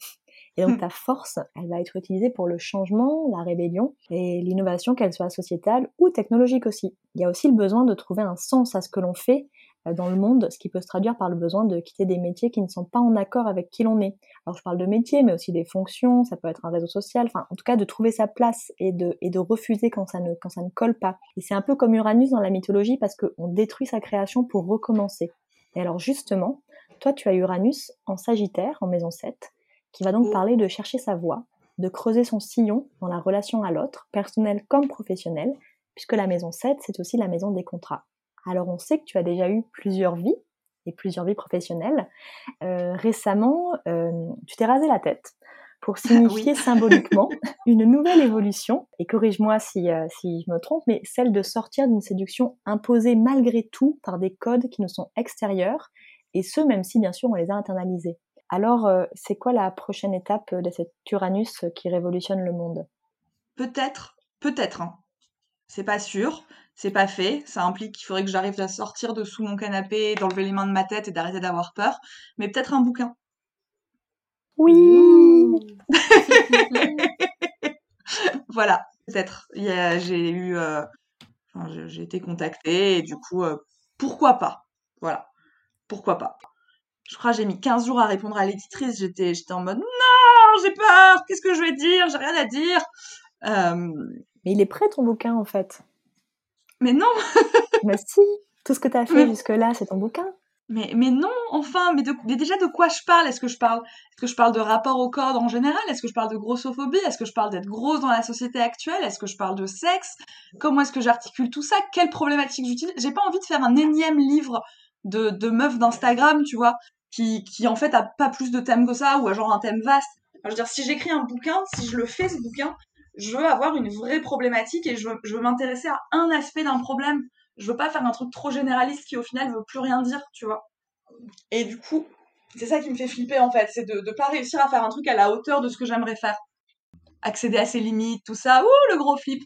Et 0.56 0.62
donc 0.62 0.78
Hmm. 0.78 0.80
ta 0.80 0.90
force, 0.90 1.40
elle 1.56 1.68
va 1.68 1.82
être 1.82 1.98
utilisée 1.98 2.30
pour 2.30 2.48
le 2.48 2.58
changement, 2.58 3.28
la 3.36 3.44
rébellion 3.44 3.96
et 4.10 4.40
l'innovation, 4.42 4.96
qu'elle 4.96 5.12
soit 5.12 5.30
sociétale 5.30 5.90
ou 6.00 6.10
technologique 6.10 6.66
aussi. 6.66 6.96
Il 7.16 7.22
y 7.22 7.26
a 7.26 7.30
aussi 7.30 7.48
le 7.48 7.56
besoin 7.56 7.84
de 7.84 7.94
trouver 7.94 8.24
un 8.24 8.36
sens 8.36 8.74
à 8.74 8.82
ce 8.82 8.90
que 8.90 9.00
l'on 9.00 9.14
fait 9.14 9.48
dans 9.92 10.10
le 10.10 10.16
monde, 10.16 10.48
ce 10.50 10.58
qui 10.58 10.70
peut 10.70 10.80
se 10.80 10.88
traduire 10.88 11.18
par 11.18 11.30
le 11.30 11.36
besoin 11.36 11.66
de 11.66 11.80
quitter 11.80 12.06
des 12.06 12.18
métiers 12.18 12.52
qui 12.52 12.62
ne 12.62 12.68
sont 12.68 12.86
pas 12.86 13.00
en 13.00 13.16
accord 13.16 13.48
avec 13.48 13.70
qui 13.70 13.84
l'on 13.84 14.00
est. 14.00 14.16
Alors 14.46 14.58
je 14.58 14.64
parle 14.64 14.78
de 14.78 14.86
métiers, 14.86 15.24
mais 15.24 15.34
aussi 15.34 15.52
des 15.52 15.66
fonctions, 15.66 16.24
ça 16.24 16.38
peut 16.38 16.48
être 16.48 16.66
un 16.66 16.70
réseau 16.70 16.88
social, 16.88 17.26
enfin 17.26 17.46
en 17.50 17.56
tout 17.56 17.64
cas 17.66 17.76
de 17.76 17.84
trouver 17.84 18.12
sa 18.12 18.28
place 18.28 18.72
et 18.80 18.94
de, 18.94 19.18
et 19.22 19.30
de 19.30 19.40
refuser 19.40 19.90
quand 19.90 20.08
ça, 20.08 20.22
ne, 20.22 20.34
quand 20.36 20.50
ça 20.50 20.62
ne 20.62 20.70
colle 20.70 20.98
pas. 20.98 21.18
Et 21.36 21.42
c'est 21.42 21.54
un 21.54 21.62
peu 21.62 21.76
comme 21.76 21.96
Uranus 21.96 22.30
dans 22.30 22.40
la 22.40 22.50
mythologie 22.50 22.98
parce 22.98 23.16
qu'on 23.16 23.48
détruit 23.48 23.88
sa 23.88 24.00
création 24.00 24.46
pour 24.46 24.66
recommencer. 24.66 25.32
Et 25.76 25.82
alors 25.82 26.00
justement, 26.00 26.62
toi 27.00 27.12
tu 27.12 27.28
as 27.28 27.34
Uranus 27.34 27.92
en 28.06 28.16
Sagittaire, 28.16 28.78
en 28.80 28.88
maison 28.88 29.12
7, 29.12 29.52
qui 29.92 30.04
va 30.04 30.14
donc 30.14 30.28
oh. 30.30 30.32
parler 30.32 30.56
de 30.56 30.68
chercher 30.70 30.98
sa 30.98 31.16
voie, 31.16 31.44
de 31.78 31.90
creuser 31.90 32.24
son 32.24 32.40
sillon 32.40 32.88
dans 33.02 33.08
la 33.08 33.20
relation 33.20 33.64
à 33.64 33.72
l'autre, 33.72 34.08
personnelle 34.14 34.64
comme 34.70 34.88
professionnelle, 34.88 35.54
puisque 35.94 36.14
la 36.14 36.28
maison 36.28 36.52
7, 36.52 36.78
c'est 36.82 37.00
aussi 37.00 37.18
la 37.18 37.28
maison 37.28 37.52
des 37.52 37.64
contrats. 37.64 38.06
Alors 38.46 38.68
on 38.70 38.78
sait 38.78 39.00
que 39.00 39.06
tu 39.06 39.18
as 39.18 39.24
déjà 39.24 39.50
eu 39.50 39.64
plusieurs 39.72 40.16
vies 40.16 40.36
et 40.86 40.92
plusieurs 40.92 41.26
vies 41.26 41.36
professionnelles. 41.36 42.10
Euh, 42.64 42.94
récemment, 42.94 43.74
euh, 43.88 44.12
tu 44.48 44.56
t'es 44.56 44.66
rasé 44.66 44.88
la 44.88 45.00
tête 45.00 45.34
pour 45.82 45.98
signifier 45.98 46.56
symboliquement 46.56 47.30
une 47.66 47.84
nouvelle 47.84 48.22
évolution, 48.22 48.88
et 49.00 49.06
corrige-moi 49.06 49.60
si, 49.60 49.90
euh, 49.90 50.06
si 50.10 50.44
je 50.46 50.52
me 50.52 50.60
trompe, 50.60 50.84
mais 50.88 51.02
celle 51.04 51.34
de 51.34 51.42
sortir 51.42 51.88
d'une 51.88 52.02
séduction 52.02 52.58
imposée 52.66 53.16
malgré 53.16 53.68
tout 53.70 54.00
par 54.02 54.18
des 54.18 54.34
codes 54.34 54.70
qui 54.70 54.82
nous 54.82 54.88
sont 54.88 55.12
extérieurs, 55.18 55.90
et 56.34 56.42
ce 56.42 56.62
même 56.62 56.84
si 56.84 57.00
bien 57.00 57.12
sûr 57.12 57.30
on 57.30 57.36
les 57.36 57.52
a 57.52 57.56
internalisés. 57.56 58.18
Alors, 58.50 58.88
c'est 59.14 59.36
quoi 59.36 59.52
la 59.52 59.72
prochaine 59.72 60.14
étape 60.14 60.54
de 60.54 60.70
cette 60.70 60.92
Uranus 61.12 61.66
qui 61.76 61.90
révolutionne 61.90 62.42
le 62.42 62.52
monde? 62.52 62.86
Peut-être, 63.56 64.16
peut-être, 64.40 64.82
hein. 64.82 65.03
C'est 65.74 65.84
pas 65.84 65.98
sûr, 65.98 66.46
c'est 66.76 66.92
pas 66.92 67.08
fait. 67.08 67.42
Ça 67.48 67.66
implique 67.66 67.96
qu'il 67.96 68.06
faudrait 68.06 68.24
que 68.24 68.30
j'arrive 68.30 68.62
à 68.62 68.68
sortir 68.68 69.16
de 69.16 69.24
sous 69.24 69.44
mon 69.44 69.56
canapé, 69.56 70.14
d'enlever 70.14 70.44
les 70.44 70.52
mains 70.52 70.68
de 70.68 70.72
ma 70.72 70.84
tête 70.84 71.08
et 71.08 71.12
d'arrêter 71.12 71.40
d'avoir 71.40 71.74
peur. 71.74 71.98
Mais 72.38 72.48
peut-être 72.48 72.76
un 72.76 72.82
bouquin. 72.82 73.16
Oui. 74.58 75.52
voilà, 78.50 78.86
peut-être. 79.08 79.48
J'ai 79.56 80.30
eu, 80.30 80.56
euh, 80.58 80.84
j'ai 81.88 82.04
été 82.04 82.22
contactée 82.22 83.00
et 83.00 83.02
du 83.02 83.16
coup, 83.16 83.44
euh, 83.44 83.58
pourquoi 83.98 84.36
pas? 84.36 84.68
Voilà, 85.02 85.28
pourquoi 85.88 86.20
pas? 86.20 86.38
Je 87.10 87.18
crois 87.18 87.32
que 87.32 87.38
j'ai 87.38 87.46
mis 87.46 87.60
15 87.60 87.88
jours 87.88 88.00
à 88.00 88.06
répondre 88.06 88.38
à 88.38 88.46
l'éditrice. 88.46 89.00
J'étais, 89.00 89.34
j'étais 89.34 89.54
en 89.54 89.64
mode 89.64 89.80
non, 89.80 90.64
j'ai 90.64 90.72
peur. 90.72 91.24
Qu'est-ce 91.28 91.42
que 91.42 91.56
je 91.56 91.62
vais 91.62 91.74
dire? 91.74 92.10
J'ai 92.10 92.18
rien 92.18 92.36
à 92.36 92.46
dire. 92.46 92.80
Euh, 93.46 93.92
Mais 94.46 94.52
il 94.52 94.62
est 94.62 94.66
prêt 94.66 94.90
ton 94.90 95.04
bouquin 95.04 95.36
en 95.36 95.46
fait. 95.46 95.82
Mais 96.80 96.94
non. 96.94 97.08
Mais 97.84 97.98
si 97.98 98.22
Tout 98.66 98.74
ce 98.74 98.80
que 98.80 98.88
tu 98.88 98.98
as 98.98 99.06
fait 99.06 99.28
jusque-là, 99.28 99.74
c'est 99.74 99.88
ton 99.88 99.98
bouquin. 99.98 100.28
Mais, 100.70 100.94
mais 100.96 101.12
non, 101.12 101.30
enfin, 101.52 101.94
mais, 101.94 102.04
déjà 102.36 102.56
de 102.56 102.66
quoi 102.66 102.88
je 102.88 103.04
parle? 103.06 103.28
Est-ce 103.28 103.42
que 103.42 103.50
je 103.50 103.58
parle, 103.58 103.80
est-ce 103.80 104.22
que 104.22 104.28
je 104.28 104.36
parle 104.36 104.54
de 104.54 104.62
rapport 104.62 104.98
au 104.98 105.10
corps 105.10 105.36
en 105.36 105.50
général? 105.50 105.82
Est-ce 105.90 106.02
que 106.02 106.08
je 106.08 106.14
parle 106.14 106.32
de 106.32 106.38
grossophobie? 106.38 106.98
Est-ce 107.06 107.18
que 107.18 107.26
je 107.26 107.34
parle 107.34 107.50
d'être 107.50 107.68
grosse 107.68 108.00
dans 108.00 108.10
la 108.10 108.24
société 108.24 108.62
actuelle? 108.62 109.04
Est-ce 109.04 109.20
que 109.20 109.28
je 109.28 109.36
parle 109.36 109.56
de 109.56 109.66
sexe? 109.66 110.18
Comment 110.60 110.82
est-ce 110.82 110.94
que 110.94 111.02
j'articule 111.02 111.50
tout 111.50 111.62
ça? 111.62 111.76
Quelle 111.92 112.10
problématique 112.10 112.66
j'utilise? 112.66 112.94
J'ai 112.98 113.12
pas 113.12 113.22
envie 113.28 113.40
de 113.40 113.46
faire 113.46 113.62
un 113.62 113.76
énième 113.76 114.18
livre 114.18 114.64
de, 115.04 115.30
de 115.30 115.50
meufs 115.50 115.78
d'Instagram, 115.78 116.44
tu 116.44 116.56
vois, 116.56 116.76
qui, 117.12 117.44
qui 117.44 117.68
en 117.68 117.76
fait 117.76 117.94
a 117.94 118.04
pas 118.04 118.30
plus 118.30 118.50
de 118.50 118.62
thèmes 118.62 118.88
que 118.88 118.94
ça 118.94 119.18
ou 119.18 119.28
a 119.28 119.34
genre 119.34 119.54
un 119.54 119.60
thème 119.60 119.82
vaste. 119.84 120.08
je 120.46 120.50
veux 120.50 120.56
dire, 120.56 120.68
si 120.68 120.84
j'écris 120.84 121.12
un 121.12 121.26
bouquin, 121.26 121.58
si 121.76 121.88
je 121.88 121.98
le 121.98 122.06
fais 122.06 122.30
ce 122.30 122.38
bouquin, 122.42 122.76
je 123.16 123.38
veux 123.38 123.46
avoir 123.46 123.76
une 123.76 123.90
vraie 123.90 124.22
problématique 124.22 124.88
et 124.88 124.96
je 124.96 125.08
veux, 125.08 125.42
m'intéresser 125.42 125.88
à 125.88 126.00
un 126.12 126.30
aspect 126.32 126.64
d'un 126.64 126.80
problème. 126.80 127.22
Je 127.58 127.72
veux 127.72 127.78
pas 127.78 127.90
faire 127.90 128.06
un 128.06 128.12
truc 128.12 128.32
trop 128.32 128.50
généraliste 128.50 129.06
qui 129.06 129.18
au 129.18 129.24
final 129.24 129.52
veut 129.54 129.64
plus 129.68 129.80
rien 129.80 130.02
dire, 130.02 130.22
tu 130.34 130.46
vois. 130.46 130.68
Et 131.52 131.66
du 131.66 131.78
coup, 131.78 132.08
c'est 132.56 132.66
ça 132.66 132.80
qui 132.80 132.90
me 132.90 132.96
fait 132.96 133.08
flipper 133.08 133.40
en 133.40 133.52
fait, 133.52 133.70
c'est 133.72 133.86
de 133.86 134.02
ne 134.02 134.12
pas 134.12 134.28
réussir 134.28 134.64
à 134.64 134.68
faire 134.68 134.84
un 134.84 134.90
truc 134.90 135.08
à 135.08 135.16
la 135.16 135.32
hauteur 135.32 135.62
de 135.62 135.70
ce 135.70 135.78
que 135.78 135.86
j'aimerais 135.86 136.16
faire. 136.16 136.38
Accéder 137.22 137.58
à 137.58 137.66
ses 137.66 137.80
limites, 137.80 138.26
tout 138.26 138.36
ça, 138.36 138.64
ouh, 138.64 138.92
le 138.92 138.98
gros 138.98 139.16
flip. 139.16 139.44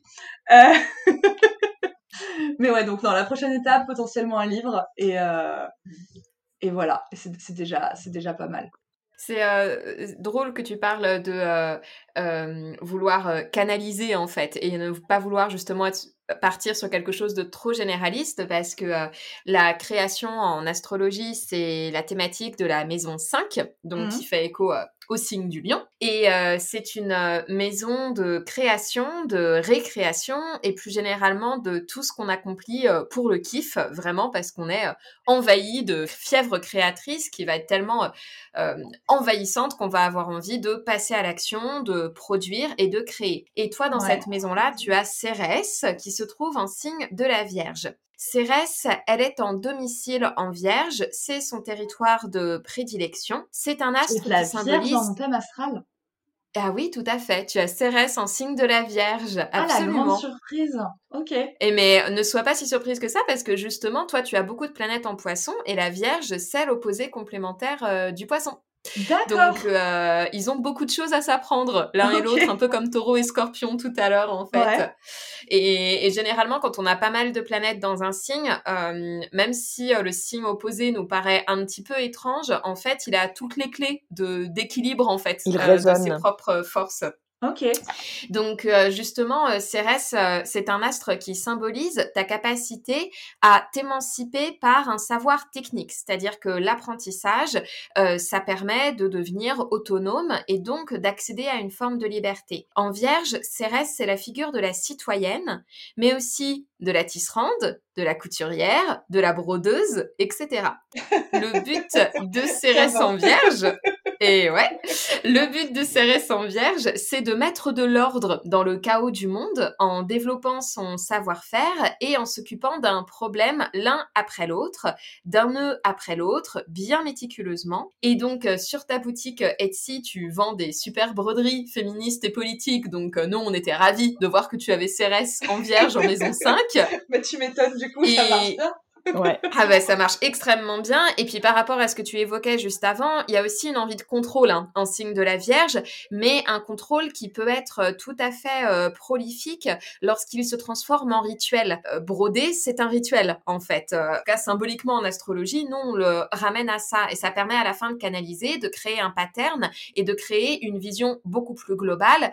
Euh, 0.51 0.73
mais 2.59 2.71
ouais, 2.71 2.85
donc 2.85 3.03
dans 3.03 3.11
la 3.11 3.25
prochaine 3.25 3.53
étape, 3.53 3.85
potentiellement 3.85 4.39
un 4.39 4.47
livre, 4.47 4.83
et, 4.97 5.19
euh... 5.19 5.67
et 6.61 6.71
voilà, 6.71 7.03
c'est 7.13 7.53
déjà, 7.53 7.93
déjà 8.07 8.33
pas 8.33 8.47
mal. 8.47 8.71
C'est 9.19 9.43
euh, 9.43 10.13
drôle 10.19 10.53
que 10.53 10.61
tu 10.61 10.77
parles 10.77 11.23
de 11.23 11.31
euh, 11.33 11.77
euh, 12.19 12.75
vouloir 12.81 13.49
canaliser 13.51 14.15
en 14.15 14.27
fait 14.27 14.59
et 14.61 14.77
ne 14.77 14.91
pas 14.91 15.17
vouloir 15.17 15.49
justement 15.49 15.89
partir 16.39 16.75
sur 16.75 16.89
quelque 16.91 17.11
chose 17.11 17.33
de 17.33 17.41
trop 17.41 17.73
généraliste 17.73 18.47
parce 18.47 18.75
que 18.75 19.09
la 19.45 19.73
création 19.73 20.29
en 20.29 20.67
astrologie 20.67 21.33
c'est 21.33 21.89
la 21.91 22.03
thématique 22.03 22.59
de 22.59 22.65
la 22.65 22.85
maison 22.85 23.17
5 23.17 23.65
donc 23.83 24.09
qui 24.09 24.19
mmh 24.19 24.23
fait 24.23 24.45
écho 24.45 24.71
au 25.09 25.17
signe 25.17 25.49
du 25.49 25.61
lion. 25.61 25.85
Et 26.01 26.29
euh, 26.31 26.57
c'est 26.59 26.95
une 26.95 27.11
euh, 27.11 27.41
maison 27.47 28.11
de 28.11 28.39
création, 28.39 29.25
de 29.25 29.61
récréation 29.63 30.39
et 30.63 30.73
plus 30.73 30.91
généralement 30.91 31.57
de 31.57 31.79
tout 31.79 32.03
ce 32.03 32.11
qu'on 32.11 32.27
accomplit 32.27 32.87
euh, 32.87 33.03
pour 33.05 33.29
le 33.29 33.37
kiff, 33.37 33.77
vraiment 33.91 34.29
parce 34.29 34.51
qu'on 34.51 34.69
est 34.69 34.85
envahi 35.25 35.83
de 35.83 36.05
fièvre 36.05 36.57
créatrice 36.59 37.29
qui 37.29 37.45
va 37.45 37.55
être 37.55 37.67
tellement 37.67 38.11
envahissante 39.07 39.75
qu'on 39.75 39.87
va 39.87 40.03
avoir 40.03 40.29
envie 40.29 40.59
de 40.59 40.75
passer 40.75 41.13
à 41.13 41.21
l'action, 41.21 41.81
de 41.81 42.07
produire 42.07 42.69
et 42.77 42.87
de 42.87 42.99
créer. 42.99 43.45
Et 43.55 43.69
toi, 43.69 43.89
dans 43.89 43.99
cette 43.99 44.27
maison-là, 44.27 44.73
tu 44.77 44.91
as 44.93 45.05
Cérès 45.05 45.85
qui 45.99 46.11
se 46.11 46.23
trouve 46.23 46.57
en 46.57 46.67
signe 46.67 47.07
de 47.11 47.23
la 47.23 47.43
Vierge. 47.43 47.93
Cérès, 48.17 48.87
elle 49.05 49.21
est 49.21 49.39
en 49.39 49.53
domicile 49.53 50.33
en 50.37 50.49
Vierge, 50.49 51.07
c'est 51.11 51.39
son 51.39 51.61
territoire 51.61 52.29
de 52.29 52.57
prédilection. 52.57 53.45
C'est 53.51 53.83
un 53.83 53.93
astre 53.93 54.23
qui 54.23 54.45
symbolise. 54.45 54.91
dans 54.91 55.03
mon 55.05 55.13
thème 55.13 55.33
astral? 55.33 55.83
Ah 56.55 56.71
oui, 56.71 56.89
tout 56.89 57.03
à 57.05 57.19
fait. 57.19 57.45
Tu 57.45 57.59
as 57.59 57.67
Cérès 57.67 58.17
en 58.17 58.25
signe 58.25 58.55
de 58.55 58.65
la 58.65 58.81
Vierge. 58.81 59.37
Absolument. 59.51 59.61
Ah, 59.61 59.77
la 59.77 60.03
grande 60.03 60.19
surprise. 60.19 60.79
Ok. 61.11 61.31
Et 61.31 61.71
mais 61.71 62.09
ne 62.09 62.23
sois 62.23 62.41
pas 62.41 62.55
si 62.55 62.65
surprise 62.65 62.99
que 62.99 63.07
ça 63.07 63.19
parce 63.27 63.43
que 63.43 63.55
justement, 63.55 64.07
toi, 64.07 64.23
tu 64.23 64.35
as 64.35 64.41
beaucoup 64.41 64.65
de 64.65 64.71
planètes 64.71 65.05
en 65.05 65.15
poisson 65.15 65.53
et 65.67 65.75
la 65.75 65.91
Vierge, 65.91 66.37
c'est 66.37 66.65
l'opposé 66.65 67.11
complémentaire 67.11 67.83
euh, 67.83 68.11
du 68.11 68.25
poisson. 68.25 68.57
Donc, 69.29 69.65
euh, 69.65 70.25
ils 70.33 70.49
ont 70.49 70.55
beaucoup 70.55 70.85
de 70.85 70.91
choses 70.91 71.13
à 71.13 71.21
s'apprendre 71.21 71.89
l'un 71.93 72.11
et 72.11 72.21
l'autre, 72.21 72.49
un 72.49 72.55
peu 72.55 72.67
comme 72.67 72.89
taureau 72.89 73.17
et 73.17 73.23
scorpion 73.23 73.77
tout 73.77 73.93
à 73.97 74.09
l'heure, 74.09 74.33
en 74.33 74.45
fait. 74.45 74.91
Et, 75.49 76.09
généralement, 76.11 76.59
quand 76.59 76.79
on 76.79 76.85
a 76.85 76.95
pas 76.95 77.09
mal 77.09 77.31
de 77.31 77.41
planètes 77.41 77.79
dans 77.79 78.03
un 78.03 78.11
signe, 78.11 78.57
euh, 78.67 79.21
même 79.33 79.53
si 79.53 79.93
euh, 79.93 80.01
le 80.01 80.11
signe 80.11 80.43
opposé 80.45 80.91
nous 80.91 81.05
paraît 81.05 81.43
un 81.47 81.63
petit 81.65 81.83
peu 81.83 81.99
étrange, 81.99 82.53
en 82.63 82.75
fait, 82.75 83.03
il 83.07 83.15
a 83.15 83.27
toutes 83.27 83.57
les 83.57 83.69
clés 83.69 84.03
d'équilibre, 84.09 85.07
en 85.07 85.17
fait, 85.17 85.41
il 85.45 85.53
de 85.53 85.77
ses 85.77 86.09
propres 86.19 86.63
forces. 86.63 87.03
Ok. 87.43 87.63
Donc 88.31 88.65
euh, 88.65 88.89
justement, 88.89 89.47
euh, 89.47 89.59
Cérès, 89.59 90.15
euh, 90.17 90.41
c'est 90.43 90.69
un 90.69 90.81
astre 90.81 91.19
qui 91.19 91.35
symbolise 91.35 92.09
ta 92.15 92.23
capacité 92.23 93.11
à 93.43 93.67
t'émanciper 93.73 94.53
par 94.59 94.89
un 94.89 94.97
savoir 94.97 95.51
technique, 95.51 95.91
c'est-à-dire 95.91 96.39
que 96.39 96.49
l'apprentissage, 96.49 97.61
ça 98.17 98.39
permet 98.39 98.93
de 98.93 99.07
devenir 99.07 99.67
autonome 99.71 100.33
et 100.47 100.59
donc 100.59 100.93
d'accéder 100.93 101.45
à 101.45 101.55
une 101.55 101.71
forme 101.71 101.97
de 101.97 102.07
liberté. 102.07 102.67
En 102.75 102.91
Vierge, 102.91 103.37
Cérès, 103.41 103.91
c'est 103.95 104.05
la 104.05 104.17
figure 104.17 104.51
de 104.51 104.59
la 104.59 104.73
citoyenne, 104.73 105.63
mais 105.95 106.15
aussi 106.15 106.67
de 106.79 106.91
la 106.91 107.03
tisserande, 107.03 107.81
de 107.95 108.03
la 108.03 108.15
couturière, 108.15 109.01
de 109.09 109.19
la 109.19 109.33
brodeuse, 109.33 110.07
etc. 110.19 110.69
Le 111.33 111.63
but 111.63 112.31
de 112.31 112.41
Cérès 112.47 112.95
en 112.95 113.15
Vierge, 113.15 113.75
et 114.19 114.49
ouais, 114.49 114.79
le 115.23 115.51
but 115.51 115.73
de 115.73 115.83
Cérès 115.83 116.29
en 116.31 116.45
Vierge, 116.45 116.91
c'est 116.95 117.21
de 117.21 117.33
mettre 117.33 117.71
de 117.71 117.83
l'ordre 117.83 118.41
dans 118.45 118.63
le 118.63 118.77
chaos 118.77 119.11
du 119.11 119.27
monde 119.27 119.75
en 119.79 120.03
développant 120.03 120.61
son 120.61 120.97
savoir-faire 120.97 121.95
et 122.01 122.17
en 122.17 122.25
s'occupant 122.25 122.79
d'un 122.79 123.03
problème 123.03 123.67
l'un 123.73 124.05
après 124.15 124.47
l'autre, 124.47 124.87
d'un 125.25 125.51
nœud 125.51 125.79
après 125.83 126.15
l'autre, 126.15 126.63
bien 126.67 127.03
méticuleusement. 127.03 127.91
Et 128.01 128.15
donc, 128.15 128.45
euh, 128.45 128.57
sur 128.57 128.85
ta 128.85 128.99
boutique 128.99 129.43
Etsy, 129.59 130.01
tu 130.01 130.29
vends 130.29 130.53
des 130.53 130.71
super 130.71 131.13
broderies 131.13 131.67
féministes 131.67 132.23
et 132.23 132.31
politiques. 132.31 132.89
Donc, 132.89 133.17
euh, 133.17 133.27
nous, 133.27 133.37
on 133.39 133.53
était 133.53 133.75
ravis 133.75 134.17
de 134.19 134.27
voir 134.27 134.49
que 134.49 134.57
tu 134.57 134.71
avais 134.71 134.87
Cérès 134.87 135.39
en 135.49 135.57
Vierge 135.57 135.95
en 135.97 136.01
maison 136.01 136.31
5. 136.33 136.57
Mais 137.09 137.21
tu 137.21 137.37
m'étonnes, 137.37 137.77
du 137.77 137.91
coup, 137.91 138.05
ça 138.05 138.29
marche 138.29 138.55
bien. 138.55 138.73
Ouais. 139.15 139.39
Ah 139.59 139.65
bah 139.65 139.79
ça 139.79 139.95
marche 139.95 140.17
extrêmement 140.21 140.79
bien. 140.79 141.01
Et 141.17 141.25
puis 141.25 141.39
par 141.39 141.55
rapport 141.55 141.79
à 141.79 141.87
ce 141.87 141.95
que 141.95 142.03
tu 142.03 142.17
évoquais 142.17 142.59
juste 142.59 142.83
avant, 142.83 143.23
il 143.27 143.33
y 143.33 143.37
a 143.37 143.43
aussi 143.43 143.69
une 143.69 143.77
envie 143.77 143.95
de 143.95 144.03
contrôle 144.03 144.51
hein, 144.51 144.69
en 144.75 144.85
signe 144.85 145.13
de 145.13 145.21
la 145.21 145.35
Vierge, 145.35 145.81
mais 146.11 146.43
un 146.45 146.59
contrôle 146.59 147.11
qui 147.11 147.29
peut 147.29 147.47
être 147.47 147.79
euh, 147.79 147.91
tout 147.97 148.15
à 148.19 148.31
fait 148.31 148.65
euh, 148.65 148.91
prolifique 148.91 149.67
lorsqu'il 150.01 150.45
se 150.45 150.55
transforme 150.55 151.11
en 151.11 151.21
rituel. 151.21 151.81
Euh, 151.91 151.99
broder, 151.99 152.53
c'est 152.53 152.79
un 152.79 152.87
rituel 152.87 153.39
en 153.47 153.59
fait. 153.59 153.95
cas, 154.25 154.37
symboliquement 154.37 154.93
en 154.93 155.03
astrologie, 155.03 155.65
nous 155.65 155.77
on 155.77 155.95
le 155.95 156.25
ramène 156.31 156.69
à 156.69 156.77
ça 156.77 157.07
et 157.09 157.15
ça 157.15 157.31
permet 157.31 157.55
à 157.55 157.63
la 157.63 157.73
fin 157.73 157.91
de 157.91 157.97
canaliser, 157.97 158.57
de 158.57 158.67
créer 158.67 158.99
un 158.99 159.09
pattern 159.09 159.71
et 159.95 160.03
de 160.03 160.13
créer 160.13 160.63
une 160.65 160.77
vision 160.77 161.19
beaucoup 161.25 161.55
plus 161.55 161.75
globale 161.75 162.31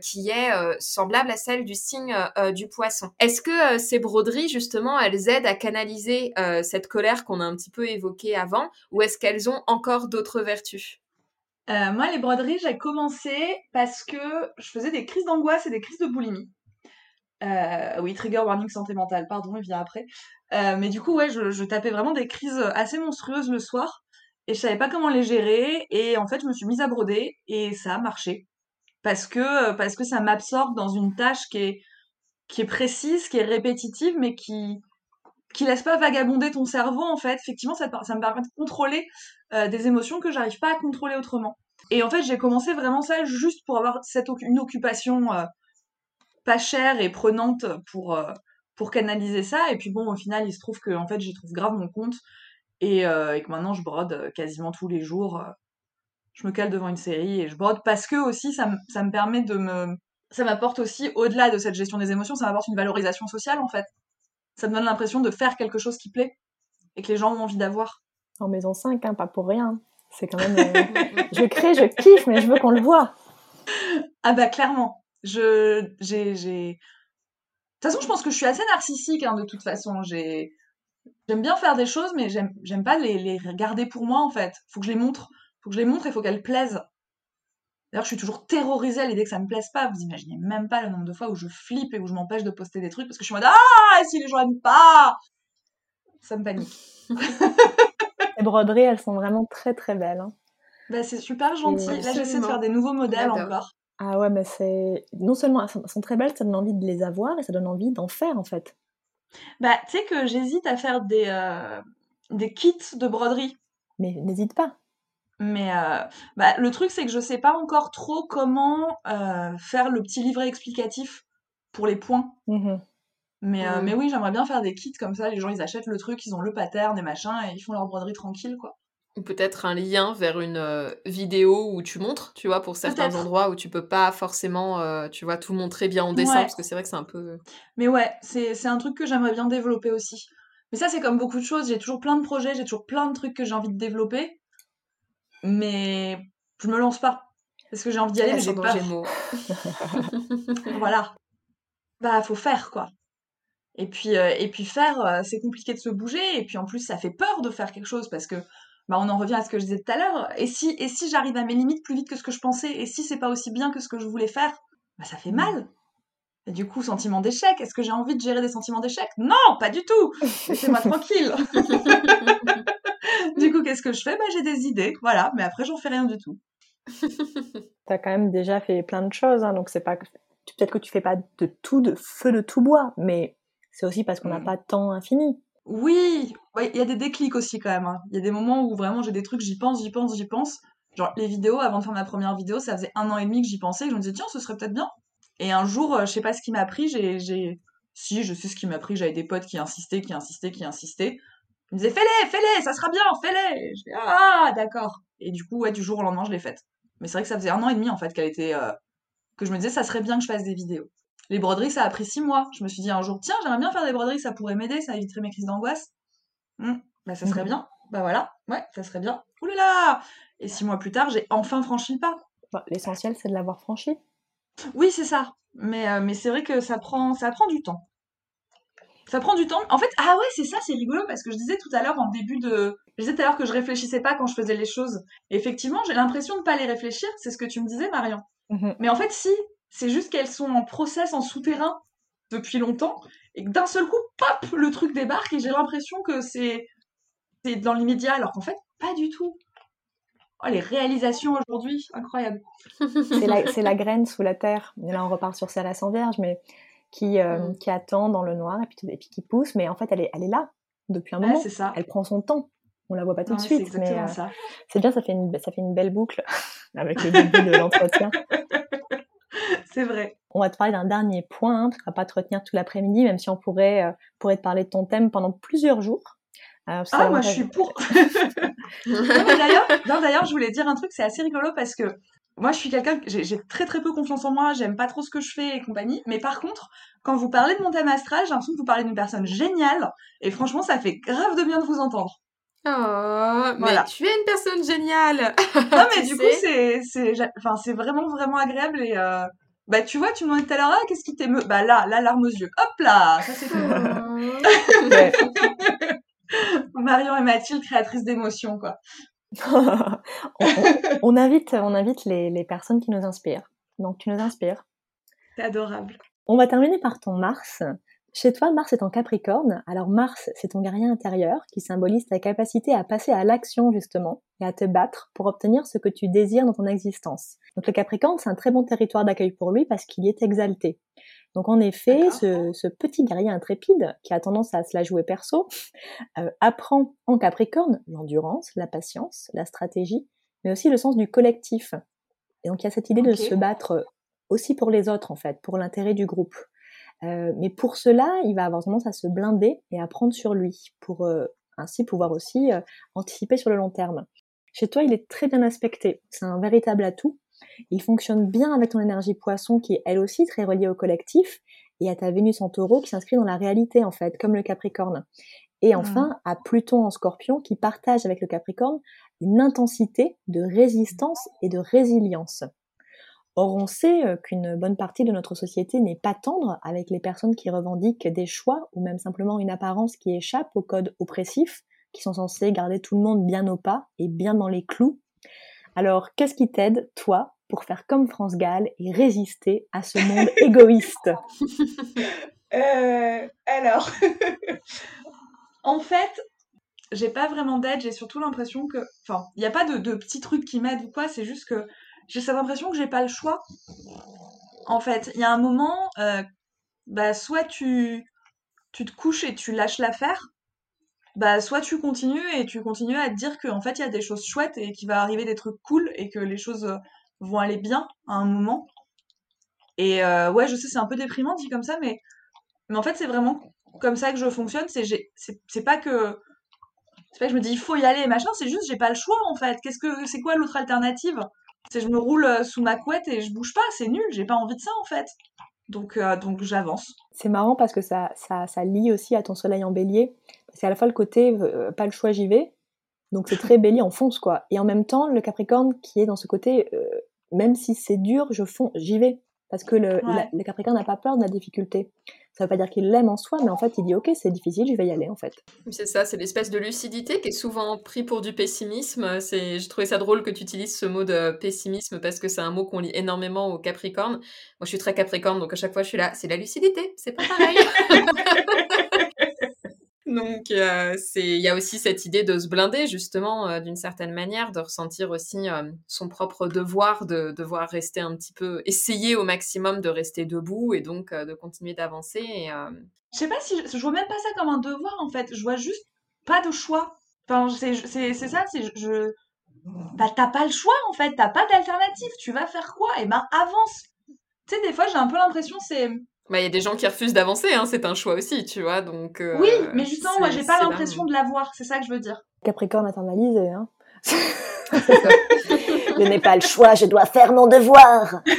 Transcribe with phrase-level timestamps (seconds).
[0.00, 2.14] qui est semblable à celle du signe
[2.52, 3.10] du poisson.
[3.20, 7.56] Est-ce que ces broderies justement, elles aident à canaliser canaliser cette colère qu'on a un
[7.56, 10.98] petit peu évoquée avant, ou est-ce qu'elles ont encore d'autres vertus?
[11.68, 14.18] Moi, les broderies, j'ai commencé parce que
[14.58, 16.50] je faisais des crises d'angoisse et des crises de boulimie.
[18.00, 20.06] oui, trigger warning santé mentale, pardon, il vient après.
[20.50, 24.02] mais du coup, ouais, je, je, tapais vraiment des crises assez monstrueuses le soir
[24.48, 26.88] et je savais pas comment les gérer et en fait, je me suis mise à
[26.88, 28.46] broder et ça a marché
[29.02, 31.82] parce que parce que ça m'absorbe dans une tâche qui est
[32.48, 34.80] qui est précise, qui est répétitive, mais qui
[35.54, 37.34] qui laisse pas vagabonder ton cerveau en fait.
[37.34, 39.06] Effectivement, ça, me permet de contrôler
[39.52, 41.56] euh, des émotions que j'arrive pas à contrôler autrement.
[41.90, 45.44] Et en fait, j'ai commencé vraiment ça juste pour avoir cette une occupation euh,
[46.44, 48.32] pas chère et prenante pour euh,
[48.76, 49.70] pour canaliser ça.
[49.70, 51.88] Et puis bon, au final, il se trouve que en fait, j'y trouve grave mon
[51.88, 52.14] compte
[52.80, 55.40] et, et que maintenant, je brode quasiment tous les jours
[56.32, 59.10] je me cale devant une série et je brode parce que aussi ça, ça me
[59.10, 59.96] permet de me
[60.30, 63.68] ça m'apporte aussi au-delà de cette gestion des émotions ça m'apporte une valorisation sociale en
[63.68, 63.84] fait
[64.56, 66.38] ça me donne l'impression de faire quelque chose qui plaît
[66.96, 68.02] et que les gens ont envie d'avoir.
[68.40, 69.80] En maison 5 hein, pas pour rien.
[70.10, 73.14] C'est quand même euh, je crée je kiffe mais je veux qu'on le voit.
[74.22, 75.04] Ah bah clairement.
[75.22, 76.78] Je j'ai j'ai de
[77.80, 80.02] toute façon je pense que je suis assez narcissique hein, de toute façon.
[80.02, 80.52] J'ai
[81.28, 84.30] j'aime bien faire des choses mais j'aime j'aime pas les, les garder pour moi en
[84.30, 84.54] fait.
[84.68, 85.28] Faut que je les montre.
[85.62, 86.80] Faut que je les montre, il faut qu'elles plaisent.
[87.92, 89.90] D'ailleurs, je suis toujours terrorisée à l'idée que ça me plaise pas.
[89.90, 92.42] Vous imaginez même pas le nombre de fois où je flippe et où je m'empêche
[92.42, 94.60] de poster des trucs parce que je suis en mode Ah, si les gens aiment
[94.60, 95.18] pas
[96.22, 96.74] Ça me panique.
[98.38, 100.20] les broderies, elles sont vraiment très très belles.
[100.20, 100.32] Hein.
[100.88, 101.86] Bah, c'est super gentil.
[101.86, 103.72] Là, j'essaie de faire des nouveaux modèles encore.
[103.98, 105.04] Ah ouais, mais c'est.
[105.12, 107.66] Non seulement elles sont très belles, ça donne envie de les avoir et ça donne
[107.66, 108.74] envie d'en faire en fait.
[109.60, 111.80] Bah, tu sais que j'hésite à faire des, euh,
[112.30, 113.56] des kits de broderie.
[113.98, 114.76] Mais n'hésite pas.
[115.42, 115.98] Mais euh,
[116.36, 120.22] bah, le truc, c'est que je sais pas encore trop comment euh, faire le petit
[120.22, 121.24] livret explicatif
[121.72, 122.32] pour les points.
[122.46, 122.76] Mmh
[123.44, 125.28] mais, euh, mais oui, j'aimerais bien faire des kits comme ça.
[125.28, 127.72] Les gens, ils achètent le truc, ils ont le pattern et machin, et ils font
[127.72, 128.78] leur broderie tranquille, quoi.
[129.16, 133.50] Ou peut-être un lien vers une vidéo où tu montres, tu vois, pour certains endroits
[133.50, 136.76] où tu peux pas forcément, tu vois, tout montrer bien en dessin, parce que c'est
[136.76, 137.38] vrai que c'est un peu...
[137.76, 140.28] Mais ouais, c'est un truc que j'aimerais bien développer aussi.
[140.70, 141.66] Mais ça, c'est comme beaucoup de choses.
[141.66, 144.40] J'ai toujours plein de projets, j'ai toujours plein de trucs que j'ai envie de développer
[145.42, 146.18] mais
[146.60, 147.28] je me lance pas
[147.70, 148.76] parce que j'ai envie d'y aller, mais j'ai peur.
[150.78, 151.14] voilà.
[152.00, 152.88] Bah, faut faire quoi.
[153.76, 156.38] Et puis, euh, et puis faire, euh, c'est compliqué de se bouger.
[156.38, 158.36] Et puis en plus, ça fait peur de faire quelque chose parce que,
[158.88, 160.28] bah, on en revient à ce que je disais tout à l'heure.
[160.36, 162.70] Et si, et si j'arrive à mes limites plus vite que ce que je pensais,
[162.70, 164.52] et si c'est pas aussi bien que ce que je voulais faire,
[164.98, 165.68] bah, ça fait mal.
[166.46, 167.58] Et du coup, sentiment d'échec.
[167.60, 169.08] Est-ce que j'ai envie de gérer des sentiments d'échec?
[169.16, 170.12] Non, pas du tout.
[170.48, 171.34] Laissez-moi tranquille.
[173.38, 174.16] Du coup, qu'est-ce que je fais?
[174.16, 176.38] Bah, J'ai des idées, voilà, mais après, j'en fais rien du tout.
[177.86, 179.96] T'as quand même déjà fait plein de choses, hein, donc c'est pas.
[179.96, 183.36] Peut-être que tu fais pas de tout, de feu de tout bois, mais
[183.70, 184.44] c'est aussi parce qu'on n'a mm.
[184.44, 185.40] pas de temps infini.
[185.64, 187.86] Oui, il y a des déclics aussi quand même.
[187.86, 188.00] Hein.
[188.10, 190.26] Il y a des moments où vraiment j'ai des trucs, j'y pense, j'y pense, j'y
[190.26, 190.60] pense.
[190.96, 193.42] Genre les vidéos, avant de faire ma première vidéo, ça faisait un an et demi
[193.42, 193.86] que j'y pensais.
[193.86, 194.88] Et je me disais, tiens, ce serait peut-être bien.
[195.38, 197.60] Et un jour, euh, je sais pas ce qui m'a pris, j'ai.
[197.94, 200.64] Si, je sais ce qui m'a pris, j'avais des potes qui insistaient, qui insistaient, qui
[200.64, 201.18] insistaient.
[201.72, 203.74] Il me disait fais-les, fais-les, ça sera bien, fais-les.
[203.74, 205.00] Je dis ah d'accord.
[205.20, 206.60] Et du coup ouais du jour au lendemain je l'ai faite.
[207.00, 208.72] Mais c'est vrai que ça faisait un an et demi en fait qu'elle était euh,
[209.38, 210.84] que je me disais ça serait bien que je fasse des vidéos.
[211.30, 212.48] Les broderies ça a pris six mois.
[212.56, 214.82] Je me suis dit un jour tiens j'aimerais bien faire des broderies, ça pourrait m'aider,
[214.82, 215.92] ça éviterait mes crises d'angoisse.
[216.58, 217.48] Bah ça serait mhm.
[217.48, 217.68] bien.
[217.90, 219.22] Bah voilà, ouais ça serait bien.
[219.40, 220.00] Là là
[220.40, 222.16] Et six mois plus tard j'ai enfin franchi le pas.
[222.68, 223.96] L'essentiel c'est de l'avoir franchi.
[224.74, 225.32] Oui c'est ça.
[225.54, 227.88] Mais, euh, mais c'est vrai que ça prend, ça prend du temps.
[229.12, 229.60] Ça prend du temps.
[229.68, 231.98] En fait, ah ouais, c'est ça, c'est rigolo parce que je disais tout à l'heure
[231.98, 232.78] en début de.
[232.96, 235.04] Je disais tout à l'heure que je réfléchissais pas quand je faisais les choses.
[235.28, 238.22] effectivement, j'ai l'impression de pas les réfléchir, c'est ce que tu me disais, Marion.
[238.48, 238.74] Mhm.
[238.78, 239.28] Mais en fait, si,
[239.68, 241.82] c'est juste qu'elles sont en process, en souterrain
[242.30, 243.02] depuis longtemps,
[243.34, 246.66] et que d'un seul coup, pop, le truc débarque et j'ai l'impression que c'est
[247.44, 249.36] c'est dans l'immédiat, alors qu'en fait, pas du tout.
[250.42, 252.40] Oh, les réalisations aujourd'hui, incroyable.
[252.78, 254.72] c'est la, la, graine sous la terre.
[254.78, 256.40] Là, on repart sur Céla sans vierge, mais
[256.92, 257.58] qui, euh, mmh.
[257.58, 260.02] qui attend dans le noir et puis, et puis qui pousse, mais en fait, elle
[260.02, 260.50] est, elle est là
[260.88, 261.40] depuis un moment.
[261.40, 261.72] ça.
[261.74, 262.50] Elle prend son temps.
[262.88, 264.06] On la voit pas tout de suite, mais euh,
[264.68, 266.22] c'est bien, ça fait, une, ça fait une belle boucle
[266.76, 268.10] avec le début de l'entretien.
[269.72, 270.18] C'est vrai.
[270.30, 272.54] On va te parler d'un dernier point, hein, parce qu'on va pas te retenir tout
[272.54, 276.18] l'après-midi, même si on pourrait, euh, pourrait te parler de ton thème pendant plusieurs jours.
[276.66, 277.72] ah, moi je suis pour.
[278.86, 281.84] d'ailleurs, d'ailleurs, je voulais dire un truc, c'est assez rigolo parce que
[282.38, 285.10] moi, je suis quelqu'un, j'ai très très peu confiance en moi, j'aime pas trop ce
[285.10, 286.02] que je fais et compagnie.
[286.06, 286.70] Mais par contre,
[287.02, 289.90] quand vous parlez de mon thème astral, j'ai l'impression que vous parlez d'une personne géniale.
[290.20, 292.22] Et franchement, ça fait grave de bien de vous entendre.
[292.64, 295.34] Oh, mais tu es une personne géniale.
[295.54, 296.80] non, mais du coup, c'est,
[297.38, 298.96] enfin, c'est vraiment vraiment agréable et.
[298.96, 299.26] Euh...
[299.68, 301.44] Bah, tu vois, tu me demandais tout à l'heure, ah, qu'est-ce qui t'émeut?
[301.46, 302.50] Bah là, la larme aux yeux.
[302.58, 303.56] Hop là, ça c'est tout.
[306.74, 308.74] Marion et Mathilde, créatrices d'émotions, quoi.
[311.02, 313.50] On, invite, on invite les, les, personnes qui nous inspirent.
[313.78, 314.64] Donc, tu nous inspires.
[315.36, 315.98] C'est adorable.
[316.26, 317.62] On va terminer par ton Mars.
[318.14, 319.62] Chez toi, Mars est en Capricorne.
[319.66, 324.22] Alors Mars, c'est ton guerrier intérieur qui symbolise ta capacité à passer à l'action justement
[324.40, 327.38] et à te battre pour obtenir ce que tu désires dans ton existence.
[327.56, 330.78] Donc le Capricorne, c'est un très bon territoire d'accueil pour lui parce qu'il est exalté.
[331.34, 335.48] Donc en effet, ce, petit guerrier intrépide qui a tendance à se la jouer perso
[336.18, 340.06] euh, apprend en Capricorne l'endurance, la patience, la stratégie,
[340.44, 341.74] mais aussi le sens du collectif.
[342.44, 343.86] Et donc il y a cette idée de se battre
[344.28, 346.34] aussi pour les autres en fait, pour l'intérêt du groupe.
[347.02, 350.34] Euh, mais pour cela, il va avoir tendance à se blinder et à prendre sur
[350.34, 351.26] lui pour euh,
[351.56, 352.50] ainsi pouvoir aussi
[352.94, 354.06] anticiper sur le long terme.
[354.52, 356.02] Chez toi, il est très bien aspecté.
[356.10, 357.18] C'est un véritable atout
[357.70, 361.40] il fonctionne bien avec ton énergie poisson qui est elle aussi très reliée au collectif
[361.80, 364.42] et à ta Vénus en taureau qui s'inscrit dans la réalité en fait, comme le
[364.42, 365.04] Capricorne.
[365.62, 365.78] Et mmh.
[365.78, 368.80] enfin, à Pluton en scorpion qui partage avec le Capricorne
[369.20, 372.44] une intensité de résistance et de résilience.
[373.34, 377.00] Or, on sait euh, qu'une bonne partie de notre société n'est pas tendre avec les
[377.00, 381.62] personnes qui revendiquent des choix ou même simplement une apparence qui échappe au code oppressif,
[381.92, 384.98] qui sont censés garder tout le monde bien au pas et bien dans les clous
[385.74, 390.28] alors, qu'est-ce qui t'aide, toi, pour faire comme France Gall et résister à ce monde
[390.36, 391.10] égoïste?
[392.54, 393.90] Euh, Alors,
[395.62, 396.20] en fait,
[396.92, 398.78] j'ai pas vraiment d'aide, j'ai surtout l'impression que.
[399.02, 401.66] Enfin, il n'y a pas de, petits trucs qui m'aident ou quoi, c'est juste que
[402.08, 403.42] j'ai cette impression que j'ai pas le choix.
[404.66, 406.22] En fait, il y a un moment, euh,
[406.86, 408.04] bah, soit tu,
[408.72, 410.28] tu te couches et tu lâches l'affaire,
[411.14, 413.88] bah soit tu continues et tu continues à te dire qu'en fait il y a
[413.88, 416.76] des choses chouettes et qu'il va arriver des trucs cool et que les choses euh,
[417.20, 418.66] vont aller bien à un moment.
[419.78, 422.00] Et euh, ouais, je sais, c'est un peu déprimant dit comme ça, mais,
[422.68, 423.40] mais en fait c'est vraiment
[423.80, 424.66] comme ça que je fonctionne.
[424.68, 424.84] C'est
[425.16, 426.18] c'est pas que
[427.12, 428.88] c'est pas que je me dis il faut y aller machin, c'est juste j'ai pas
[428.88, 429.58] le choix en fait.
[429.62, 431.20] Qu'est-ce que c'est quoi l'autre alternative?
[431.70, 434.24] C'est je me roule euh, sous ma couette et je bouge pas, c'est nul, j'ai
[434.24, 435.06] pas envie de ça en fait.
[435.68, 436.92] Donc, donc j'avance.
[437.12, 440.14] C'est marrant parce que ça, ça, ça lie aussi à ton soleil en bélier.
[440.54, 442.52] C'est à la fois le côté euh, pas le choix, j'y vais.
[443.12, 444.44] Donc c'est très bélier, on fonce quoi.
[444.50, 446.88] Et en même temps, le Capricorne qui est dans ce côté, euh,
[447.30, 449.20] même si c'est dur, je fonce, j'y vais.
[449.50, 450.00] Parce que le,
[450.32, 451.90] le Capricorne n'a pas peur de la difficulté.
[452.32, 454.30] Ça veut pas dire qu'il l'aime en soi, mais en fait, il dit ok, c'est
[454.30, 455.34] difficile, je vais y aller en fait.
[455.70, 459.20] C'est ça, c'est l'espèce de lucidité qui est souvent pris pour du pessimisme.
[459.20, 462.40] C'est, j'ai trouvé ça drôle que tu utilises ce mot de pessimisme parce que c'est
[462.40, 464.12] un mot qu'on lit énormément au Capricorne.
[464.12, 464.22] Moi,
[464.62, 467.12] je suis très Capricorne, donc à chaque fois, je suis là, c'est la lucidité, c'est
[467.12, 467.58] pas pareil.
[470.14, 474.12] Donc, euh, il y a aussi cette idée de se blinder, justement, euh, d'une certaine
[474.12, 479.16] manière, de ressentir aussi euh, son propre devoir de devoir rester un petit peu, essayer
[479.16, 482.50] au maximum de rester debout et donc de continuer d'avancer.
[483.12, 485.34] Je sais pas si je, vois même pas ça comme un devoir, en fait.
[485.34, 485.86] Je vois juste
[486.24, 486.94] pas de choix.
[487.28, 489.12] Enfin, c'est ça, c'est je.
[489.94, 491.14] Bah, t'as pas le choix, en fait.
[491.16, 492.10] T'as pas d'alternative.
[492.18, 492.90] Tu vas faire quoi?
[492.98, 493.84] Et eh ben, avance.
[494.48, 495.88] Tu sais, des fois, j'ai un peu l'impression, c'est
[496.32, 498.62] bah, il y a des gens qui refusent d'avancer, hein, c'est un choix aussi, tu
[498.62, 499.20] vois, donc...
[499.20, 502.00] Euh, oui, mais justement, moi, j'ai pas l'impression de l'avoir, c'est ça que je veux
[502.00, 502.22] dire.
[502.42, 503.68] Capricorne internalisé, hein.
[504.72, 508.22] je n'ai pas le choix, je dois faire mon devoir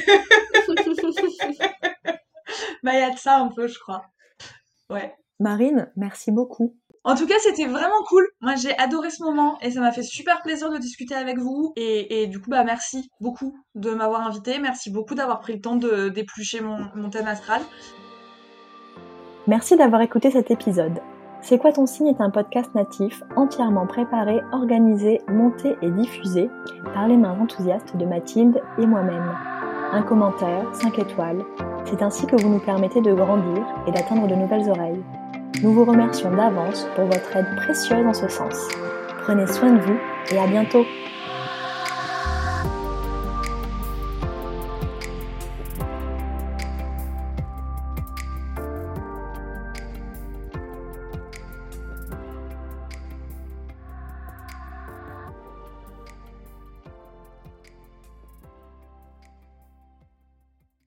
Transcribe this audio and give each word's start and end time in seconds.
Bah, 2.81 2.93
il 2.93 2.99
y 2.99 3.03
a 3.03 3.11
de 3.11 3.17
ça 3.17 3.37
un 3.37 3.49
peu, 3.49 3.67
je 3.67 3.79
crois. 3.79 4.03
Ouais. 4.89 5.15
Marine, 5.39 5.91
merci 5.95 6.31
beaucoup. 6.31 6.75
En 7.05 7.15
tout 7.15 7.27
cas, 7.27 7.35
c'était 7.39 7.65
vraiment 7.65 8.01
cool. 8.07 8.25
Moi, 8.39 8.55
j'ai 8.55 8.77
adoré 8.77 9.09
ce 9.09 9.23
moment 9.23 9.57
et 9.61 9.71
ça 9.71 9.81
m'a 9.81 9.91
fait 9.91 10.03
super 10.03 10.41
plaisir 10.41 10.69
de 10.71 10.77
discuter 10.77 11.15
avec 11.15 11.37
vous. 11.37 11.73
Et, 11.75 12.27
du 12.27 12.39
coup, 12.39 12.49
bah, 12.49 12.63
merci 12.63 13.09
beaucoup 13.19 13.57
de 13.75 13.91
m'avoir 13.91 14.21
invité. 14.21 14.57
Merci 14.59 14.89
beaucoup 14.89 15.13
d'avoir 15.13 15.41
pris 15.41 15.53
le 15.53 15.59
temps 15.59 15.75
de 15.75 16.07
d'éplucher 16.07 16.61
mon, 16.61 17.09
thème 17.09 17.27
astral. 17.27 17.61
Merci 19.47 19.75
d'avoir 19.75 20.01
écouté 20.01 20.31
cet 20.31 20.49
épisode. 20.49 21.01
C'est 21.41 21.57
quoi 21.57 21.73
ton 21.73 21.85
signe 21.85 22.07
est 22.07 22.21
un 22.21 22.29
podcast 22.29 22.73
natif 22.73 23.21
entièrement 23.35 23.85
préparé, 23.85 24.39
organisé, 24.53 25.19
monté 25.27 25.75
et 25.81 25.91
diffusé 25.91 26.49
par 26.93 27.09
les 27.09 27.17
mains 27.17 27.37
enthousiastes 27.37 27.97
de 27.97 28.05
Mathilde 28.05 28.61
et 28.77 28.85
moi-même. 28.85 29.35
Un 29.91 30.03
commentaire, 30.03 30.73
5 30.73 30.97
étoiles, 30.99 31.43
c'est 31.83 32.01
ainsi 32.01 32.25
que 32.27 32.41
vous 32.41 32.47
nous 32.47 32.61
permettez 32.61 33.01
de 33.01 33.13
grandir 33.13 33.65
et 33.85 33.91
d'atteindre 33.91 34.25
de 34.25 34.35
nouvelles 34.35 34.69
oreilles. 34.69 35.03
Nous 35.61 35.71
vous 35.71 35.85
remercions 35.85 36.31
d'avance 36.35 36.87
pour 36.95 37.05
votre 37.05 37.35
aide 37.35 37.55
précieuse 37.55 38.05
en 38.05 38.13
ce 38.13 38.27
sens. 38.27 38.55
Prenez 39.21 39.45
soin 39.47 39.73
de 39.73 39.79
vous 39.79 39.97
et 40.31 40.39
à 40.39 40.47
bientôt 40.47 40.85